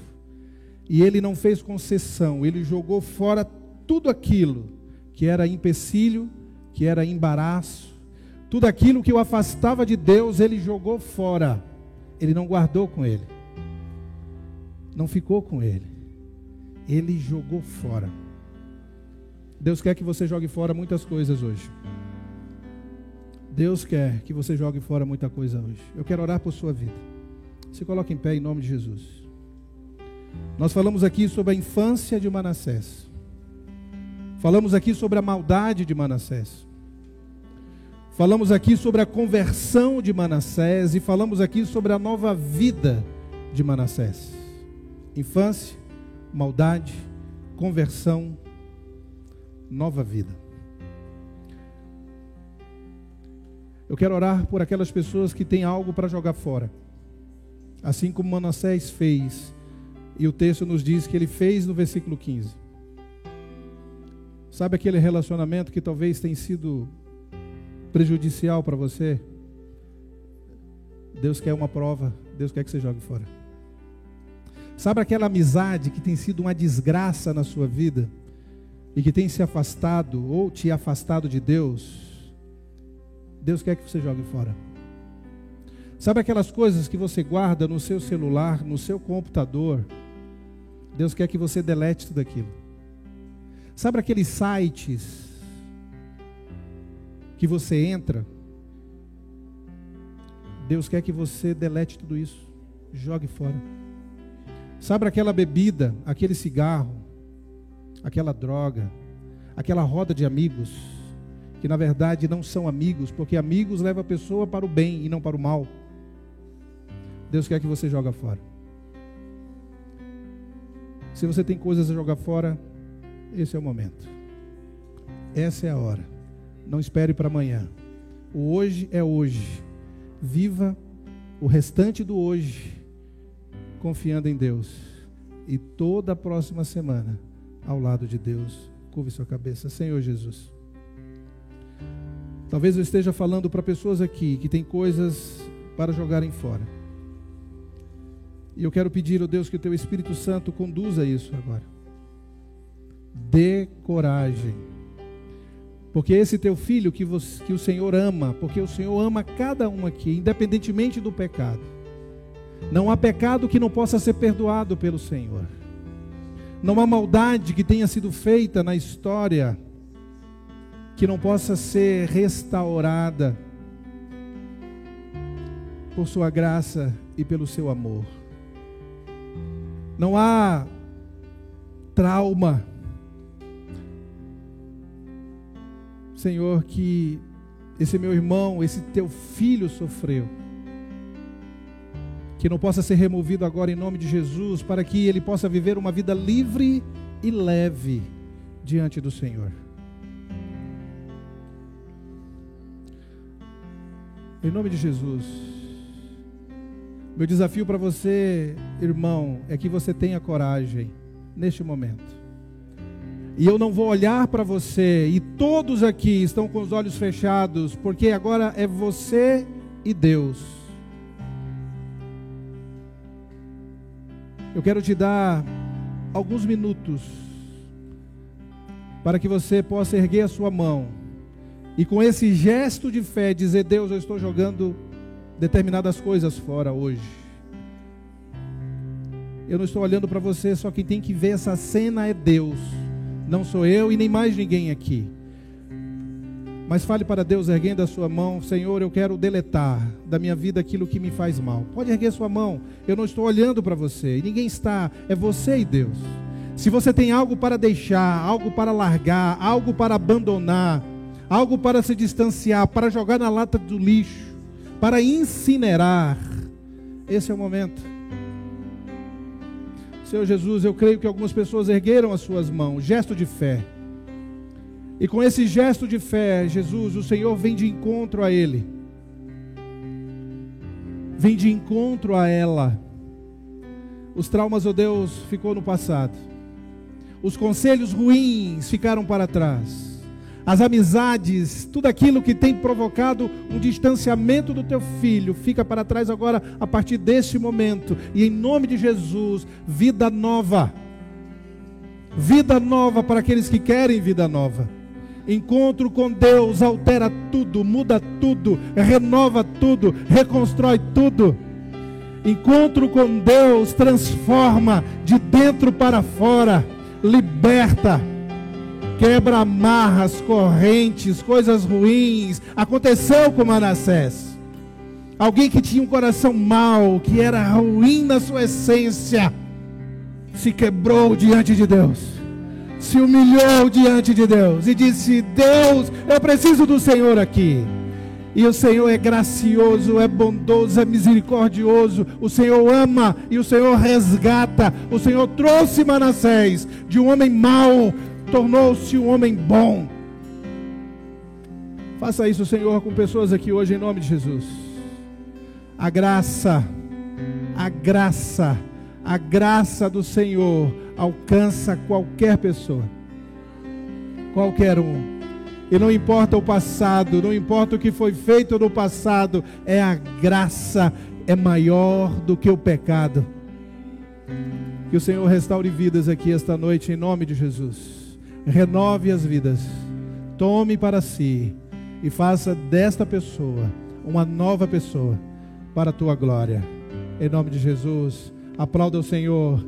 E 0.89 1.01
ele 1.01 1.21
não 1.21 1.35
fez 1.35 1.61
concessão, 1.61 2.45
ele 2.45 2.63
jogou 2.63 3.01
fora 3.01 3.43
tudo 3.87 4.09
aquilo 4.09 4.65
que 5.13 5.25
era 5.25 5.47
empecilho, 5.47 6.29
que 6.73 6.85
era 6.85 7.05
embaraço, 7.05 7.95
tudo 8.49 8.65
aquilo 8.65 9.01
que 9.01 9.13
o 9.13 9.17
afastava 9.17 9.85
de 9.85 9.95
Deus, 9.95 10.39
ele 10.39 10.59
jogou 10.59 10.99
fora. 10.99 11.63
Ele 12.19 12.33
não 12.33 12.45
guardou 12.45 12.87
com 12.87 13.05
ele. 13.05 13.23
Não 14.95 15.07
ficou 15.07 15.41
com 15.41 15.63
ele 15.63 15.95
ele 16.87 17.17
jogou 17.19 17.61
fora. 17.61 18.09
Deus 19.59 19.81
quer 19.81 19.95
que 19.95 20.03
você 20.03 20.27
jogue 20.27 20.47
fora 20.47 20.73
muitas 20.73 21.03
coisas 21.03 21.41
hoje. 21.41 21.69
Deus 23.55 23.85
quer 23.85 24.21
que 24.23 24.33
você 24.33 24.57
jogue 24.57 24.81
fora 24.81 25.05
muita 25.05 25.29
coisa 25.29 25.61
hoje. 25.61 25.81
Eu 25.95 26.03
quero 26.03 26.21
orar 26.21 26.41
por 26.41 26.51
sua 26.51 26.73
vida. 26.73 26.91
Se 27.71 27.85
coloque 27.85 28.13
em 28.13 28.17
pé 28.17 28.35
em 28.35 28.39
nome 28.41 28.61
de 28.61 28.67
Jesus. 28.67 29.23
Nós 30.57 30.73
falamos 30.73 31.05
aqui 31.05 31.29
sobre 31.29 31.53
a 31.53 31.55
infância 31.55 32.19
de 32.19 32.29
Manassés. 32.29 33.09
Falamos 34.39 34.73
aqui 34.73 34.93
sobre 34.93 35.17
a 35.17 35.21
maldade 35.21 35.85
de 35.85 35.95
Manassés. 35.95 36.67
Falamos 38.17 38.51
aqui 38.51 38.75
sobre 38.75 39.01
a 39.01 39.05
conversão 39.05 40.01
de 40.01 40.11
Manassés 40.11 40.93
e 40.93 40.99
falamos 40.99 41.39
aqui 41.39 41.65
sobre 41.65 41.93
a 41.93 41.99
nova 41.99 42.35
vida 42.35 43.01
de 43.53 43.63
Manassés. 43.63 44.33
Infância, 45.15 45.77
maldade, 46.33 46.93
conversão, 47.55 48.37
nova 49.69 50.03
vida. 50.03 50.44
Eu 53.87 53.95
quero 53.95 54.15
orar 54.15 54.45
por 54.47 54.61
aquelas 54.61 54.91
pessoas 54.91 55.33
que 55.33 55.45
têm 55.45 55.63
algo 55.63 55.93
para 55.93 56.07
jogar 56.07 56.33
fora. 56.33 56.71
Assim 57.83 58.11
como 58.11 58.31
Manassés 58.31 58.89
fez, 58.89 59.53
e 60.17 60.27
o 60.27 60.31
texto 60.31 60.65
nos 60.65 60.83
diz 60.83 61.05
que 61.05 61.15
ele 61.15 61.27
fez 61.27 61.67
no 61.67 61.73
versículo 61.73 62.17
15. 62.17 62.49
Sabe 64.49 64.75
aquele 64.75 64.97
relacionamento 64.97 65.71
que 65.71 65.81
talvez 65.81 66.19
tenha 66.19 66.35
sido 66.35 66.87
prejudicial 67.91 68.63
para 68.63 68.75
você? 68.75 69.19
Deus 71.21 71.39
quer 71.39 71.53
uma 71.53 71.67
prova, 71.67 72.13
Deus 72.37 72.51
quer 72.51 72.63
que 72.63 72.71
você 72.71 72.79
jogue 72.79 73.01
fora. 73.01 73.23
Sabe 74.77 75.01
aquela 75.01 75.27
amizade 75.27 75.89
que 75.89 76.01
tem 76.01 76.15
sido 76.15 76.39
uma 76.41 76.55
desgraça 76.55 77.33
na 77.33 77.43
sua 77.43 77.67
vida 77.67 78.09
e 78.95 79.01
que 79.01 79.11
tem 79.11 79.29
se 79.29 79.43
afastado 79.43 80.25
ou 80.29 80.49
te 80.49 80.71
afastado 80.71 81.29
de 81.29 81.39
Deus? 81.39 82.14
Deus 83.45 83.61
quer 83.61 83.75
que 83.75 83.87
você 83.87 84.01
jogue 84.01 84.23
fora. 84.23 84.55
Sabe 85.99 86.19
aquelas 86.19 86.49
coisas 86.49 86.87
que 86.87 86.97
você 86.97 87.21
guarda 87.21 87.67
no 87.67 87.79
seu 87.79 87.99
celular, 87.99 88.65
no 88.65 88.75
seu 88.75 88.99
computador? 88.99 89.85
Deus 90.97 91.13
quer 91.13 91.27
que 91.27 91.37
você 91.37 91.61
delete 91.61 92.07
tudo 92.07 92.19
aquilo. 92.19 92.47
Sabe 93.75 93.99
aqueles 93.99 94.27
sites 94.27 95.29
que 97.37 97.45
você 97.45 97.85
entra? 97.85 98.25
Deus 100.67 100.89
quer 100.89 101.03
que 101.03 101.11
você 101.11 101.53
delete 101.53 101.99
tudo 101.99 102.17
isso, 102.17 102.49
jogue 102.91 103.27
fora. 103.27 103.61
Sabe 104.79 105.05
aquela 105.05 105.31
bebida, 105.31 105.93
aquele 106.03 106.33
cigarro, 106.33 106.95
aquela 108.03 108.33
droga, 108.33 108.91
aquela 109.55 109.83
roda 109.83 110.15
de 110.15 110.25
amigos, 110.25 110.94
que 111.65 111.67
na 111.67 111.77
verdade 111.77 112.27
não 112.27 112.43
são 112.43 112.67
amigos, 112.67 113.11
porque 113.11 113.35
amigos 113.35 113.81
levam 113.81 114.01
a 114.01 114.03
pessoa 114.03 114.45
para 114.45 114.63
o 114.63 114.69
bem 114.69 115.03
e 115.03 115.09
não 115.09 115.19
para 115.19 115.35
o 115.35 115.39
mal. 115.39 115.67
Deus 117.31 117.47
quer 117.47 117.59
que 117.59 117.65
você 117.65 117.89
joga 117.89 118.11
fora. 118.11 118.39
Se 121.11 121.25
você 121.25 121.43
tem 121.43 121.57
coisas 121.57 121.89
a 121.89 121.93
jogar 121.95 122.17
fora, 122.17 122.55
esse 123.33 123.55
é 123.55 123.59
o 123.59 123.63
momento. 123.63 124.07
Essa 125.33 125.65
é 125.65 125.71
a 125.71 125.77
hora. 125.77 126.07
Não 126.67 126.79
espere 126.79 127.15
para 127.15 127.29
amanhã. 127.29 127.67
O 128.31 128.53
hoje 128.53 128.87
é 128.91 129.03
hoje. 129.03 129.63
viva 130.21 130.77
o 131.41 131.47
restante 131.47 132.03
do 132.03 132.15
hoje 132.15 132.79
confiando 133.79 134.29
em 134.29 134.37
Deus 134.37 134.71
e 135.47 135.57
toda 135.57 136.11
a 136.11 136.15
próxima 136.15 136.63
semana 136.63 137.19
ao 137.65 137.79
lado 137.79 138.05
de 138.05 138.19
Deus. 138.19 138.69
Curve 138.91 139.09
sua 139.09 139.25
cabeça, 139.25 139.67
Senhor 139.67 139.99
Jesus. 139.99 140.53
Talvez 142.49 142.75
eu 142.75 142.83
esteja 142.83 143.11
falando 143.11 143.49
para 143.49 143.63
pessoas 143.63 144.01
aqui 144.01 144.37
que 144.37 144.47
têm 144.47 144.63
coisas 144.63 145.41
para 145.75 145.91
jogarem 145.91 146.31
fora. 146.31 146.61
E 148.55 148.63
eu 148.63 148.71
quero 148.71 148.89
pedir 148.89 149.21
ao 149.21 149.27
Deus 149.27 149.49
que 149.49 149.55
o 149.55 149.59
teu 149.59 149.73
Espírito 149.73 150.13
Santo 150.13 150.51
conduza 150.51 151.05
isso 151.05 151.33
agora. 151.35 151.63
Dê 153.13 153.67
coragem. 153.83 154.55
Porque 155.91 156.13
esse 156.13 156.37
teu 156.37 156.55
filho 156.55 156.91
que, 156.91 157.03
você, 157.03 157.43
que 157.43 157.53
o 157.53 157.57
Senhor 157.57 157.95
ama, 157.95 158.33
porque 158.33 158.61
o 158.61 158.67
Senhor 158.67 158.99
ama 158.99 159.23
cada 159.23 159.67
um 159.69 159.85
aqui, 159.85 160.17
independentemente 160.17 161.01
do 161.01 161.11
pecado. 161.11 161.61
Não 162.71 162.89
há 162.89 162.97
pecado 162.97 163.47
que 163.47 163.59
não 163.59 163.69
possa 163.69 163.99
ser 163.99 164.13
perdoado 164.13 164.77
pelo 164.77 164.99
Senhor. 164.99 165.45
Não 166.61 166.79
há 166.79 166.87
maldade 166.87 167.53
que 167.53 167.63
tenha 167.63 167.87
sido 167.87 168.11
feita 168.11 168.63
na 168.63 168.75
história 168.75 169.57
que 170.95 171.05
não 171.05 171.19
possa 171.19 171.55
ser 171.55 172.07
restaurada 172.07 173.37
por 175.95 176.07
Sua 176.07 176.29
graça 176.29 176.93
e 177.17 177.23
pelo 177.23 177.45
Seu 177.45 177.69
amor. 177.69 178.05
Não 179.97 180.17
há 180.17 180.65
trauma, 181.93 182.65
Senhor, 186.15 186.63
que 186.63 187.19
esse 187.79 187.97
meu 187.97 188.13
irmão, 188.13 188.63
esse 188.63 188.81
teu 188.81 189.07
filho 189.07 189.69
sofreu. 189.69 190.27
Que 192.37 192.49
não 192.49 192.59
possa 192.59 192.81
ser 192.81 192.95
removido 192.95 193.45
agora 193.45 193.71
em 193.71 193.75
nome 193.75 193.97
de 193.97 194.07
Jesus, 194.07 194.61
para 194.61 194.83
que 194.83 195.07
ele 195.07 195.21
possa 195.21 195.47
viver 195.47 195.77
uma 195.77 195.91
vida 195.91 196.13
livre 196.13 196.83
e 197.23 197.31
leve 197.31 198.01
diante 198.63 198.99
do 198.99 199.09
Senhor. 199.09 199.64
Em 204.45 204.51
nome 204.51 204.69
de 204.69 204.77
Jesus. 204.77 205.25
Meu 207.17 207.25
desafio 207.25 207.65
para 207.65 207.79
você, 207.79 208.55
irmão, 208.79 209.39
é 209.49 209.57
que 209.57 209.67
você 209.67 209.91
tenha 209.91 210.19
coragem 210.19 210.91
neste 211.35 211.63
momento. 211.63 212.03
E 213.39 213.47
eu 213.47 213.57
não 213.57 213.71
vou 213.71 213.87
olhar 213.87 214.27
para 214.27 214.43
você, 214.43 215.07
e 215.07 215.19
todos 215.19 215.81
aqui 215.81 216.21
estão 216.21 216.47
com 216.47 216.61
os 216.61 216.71
olhos 216.71 216.95
fechados, 216.95 217.75
porque 217.75 218.11
agora 218.11 218.53
é 218.55 218.67
você 218.67 219.47
e 219.83 219.95
Deus. 219.95 220.45
Eu 224.53 224.61
quero 224.61 224.79
te 224.79 224.93
dar 224.93 225.43
alguns 226.13 226.45
minutos 226.45 227.01
para 229.03 229.17
que 229.17 229.27
você 229.27 229.63
possa 229.63 229.97
erguer 229.97 230.21
a 230.21 230.27
sua 230.27 230.51
mão 230.51 231.03
e 231.77 231.83
com 231.83 232.01
esse 232.01 232.33
gesto 232.33 232.91
de 232.91 233.01
fé 233.01 233.33
dizer: 233.33 233.63
Deus, 233.63 233.91
eu 233.91 233.97
estou 233.97 234.17
jogando 234.17 234.75
determinadas 235.39 235.99
coisas 235.99 236.37
fora 236.37 236.71
hoje. 236.71 237.01
Eu 239.47 239.57
não 239.57 239.65
estou 239.65 239.83
olhando 239.83 240.07
para 240.07 240.19
você, 240.19 240.55
só 240.55 240.71
quem 240.71 240.83
tem 240.83 240.99
que 240.99 241.13
ver 241.13 241.29
essa 241.29 241.55
cena 241.55 242.07
é 242.07 242.13
Deus, 242.13 242.57
não 243.27 243.43
sou 243.43 243.65
eu 243.65 243.91
e 243.91 243.97
nem 243.97 244.09
mais 244.09 244.35
ninguém 244.35 244.71
aqui. 244.71 245.07
Mas 246.67 246.83
fale 246.83 247.05
para 247.05 247.23
Deus 247.23 247.47
erguendo 247.47 247.83
a 247.83 247.87
sua 247.87 248.09
mão, 248.09 248.41
Senhor, 248.41 248.81
eu 248.81 248.89
quero 248.89 249.17
deletar 249.17 249.87
da 250.03 250.17
minha 250.17 250.35
vida 250.35 250.59
aquilo 250.59 250.87
que 250.87 250.99
me 250.99 251.11
faz 251.11 251.39
mal. 251.39 251.63
Pode 251.75 251.91
erguer 251.91 252.11
sua 252.11 252.27
mão, 252.27 252.59
eu 252.87 252.95
não 252.95 253.05
estou 253.05 253.25
olhando 253.25 253.61
para 253.61 253.75
você, 253.75 254.19
ninguém 254.23 254.47
está, 254.47 254.89
é 255.07 255.13
você 255.13 255.59
e 255.59 255.65
Deus. 255.65 255.95
Se 256.55 256.71
você 256.71 256.91
tem 256.91 257.11
algo 257.11 257.37
para 257.37 257.57
deixar, 257.57 258.19
algo 258.19 258.49
para 258.49 258.71
largar, 258.71 259.37
algo 259.39 259.75
para 259.75 259.93
abandonar, 259.93 260.81
algo 261.29 261.57
para 261.57 261.81
se 261.81 261.95
distanciar, 261.95 262.67
para 262.67 262.89
jogar 262.89 263.19
na 263.19 263.29
lata 263.29 263.57
do 263.57 263.77
lixo, 263.77 264.35
para 264.79 265.01
incinerar. 265.01 266.17
Esse 267.07 267.31
é 267.31 267.33
o 267.33 267.37
momento. 267.37 267.81
Senhor 270.05 270.25
Jesus, 270.25 270.63
eu 270.63 270.73
creio 270.73 270.99
que 270.99 271.07
algumas 271.07 271.33
pessoas 271.33 271.67
ergueram 271.67 272.11
as 272.11 272.21
suas 272.21 272.49
mãos, 272.49 272.83
gesto 272.83 273.15
de 273.15 273.25
fé. 273.25 273.63
E 274.99 275.07
com 275.07 275.21
esse 275.21 275.45
gesto 275.47 275.87
de 275.87 275.99
fé, 275.99 276.47
Jesus, 276.47 276.95
o 276.95 277.03
Senhor 277.03 277.35
vem 277.35 277.55
de 277.55 277.67
encontro 277.67 278.23
a 278.23 278.31
ele. 278.31 278.65
Vem 281.17 281.35
de 281.35 281.51
encontro 281.51 282.15
a 282.15 282.27
ela. 282.27 282.79
Os 284.15 284.29
traumas, 284.29 284.65
oh 284.65 284.71
Deus, 284.71 285.23
ficou 285.29 285.53
no 285.53 285.61
passado. 285.61 286.15
Os 287.21 287.35
conselhos 287.35 287.91
ruins 287.91 288.69
ficaram 288.69 289.03
para 289.03 289.27
trás 289.27 289.94
as 290.45 290.61
amizades, 290.61 291.67
tudo 291.71 291.87
aquilo 291.87 292.21
que 292.21 292.35
tem 292.35 292.53
provocado 292.53 293.29
um 293.49 293.57
distanciamento 293.57 294.53
do 294.53 294.63
teu 294.63 294.79
filho, 295.01 295.33
fica 295.33 295.65
para 295.65 295.83
trás 295.83 296.09
agora 296.09 296.41
a 296.59 296.67
partir 296.67 296.97
deste 296.97 297.39
momento. 297.39 297.97
E 298.13 298.23
em 298.23 298.29
nome 298.29 298.67
de 298.67 298.77
Jesus, 298.77 299.47
vida 299.67 300.09
nova. 300.09 300.71
Vida 302.15 302.59
nova 302.59 303.01
para 303.01 303.21
aqueles 303.21 303.49
que 303.49 303.57
querem 303.57 303.99
vida 303.99 304.27
nova. 304.27 304.69
Encontro 305.27 305.89
com 305.89 306.11
Deus 306.11 306.61
altera 306.61 307.11
tudo, 307.31 307.63
muda 307.63 307.99
tudo, 308.21 308.59
renova 308.75 309.43
tudo, 309.43 309.95
reconstrói 310.07 310.79
tudo. 310.93 311.35
Encontro 312.23 312.87
com 312.87 313.19
Deus 313.19 313.73
transforma 313.73 314.83
de 315.03 315.17
dentro 315.17 315.71
para 315.71 316.03
fora, 316.03 316.63
liberta 317.03 317.99
quebra 318.97 319.37
amarras, 319.37 320.21
correntes, 320.21 321.21
coisas 321.21 321.63
ruins. 321.63 322.41
Aconteceu 322.55 323.31
com 323.31 323.45
Manassés. 323.45 324.35
Alguém 325.17 325.49
que 325.49 325.61
tinha 325.61 325.81
um 325.81 325.87
coração 325.87 326.33
mau, 326.33 326.99
que 326.99 327.21
era 327.21 327.41
ruim 327.53 328.03
na 328.03 328.19
sua 328.19 328.43
essência, 328.43 329.31
se 330.33 330.51
quebrou 330.51 331.15
diante 331.15 331.55
de 331.55 331.65
Deus, 331.65 331.99
se 332.79 332.99
humilhou 332.99 333.69
diante 333.69 334.13
de 334.13 334.27
Deus 334.27 334.67
e 334.67 334.75
disse: 334.75 335.21
Deus, 335.21 335.91
eu 336.07 336.19
preciso 336.19 336.65
do 336.65 336.79
Senhor 336.79 337.17
aqui. 337.17 337.65
E 338.35 338.45
o 338.45 338.51
Senhor 338.51 338.89
é 338.89 338.97
gracioso, 338.97 339.97
é 339.97 340.09
bondoso, 340.09 340.81
é 340.81 340.83
misericordioso. 340.83 342.05
O 342.19 342.29
Senhor 342.29 342.69
ama 342.69 343.15
e 343.31 343.39
o 343.39 343.43
Senhor 343.45 343.77
resgata. 343.77 344.73
O 344.91 344.99
Senhor 344.99 345.25
trouxe 345.29 345.85
Manassés 345.85 346.67
de 346.89 346.99
um 346.99 347.07
homem 347.07 347.29
mau 347.29 347.93
tornou-se 348.31 348.97
um 348.97 349.07
homem 349.07 349.35
bom. 349.35 349.87
Faça 351.99 352.27
isso, 352.27 352.45
Senhor, 352.45 352.81
com 352.81 352.93
pessoas 352.93 353.31
aqui 353.31 353.51
hoje, 353.51 353.75
em 353.75 353.77
nome 353.77 353.99
de 353.99 354.07
Jesus. 354.07 354.45
A 355.77 355.89
graça, 355.89 356.63
a 357.55 357.69
graça, 357.69 358.57
a 359.03 359.17
graça 359.17 359.89
do 359.89 360.03
Senhor 360.03 360.73
alcança 360.97 361.77
qualquer 361.87 362.37
pessoa, 362.37 362.83
qualquer 364.33 364.79
um. 364.79 365.15
E 365.71 365.79
não 365.79 365.91
importa 365.91 366.37
o 366.37 366.41
passado, 366.41 367.21
não 367.21 367.33
importa 367.33 367.75
o 367.75 367.79
que 367.79 367.91
foi 367.91 368.13
feito 368.13 368.59
no 368.59 368.69
passado, 368.69 369.43
é 369.65 369.81
a 369.81 369.95
graça, 369.95 370.93
é 371.25 371.35
maior 371.35 372.11
do 372.21 372.37
que 372.37 372.49
o 372.49 372.57
pecado. 372.57 373.25
Que 374.91 374.97
o 374.97 375.01
Senhor 375.01 375.25
restaure 375.25 375.69
vidas 375.69 376.07
aqui 376.07 376.31
esta 376.31 376.55
noite, 376.55 376.91
em 376.91 376.95
nome 376.95 377.25
de 377.25 377.33
Jesus 377.33 378.04
renove 378.45 379.11
as 379.11 379.25
vidas, 379.25 379.59
tome 380.37 380.77
para 380.77 381.01
si 381.01 381.55
e 382.03 382.09
faça 382.09 382.53
desta 382.53 383.05
pessoa 383.05 383.71
uma 384.05 384.23
nova 384.23 384.67
pessoa 384.67 385.19
para 385.73 385.89
a 385.89 385.93
tua 385.93 386.15
glória. 386.15 386.63
Em 387.19 387.27
nome 387.27 387.49
de 387.49 387.57
Jesus, 387.57 388.31
aplauda 388.57 388.99
o 388.99 389.03
Senhor. 389.03 389.65